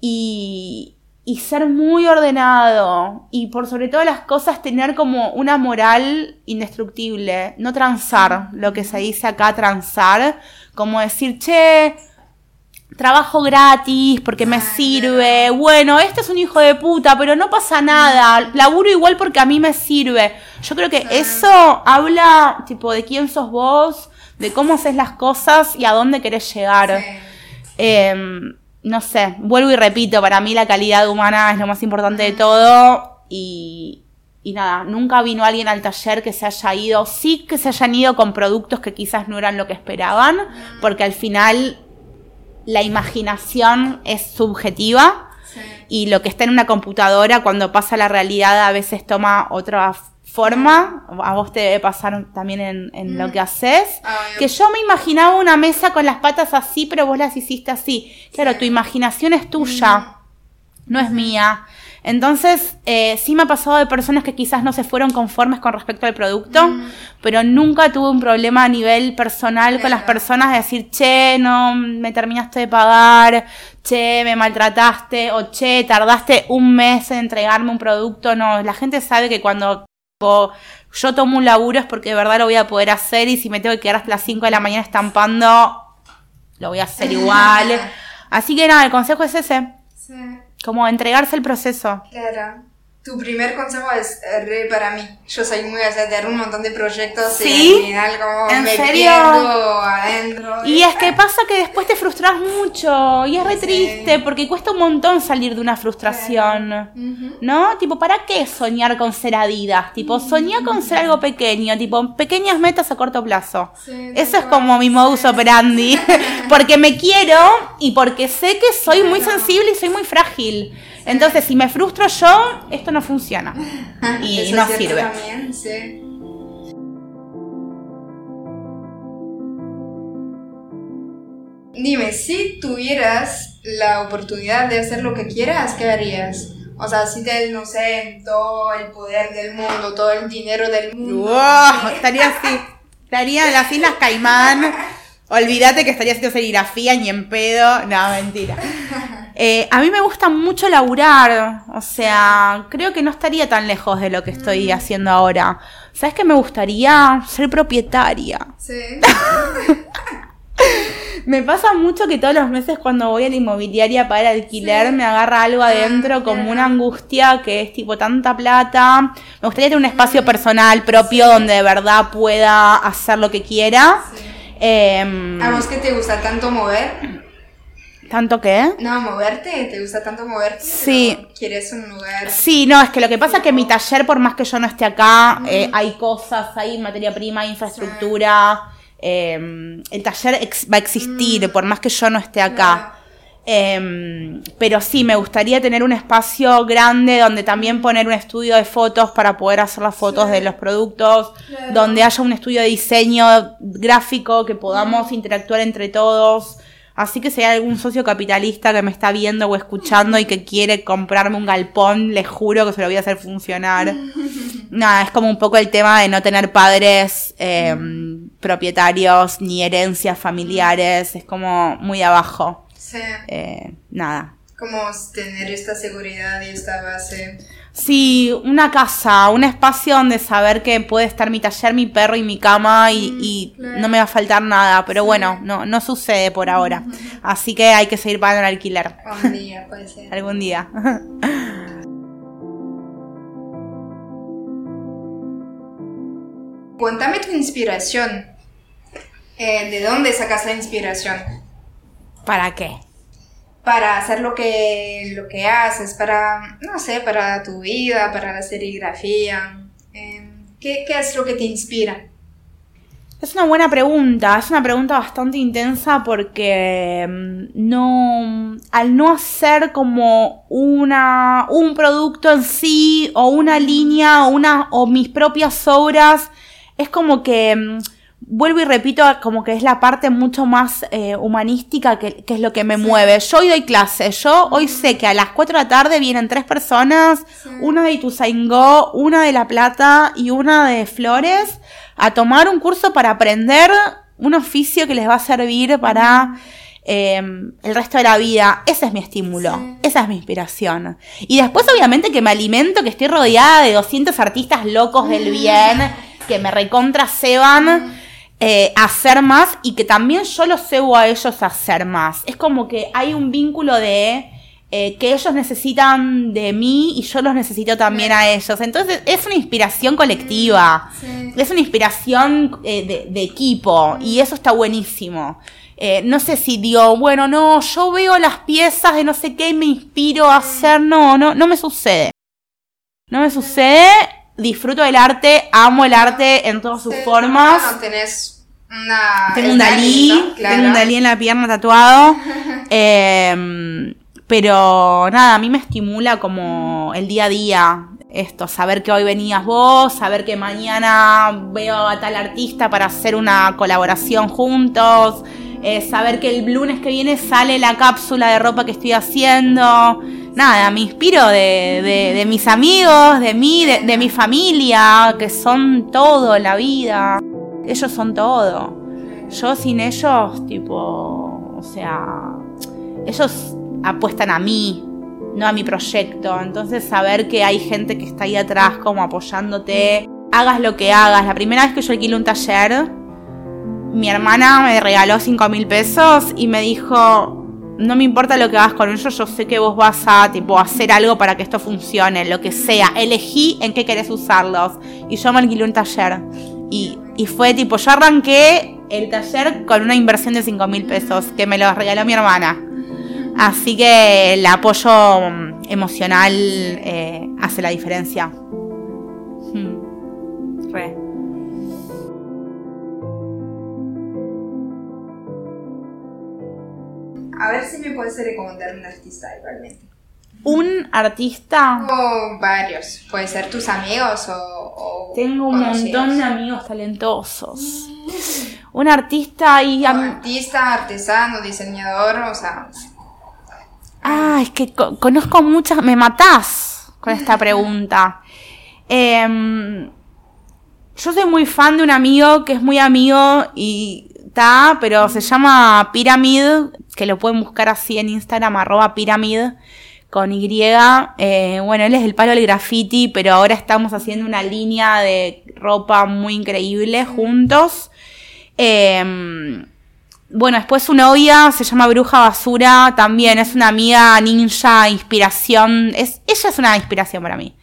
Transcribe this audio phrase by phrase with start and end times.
[0.02, 0.96] Y,
[1.26, 3.28] y ser muy ordenado.
[3.32, 7.56] Y por sobre todas las cosas tener como una moral indestructible.
[7.58, 10.40] No transar, lo que se dice acá, transar.
[10.76, 11.96] Como decir, che,
[12.98, 15.50] trabajo gratis porque me sirve.
[15.52, 18.52] Bueno, este es un hijo de puta, pero no pasa nada.
[18.54, 20.36] Laburo igual porque a mí me sirve.
[20.62, 21.48] Yo creo que eso
[21.86, 24.10] habla, tipo, de quién sos vos,
[24.40, 27.02] de cómo haces las cosas y a dónde querés llegar.
[27.78, 32.24] Em, no sé, vuelvo y repito, para mí la calidad humana es lo más importante
[32.24, 34.04] de todo y,
[34.44, 37.96] y nada, nunca vino alguien al taller que se haya ido, sí que se hayan
[37.96, 40.38] ido con productos que quizás no eran lo que esperaban,
[40.82, 41.80] porque al final
[42.66, 45.30] la imaginación es subjetiva
[45.88, 49.94] y lo que está en una computadora cuando pasa la realidad a veces toma otra
[50.34, 53.32] forma, a vos te debe pasar también en, lo mm.
[53.32, 54.02] que haces,
[54.40, 58.12] que yo me imaginaba una mesa con las patas así, pero vos las hiciste así.
[58.34, 60.14] Claro, tu imaginación es tuya, mm.
[60.88, 61.66] no es mía.
[62.02, 65.72] Entonces, eh, sí me ha pasado de personas que quizás no se fueron conformes con
[65.72, 66.68] respecto al producto,
[67.22, 71.76] pero nunca tuve un problema a nivel personal con las personas de decir, che, no
[71.76, 73.46] me terminaste de pagar,
[73.84, 78.36] che, me maltrataste, o che, tardaste un mes en entregarme un producto.
[78.36, 79.86] No, la gente sabe que cuando
[80.94, 83.50] yo tomo un laburo es porque de verdad lo voy a poder hacer y si
[83.50, 85.82] me tengo que quedar hasta las 5 de la mañana estampando,
[86.60, 87.80] lo voy a hacer igual.
[88.30, 89.74] Así que nada, el consejo es ese.
[89.96, 90.14] Sí.
[90.64, 92.04] Como entregarse el proceso.
[92.12, 92.64] Claro.
[93.04, 95.06] Tu primer consejo es eh, re para mí.
[95.28, 98.76] Yo soy muy de tener un montón de proyectos y al final como ¿En me
[98.78, 99.12] serio?
[99.12, 100.66] adentro.
[100.66, 104.72] Y es que pasa que después te frustras mucho y es re triste porque cuesta
[104.72, 106.92] un montón salir de una frustración.
[107.42, 107.78] ¿No?
[107.78, 109.92] Tipo, ¿para qué soñar con ser Adidas?
[109.94, 113.70] Tipo, soñar con ser algo pequeño, tipo, pequeñas metas a corto plazo.
[114.16, 116.00] Eso es como mi modus operandi.
[116.48, 117.38] porque me quiero
[117.80, 120.74] y porque sé que soy muy sensible y soy muy frágil.
[121.06, 123.54] Entonces, si me frustro yo, esto no funciona.
[124.22, 125.02] Y no sirve.
[125.02, 126.00] También, sí.
[131.74, 136.50] Dime, si tuvieras la oportunidad de hacer lo que quieras, ¿qué harías?
[136.78, 140.96] O sea, si te, no sé, todo el poder del mundo, todo el dinero del
[140.96, 141.30] mundo.
[141.30, 142.60] Wow, estaría así.
[143.04, 144.74] Estaría en las Islas Caimán.
[145.30, 147.86] Olvídate que estaría haciendo serigrafía ni en pedo.
[147.86, 148.56] No, mentira.
[149.36, 154.00] Eh, a mí me gusta mucho laburar, o sea, creo que no estaría tan lejos
[154.00, 154.76] de lo que estoy mm.
[154.76, 155.60] haciendo ahora.
[155.92, 157.24] ¿Sabes qué me gustaría?
[157.28, 158.48] Ser propietaria.
[158.58, 158.74] Sí.
[161.26, 165.04] me pasa mucho que todos los meses cuando voy a la inmobiliaria para alquiler me
[165.04, 169.14] agarra algo ah, adentro como una angustia que es tipo tanta plata.
[169.42, 170.26] Me gustaría tener un espacio mm.
[170.26, 174.00] personal propio donde de verdad pueda hacer lo que quiera.
[174.60, 177.24] Em, ¿A vos qué te gusta tanto mover?
[178.14, 178.76] ¿Tanto qué?
[178.78, 180.64] No, moverte, ¿te gusta tanto moverte?
[180.64, 181.18] Sí.
[181.36, 182.30] ¿Quieres un lugar?
[182.30, 184.60] Sí, no, es que lo que pasa es que mi taller, por más que yo
[184.60, 188.70] no esté acá, eh, hay cosas, hay materia prima, infraestructura.
[189.00, 191.52] Em, el taller va a existir, mm.
[191.52, 192.94] por más que yo no esté acá.
[193.48, 198.64] Em, pero sí, me gustaría tener un espacio grande donde también poner un estudio de
[198.64, 201.32] fotos para poder hacer las fotos de los productos,
[201.72, 206.60] donde haya un estudio de diseño gráfico que podamos interactuar entre todos.
[206.96, 210.46] Así que si hay algún socio capitalista que me está viendo o escuchando y que
[210.46, 213.96] quiere comprarme un galpón, les juro que se lo voy a hacer funcionar.
[214.70, 220.18] Nada, es como un poco el tema de no tener padres em, propietarios ni herencias
[220.18, 221.16] familiares.
[221.16, 222.68] Es como muy abajo.
[222.76, 222.98] Sí.
[223.28, 224.36] Eh, nada.
[224.58, 224.80] Como
[225.14, 227.38] tener esta seguridad y esta base.
[227.74, 232.22] Sí, una casa, un espacio donde saber que puede estar mi taller, mi perro y
[232.22, 234.86] mi cama y, mm, no me va a faltar nada.
[234.86, 236.84] Pero bueno, no, no sucede por ahora.
[237.24, 238.98] Así que hay que seguir pagando el alquiler.
[239.04, 240.14] Algún día, puede ser.
[240.14, 240.70] Algún día.
[246.78, 248.28] Cuéntame tu inspiración.
[249.38, 251.18] Eh, ¿De dónde sacas la inspiración?
[252.24, 252.78] ¿Para qué?
[253.64, 258.42] Para hacer lo que, lo que haces, para, no sé, para tu vida, para la
[258.42, 259.60] serigrafía?
[259.94, 262.08] Em, ¿qué, ¿Qué es lo que te inspira?
[263.22, 269.72] Es una buena pregunta, es una pregunta bastante intensa porque em, no, al no hacer
[269.72, 276.32] como una, un producto en sí o una línea o una, o mis propias obras,
[276.78, 277.80] es como que em,
[278.28, 282.54] vuelvo y repito, como que es la parte mucho más eh, humanística que, es lo
[282.54, 283.20] que me mueve.
[283.20, 286.28] Yo hoy doy clase, yo hoy sé que a las 4 de la tarde vienen
[286.28, 287.26] tres personas,
[287.62, 291.60] una de Ituzaingó, una de La Plata y una de Flores,
[291.96, 293.72] a tomar un curso para aprender
[294.18, 296.36] un oficio que les va a servir para...
[296.86, 298.62] Em, el resto de la vida.
[298.66, 300.98] Ese es mi estímulo, esa es mi inspiración.
[301.22, 305.80] Y después obviamente que me alimento, que estoy rodeada de 200 artistas locos del bien,
[306.28, 308.03] que me recontra ceban
[308.46, 312.24] eh, hacer más y que también yo los cebo a ellos a hacer más.
[312.26, 314.30] Es como que hay un vínculo de
[314.70, 318.60] eh, que ellos necesitan de mí y yo los necesito también a ellos.
[318.60, 320.92] Entonces es una inspiración colectiva,
[321.38, 325.40] es una inspiración eh, de, equipo y eso está buenísimo.
[326.04, 329.54] no sé si digo, bueno, no, yo veo las piezas de no sé qué y
[329.54, 332.12] me inspiro a hacer, no, no, no me sucede.
[333.10, 333.88] No me sucede
[334.38, 337.80] disfruto del arte, amo el arte en todas sus formas.
[337.80, 338.33] tenés
[338.84, 342.16] una, tengo un Dalí, tengo un Dalí en la pierna tatuado.
[342.70, 343.94] Em,
[344.28, 349.04] pero nada, a mí me estimula como el día a día esto, saber que hoy
[349.04, 355.24] venías vos, saber que mañana veo a tal artista para hacer una colaboración juntos,
[355.64, 360.02] eh, saber que el lunes que viene sale la cápsula de ropa que estoy haciendo.
[360.36, 365.30] nada, me inspiro de, de- de mis amigos, de mí, de, de mi familia, que
[365.30, 367.20] son todo en la vida.
[367.66, 368.76] Ellos son todo.
[369.30, 370.76] Yo sin ellos, tipo,
[371.58, 372.36] o sea,
[373.06, 374.84] ellos apuestan a mí,
[375.36, 376.40] no a mi proyecto.
[376.40, 381.26] Entonces saber que hay gente que está ahí atrás como apoyándote, hagas lo que hagas.
[381.26, 382.92] La primera vez que yo alquilé un taller,
[383.94, 387.46] mi hermana me regaló 5 mil pesos y me dijo,
[387.78, 390.60] no me importa lo que hagas con ellos, yo sé que vos vas a tipo
[390.60, 392.92] hacer algo para que esto funcione, lo que sea.
[392.96, 394.74] Elegí en qué querés usarlos.
[395.10, 396.22] Y yo me alquilé un taller.
[396.76, 401.46] Y, fue tipo, yo arranqué el taller con una inversión de 5 mil pesos que
[401.46, 402.60] me lo regaló mi hermana.
[403.38, 408.28] Así que el apoyo mm, emocional eh, hace la diferencia.
[409.54, 409.84] Hmm.
[417.40, 419.93] A ver si me puedes recomendar un artista igualmente.
[420.44, 421.86] Un artista.
[421.90, 423.06] O varios.
[423.10, 424.34] Puede ser tus amigos o.
[424.36, 426.02] o Tengo un conocidos.
[426.02, 427.90] montón de amigos talentosos.
[428.74, 429.86] Un artista y...
[429.86, 432.70] Am- Artista, artesano, diseñador, o sea.
[434.02, 435.82] Ah, es que co- conozco muchas...
[435.84, 438.22] Me matás con esta pregunta.
[438.90, 439.90] Em,
[440.96, 445.22] yo soy muy fan de un amigo que es muy amigo y está, pero se
[445.22, 446.66] llama Pyramid,
[446.96, 449.52] que lo pueden buscar así en Instagram, arroba Pyramid,
[450.14, 450.48] con Y.
[451.18, 455.44] Eh, bueno, él es el palo del graffiti, pero ahora estamos haciendo una línea de
[455.56, 457.90] ropa muy increíble juntos.
[458.56, 459.66] Em,
[460.30, 465.92] bueno, después su novia se llama Bruja Basura, también es una amiga ninja, inspiración.
[465.96, 467.56] Es, ella es una inspiración para mí.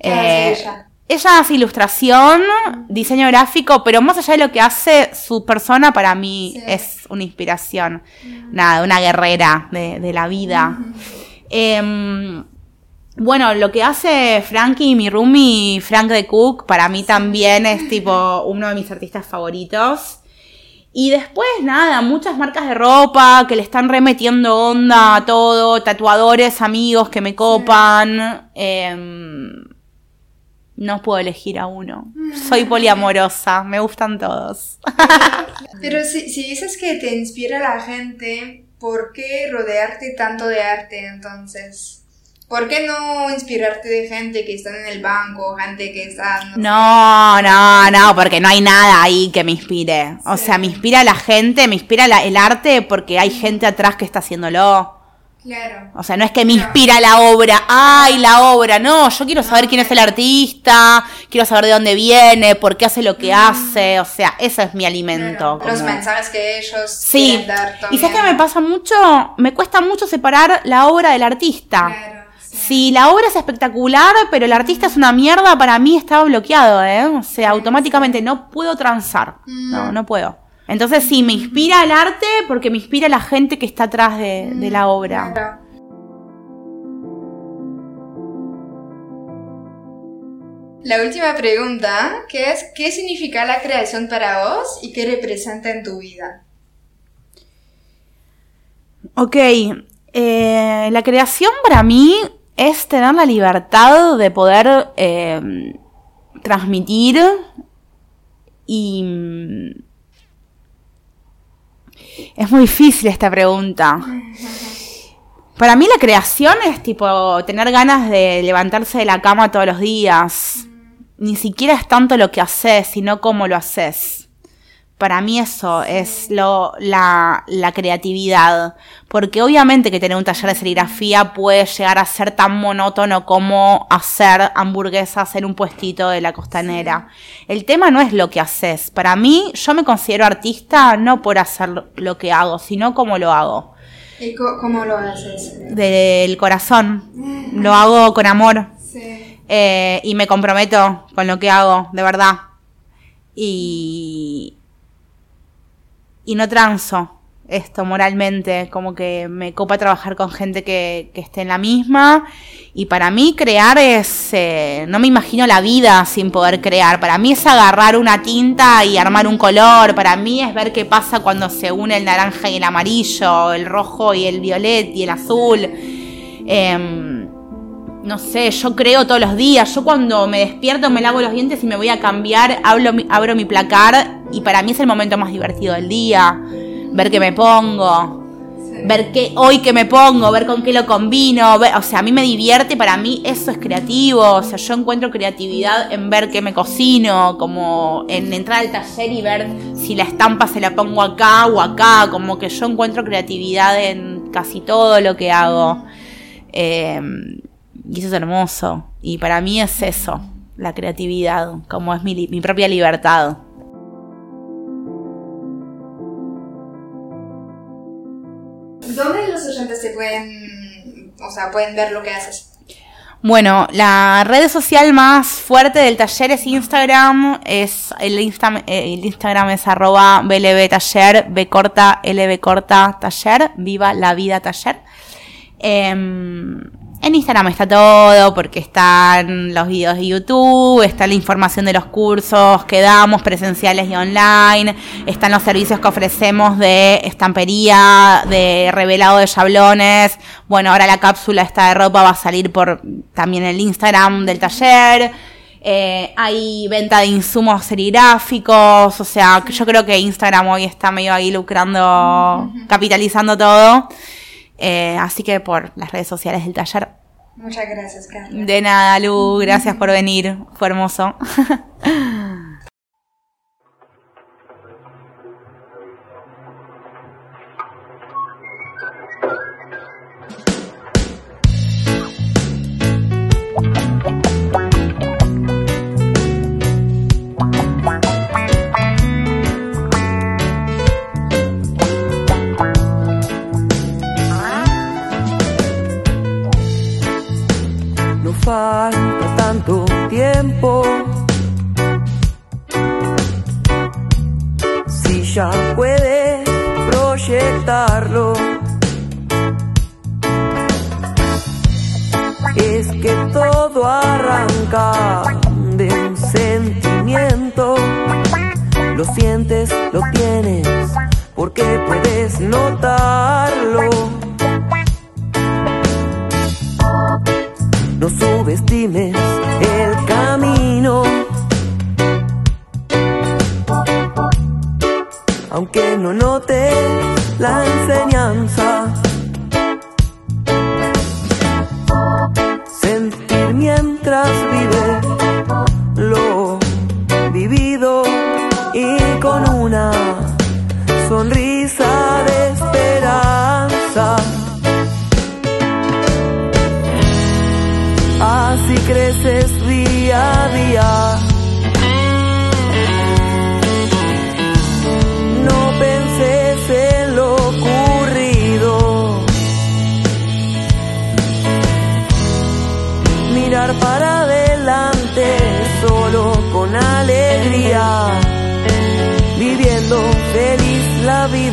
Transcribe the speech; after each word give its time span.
¿Qué 0.00 0.10
hace 0.10 0.48
Eh, 0.48 0.52
ella? 0.58 0.86
ella 1.06 1.38
hace 1.38 1.52
ilustración, 1.54 2.40
diseño 2.88 3.26
gráfico, 3.28 3.84
pero 3.84 4.00
más 4.00 4.16
allá 4.16 4.32
de 4.32 4.38
lo 4.38 4.50
que 4.52 4.60
hace, 4.62 5.10
su 5.14 5.44
persona 5.44 5.92
para 5.92 6.14
mí 6.14 6.52
Sí. 6.56 6.62
es 6.66 6.98
una 7.10 7.24
inspiración. 7.24 8.02
Nada, 8.50 8.82
una 8.84 9.00
guerrera 9.00 9.68
de, 9.70 10.00
de 10.00 10.12
la 10.14 10.28
vida. 10.28 10.78
Em, 11.56 12.44
bueno, 13.16 13.54
lo 13.54 13.70
que 13.70 13.84
hace 13.84 14.42
Frankie, 14.42 14.96
mi 14.96 15.08
roomie, 15.08 15.80
Frank 15.80 16.08
de 16.08 16.26
Cook, 16.26 16.66
para 16.66 16.88
mí 16.88 17.04
también 17.04 17.64
es 17.64 17.88
tipo 17.88 18.42
uno 18.46 18.68
de 18.68 18.74
mis 18.74 18.90
artistas 18.90 19.24
favoritos. 19.24 20.18
Y 20.92 21.10
después, 21.10 21.46
nada, 21.62 22.02
muchas 22.02 22.36
marcas 22.36 22.66
de 22.66 22.74
ropa 22.74 23.46
que 23.48 23.54
le 23.54 23.62
están 23.62 23.88
remetiendo 23.88 24.70
onda 24.70 25.14
a 25.14 25.24
todo, 25.24 25.80
tatuadores, 25.80 26.60
amigos 26.60 27.08
que 27.08 27.20
me 27.20 27.36
copan. 27.36 28.50
Em, 28.56 29.64
no 30.74 31.02
puedo 31.02 31.20
elegir 31.20 31.60
a 31.60 31.68
uno. 31.68 32.12
Soy 32.48 32.64
poliamorosa, 32.68 33.62
me 33.62 33.78
gustan 33.78 34.18
todos. 34.18 34.80
Pero 35.80 36.02
si, 36.02 36.28
si 36.30 36.42
dices 36.42 36.76
que 36.76 36.94
te 36.94 37.14
inspira 37.14 37.60
la 37.60 37.80
gente, 37.80 38.63
¿por 38.78 39.12
qué 39.12 39.48
rodearte 39.50 40.14
tanto 40.16 40.46
de 40.46 40.62
arte 40.62 41.06
entonces? 41.06 42.00
¿Por 42.48 42.68
qué 42.68 42.86
no 42.86 43.30
inspirarte 43.30 43.88
de 43.88 44.06
gente 44.06 44.44
que 44.44 44.54
está 44.54 44.70
en 44.78 44.86
el 44.86 45.00
banco, 45.02 45.56
gente 45.56 45.92
que 45.92 46.04
está... 46.04 46.44
no 46.56 47.40
No, 47.42 47.90
no, 47.90 48.14
porque 48.14 48.38
no 48.38 48.48
hay 48.48 48.60
nada 48.60 49.02
ahí 49.02 49.30
que 49.32 49.42
me 49.42 49.52
inspire. 49.52 50.18
O 50.26 50.36
sea, 50.36 50.58
me 50.58 50.66
inspira 50.66 51.02
la 51.04 51.14
gente, 51.14 51.66
me 51.66 51.74
inspira 51.74 52.06
la- 52.06 52.22
el 52.22 52.36
arte 52.36 52.82
porque 52.82 53.18
hay 53.18 53.30
gente 53.30 53.66
atrás 53.66 53.96
que 53.96 54.04
está 54.04 54.18
haciéndolo. 54.18 54.93
Claro. 55.44 55.90
O 55.94 56.02
sea, 56.02 56.16
no 56.16 56.24
es 56.24 56.30
que 56.30 56.46
me 56.46 56.54
inspira 56.54 57.00
la 57.00 57.20
obra, 57.20 57.64
ay, 57.68 58.16
la 58.16 58.44
obra, 58.44 58.78
no, 58.78 59.10
yo 59.10 59.26
quiero 59.26 59.42
saber 59.42 59.68
quién 59.68 59.82
es 59.82 59.90
el 59.90 59.98
artista, 59.98 61.04
quiero 61.28 61.44
saber 61.44 61.66
de 61.66 61.72
dónde 61.72 61.94
viene, 61.94 62.54
por 62.54 62.78
qué 62.78 62.86
hace 62.86 63.02
lo 63.02 63.18
que 63.18 63.34
hace, 63.34 64.00
o 64.00 64.06
sea, 64.06 64.34
ese 64.38 64.62
es 64.62 64.74
mi 64.74 64.86
alimento. 64.86 65.58
Claro. 65.58 65.74
Los 65.74 65.82
mensajes 65.82 66.30
que 66.30 66.58
ellos 66.58 66.90
Sí, 66.90 67.42
quieren 67.44 67.46
dar 67.46 67.78
y 67.90 67.98
sabes 67.98 68.16
que 68.16 68.22
me 68.22 68.34
pasa 68.36 68.60
mucho, 68.60 68.94
me 69.36 69.52
cuesta 69.52 69.82
mucho 69.82 70.06
separar 70.06 70.62
la 70.64 70.86
obra 70.86 71.10
del 71.10 71.22
artista. 71.22 71.88
Claro, 71.88 72.24
sí. 72.40 72.56
Si 72.56 72.90
la 72.92 73.10
obra 73.10 73.26
es 73.28 73.36
espectacular, 73.36 74.14
pero 74.30 74.46
el 74.46 74.52
artista 74.54 74.86
es 74.86 74.96
una 74.96 75.12
mierda, 75.12 75.58
para 75.58 75.78
mí 75.78 75.98
está 75.98 76.22
bloqueado, 76.22 76.82
¿eh? 76.82 77.04
O 77.04 77.22
sea, 77.22 77.50
automáticamente 77.50 78.22
no 78.22 78.48
puedo 78.48 78.76
transar. 78.76 79.36
No, 79.44 79.92
no 79.92 80.06
puedo. 80.06 80.38
Entonces 80.66 81.04
sí, 81.04 81.22
me 81.22 81.34
inspira 81.34 81.84
el 81.84 81.92
arte 81.92 82.26
porque 82.48 82.70
me 82.70 82.78
inspira 82.78 83.08
la 83.08 83.20
gente 83.20 83.58
que 83.58 83.66
está 83.66 83.84
atrás 83.84 84.18
de, 84.18 84.50
de 84.54 84.70
la 84.70 84.88
obra. 84.88 85.60
La 90.84 91.02
última 91.02 91.34
pregunta, 91.34 92.24
que 92.28 92.50
es, 92.50 92.66
¿qué 92.74 92.92
significa 92.92 93.46
la 93.46 93.62
creación 93.62 94.06
para 94.06 94.44
vos 94.44 94.80
y 94.82 94.92
qué 94.92 95.06
representa 95.06 95.70
en 95.70 95.82
tu 95.82 95.98
vida? 95.98 96.44
Ok, 99.16 99.36
eh, 99.36 100.88
la 100.92 101.02
creación 101.02 101.50
para 101.62 101.82
mí 101.82 102.14
es 102.56 102.86
tener 102.86 103.14
la 103.14 103.24
libertad 103.24 104.18
de 104.18 104.30
poder 104.30 104.88
eh, 104.96 105.72
transmitir 106.42 107.18
y... 108.66 109.74
Es 112.36 112.50
muy 112.50 112.62
difícil 112.62 113.08
esta 113.08 113.30
pregunta. 113.30 114.00
Para 115.56 115.76
mí 115.76 115.86
la 115.86 116.00
creación 116.00 116.54
es 116.66 116.82
tipo 116.82 117.44
tener 117.44 117.70
ganas 117.70 118.10
de 118.10 118.42
levantarse 118.42 118.98
de 118.98 119.04
la 119.04 119.22
cama 119.22 119.50
todos 119.50 119.66
los 119.66 119.78
días. 119.78 120.66
Ni 121.16 121.36
siquiera 121.36 121.74
es 121.74 121.86
tanto 121.86 122.16
lo 122.16 122.30
que 122.30 122.40
haces, 122.40 122.88
sino 122.88 123.20
cómo 123.20 123.46
lo 123.46 123.56
haces. 123.56 124.23
Para 125.04 125.20
mí 125.20 125.38
eso 125.38 125.82
es 125.82 126.30
lo, 126.30 126.72
la, 126.78 127.44
la 127.46 127.72
creatividad. 127.72 128.74
Porque 129.06 129.42
obviamente 129.42 129.90
que 129.90 130.00
tener 130.00 130.16
un 130.16 130.24
taller 130.24 130.46
de 130.46 130.54
serigrafía 130.54 131.34
puede 131.34 131.66
llegar 131.66 131.98
a 131.98 132.06
ser 132.06 132.30
tan 132.30 132.56
monótono 132.56 133.26
como 133.26 133.86
hacer 133.90 134.50
hamburguesas 134.54 135.36
en 135.36 135.44
un 135.44 135.54
puestito 135.54 136.08
de 136.08 136.22
la 136.22 136.32
costanera. 136.32 137.08
El 137.48 137.66
tema 137.66 137.90
no 137.90 138.00
es 138.00 138.14
lo 138.14 138.30
que 138.30 138.40
haces. 138.40 138.90
Para 138.90 139.14
mí, 139.14 139.52
yo 139.52 139.74
me 139.74 139.84
considero 139.84 140.24
artista 140.24 140.96
no 140.96 141.20
por 141.20 141.36
hacer 141.36 141.84
lo 141.96 142.16
que 142.16 142.32
hago, 142.32 142.58
sino 142.58 142.94
cómo 142.94 143.18
lo 143.18 143.30
hago. 143.30 143.74
¿Y 144.18 144.34
cómo 144.34 144.86
lo 144.86 144.96
haces? 144.96 145.76
Del 145.76 146.38
corazón. 146.38 147.50
Lo 147.52 147.74
hago 147.74 148.14
con 148.14 148.24
amor. 148.24 148.68
Sí. 148.80 149.38
Eh, 149.50 150.00
y 150.02 150.14
me 150.14 150.26
comprometo 150.26 151.06
con 151.14 151.26
lo 151.26 151.38
que 151.38 151.50
hago, 151.50 151.90
de 151.92 152.02
verdad. 152.02 152.36
Y. 153.34 154.56
Y 156.24 156.34
no 156.34 156.48
transo 156.48 157.10
esto 157.48 157.84
moralmente, 157.84 158.68
como 158.70 158.94
que 158.94 159.28
me 159.28 159.52
copa 159.52 159.76
trabajar 159.76 160.16
con 160.16 160.30
gente 160.30 160.64
que, 160.64 161.10
que 161.14 161.20
esté 161.20 161.42
en 161.42 161.48
la 161.48 161.58
misma. 161.58 162.24
Y 162.72 162.86
para 162.86 163.10
mí 163.10 163.34
crear 163.36 163.78
es. 163.78 164.30
eh, 164.32 164.86
no 164.88 164.98
me 164.98 165.06
imagino 165.06 165.46
la 165.46 165.60
vida 165.60 166.04
sin 166.06 166.30
poder 166.30 166.60
crear. 166.60 167.00
Para 167.00 167.18
mí 167.18 167.32
es 167.32 167.46
agarrar 167.46 167.96
una 167.96 168.22
tinta 168.22 168.84
y 168.84 168.96
armar 168.96 169.26
un 169.26 169.38
color. 169.38 169.94
Para 169.94 170.16
mí 170.16 170.40
es 170.40 170.54
ver 170.54 170.72
qué 170.72 170.84
pasa 170.84 171.20
cuando 171.20 171.50
se 171.50 171.70
une 171.70 171.96
el 171.96 172.04
naranja 172.04 172.48
y 172.48 172.56
el 172.56 172.64
amarillo, 172.64 173.52
el 173.52 173.66
rojo 173.66 174.14
y 174.14 174.26
el 174.26 174.40
violet 174.40 174.90
y 174.94 175.02
el 175.02 175.10
azul. 175.10 175.70
Em, 176.46 177.23
no 178.04 178.18
sé, 178.18 178.50
yo 178.50 178.76
creo 178.76 179.06
todos 179.06 179.20
los 179.20 179.36
días. 179.36 179.74
Yo 179.74 179.82
cuando 179.82 180.26
me 180.26 180.40
despierto 180.40 180.90
me 180.90 181.00
lavo 181.00 181.20
los 181.22 181.32
dientes 181.32 181.64
y 181.64 181.66
me 181.66 181.76
voy 181.76 181.88
a 181.88 182.00
cambiar, 182.00 182.60
hablo 182.62 182.90
abro 183.08 183.34
mi 183.34 183.46
placar 183.46 184.20
y 184.30 184.42
para 184.42 184.62
mí 184.62 184.72
es 184.72 184.80
el 184.80 184.86
momento 184.86 185.16
más 185.16 185.32
divertido 185.32 185.74
del 185.74 185.88
día. 185.88 186.38
Ver 186.92 187.10
qué 187.10 187.18
me 187.18 187.32
pongo. 187.32 188.22
ver 188.86 189.12
qué 189.12 189.32
hoy 189.36 189.60
que 189.60 189.72
me 189.72 189.86
pongo, 189.86 190.30
ver 190.30 190.44
con 190.46 190.62
qué 190.62 190.72
lo 190.72 190.84
combino, 190.84 191.54
o 191.54 191.82
sea, 191.82 192.00
a 192.00 192.02
mí 192.02 192.12
me 192.12 192.22
divierte, 192.22 192.76
para 192.76 192.96
mí 192.98 193.22
eso 193.24 193.50
es 193.52 193.58
creativo, 193.58 194.20
o 194.20 194.42
sea, 194.42 194.58
yo 194.58 194.74
encuentro 194.74 195.10
creatividad 195.10 195.90
en 195.90 196.10
ver 196.10 196.30
qué 196.30 196.42
me 196.42 196.52
cocino, 196.52 197.38
como 197.38 198.04
en 198.08 198.32
entrar 198.32 198.60
al 198.60 198.72
taller 198.72 199.12
y 199.12 199.22
ver 199.22 199.48
si 199.74 199.94
la 199.94 200.02
estampa 200.02 200.46
se 200.48 200.60
la 200.60 200.74
pongo 200.74 201.00
acá 201.00 201.46
o 201.46 201.60
acá, 201.60 202.08
como 202.10 202.36
que 202.36 202.48
yo 202.50 202.66
encuentro 202.66 203.04
creatividad 203.04 203.82
en 203.82 204.30
casi 204.32 204.60
todo 204.60 205.00
lo 205.00 205.16
que 205.16 205.30
hago. 205.30 205.84
Em, 206.52 207.38
y 207.88 207.98
eso 207.98 208.08
es 208.08 208.14
hermoso. 208.14 208.84
Y 209.00 209.18
para 209.18 209.40
mí 209.40 209.60
es 209.60 209.82
eso, 209.82 210.20
la 210.56 210.74
creatividad, 210.74 211.54
como 211.68 211.94
es 211.94 212.02
mi, 212.02 212.28
mi 212.28 212.40
propia 212.40 212.68
libertad. 212.68 213.38
¿Dónde 218.94 219.28
los 219.28 219.46
oyentes 219.46 219.80
te 219.80 219.90
pueden, 219.90 221.12
o 221.20 221.30
sea, 221.30 221.50
pueden 221.50 221.74
ver 221.74 221.92
lo 221.92 222.02
que 222.02 222.10
haces? 222.10 222.50
Bueno, 223.22 223.66
la 223.72 224.22
red 224.24 224.48
social 224.50 224.92
más 224.92 225.26
fuerte 225.26 225.78
del 225.78 225.96
taller 225.96 226.32
es 226.32 226.46
Instagram. 226.46 227.40
Es 227.46 227.94
el, 227.98 228.20
Insta, 228.20 228.62
el 228.66 229.02
Instagram 229.02 229.48
es 229.48 229.66
arroba 229.66 230.20
blb 230.22 230.68
taller, 230.68 231.26
b 231.30 231.48
corta, 231.48 232.00
lb 232.04 232.38
corta 232.38 232.98
taller, 233.00 233.52
viva 233.56 233.94
la 233.94 234.12
vida 234.12 234.40
taller. 234.40 234.80
Eh, 235.58 235.94
en 237.04 237.14
Instagram 237.14 237.48
está 237.48 237.68
todo, 237.68 238.32
porque 238.32 238.58
están 238.58 239.52
los 239.52 239.68
videos 239.68 239.96
de 239.96 240.06
YouTube, 240.06 240.82
está 240.82 241.06
la 241.06 241.12
información 241.12 241.66
de 241.66 241.74
los 241.74 241.84
cursos 241.84 242.64
que 242.64 242.80
damos, 242.80 243.22
presenciales 243.22 243.90
y 243.90 243.94
online, 243.94 244.74
están 245.04 245.32
los 245.32 245.42
servicios 245.42 245.80
que 245.80 245.88
ofrecemos 245.88 246.58
de 246.58 247.02
estampería, 247.04 248.24
de 248.28 248.70
revelado 248.72 249.18
de 249.18 249.26
chablones. 249.26 250.18
Bueno, 250.48 250.70
ahora 250.70 250.86
la 250.86 250.98
cápsula 250.98 251.42
esta 251.42 251.68
de 251.68 251.74
ropa 251.74 252.02
va 252.02 252.10
a 252.10 252.14
salir 252.14 252.50
por 252.50 252.80
también 253.12 253.44
el 253.44 253.60
Instagram 253.60 254.24
del 254.24 254.38
taller. 254.38 255.12
Eh, 255.60 256.14
hay 256.16 256.68
venta 256.68 257.00
de 257.00 257.06
insumos 257.06 257.64
serigráficos, 257.64 258.98
o 258.98 259.04
sea, 259.04 259.44
yo 259.44 259.66
creo 259.66 259.84
que 259.84 259.98
Instagram 259.98 260.48
hoy 260.48 260.64
está 260.64 260.90
medio 260.90 261.12
ahí 261.12 261.30
lucrando, 261.30 262.50
capitalizando 262.66 263.36
todo. 263.36 263.88
Eh, 264.58 264.96
así 265.00 265.22
que 265.22 265.40
por 265.40 265.72
las 265.76 265.92
redes 265.92 266.06
sociales 266.06 266.44
del 266.44 266.54
taller. 266.54 266.88
Muchas 267.36 267.68
gracias, 267.68 268.06
Carla. 268.06 268.44
De 268.44 268.62
nada, 268.62 268.98
Lu, 269.00 269.38
gracias 269.38 269.74
por 269.76 269.90
venir, 269.90 270.38
fue 270.54 270.68
hermoso. 270.68 271.14
Si 304.86 305.22
ya 305.22 305.50
puedes 305.76 306.48
proyectarlo, 306.90 308.34
es 312.56 312.88
que 312.88 313.14
todo 313.32 313.86
arranca 313.86 315.22
de 315.76 315.88
un 315.88 316.16
sentimiento. 316.16 317.76
Lo 318.96 319.04
sientes, 319.04 319.70
lo 319.92 320.00
tienes, 320.12 320.68
porque 321.34 321.64
puedes 321.86 322.40
notarlo. 322.40 324.23
No 328.04 328.10
subestimes 328.10 329.16
el 329.62 330.04
camino. 330.04 331.04
Aunque 335.50 335.96
no 335.96 336.12
notes 336.12 336.74
la 337.38 337.64
enseñanza, 337.64 338.94
sentir 342.82 343.54
mientras 343.54 344.43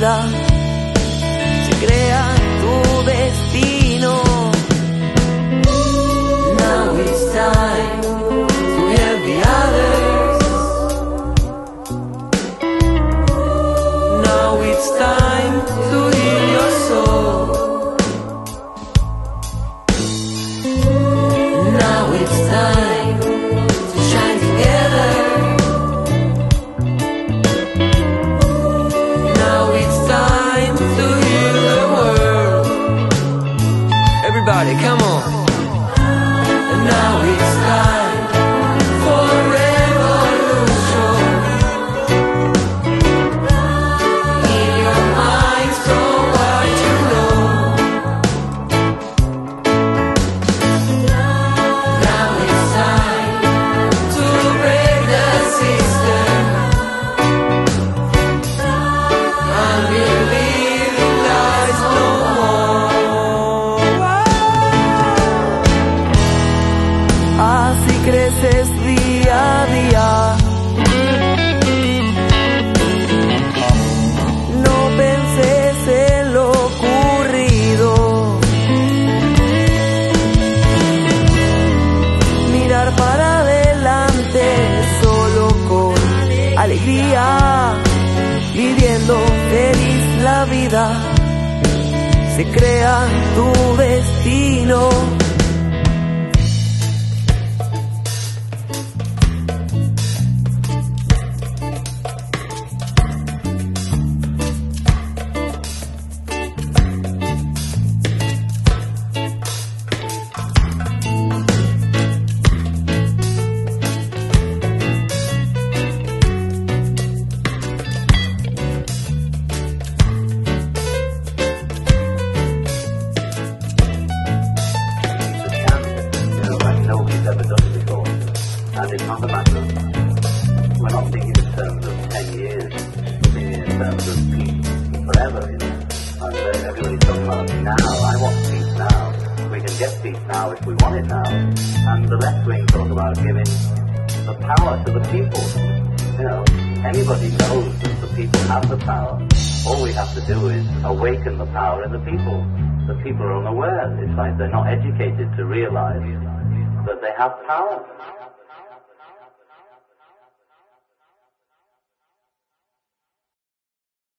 vida. 0.02 0.41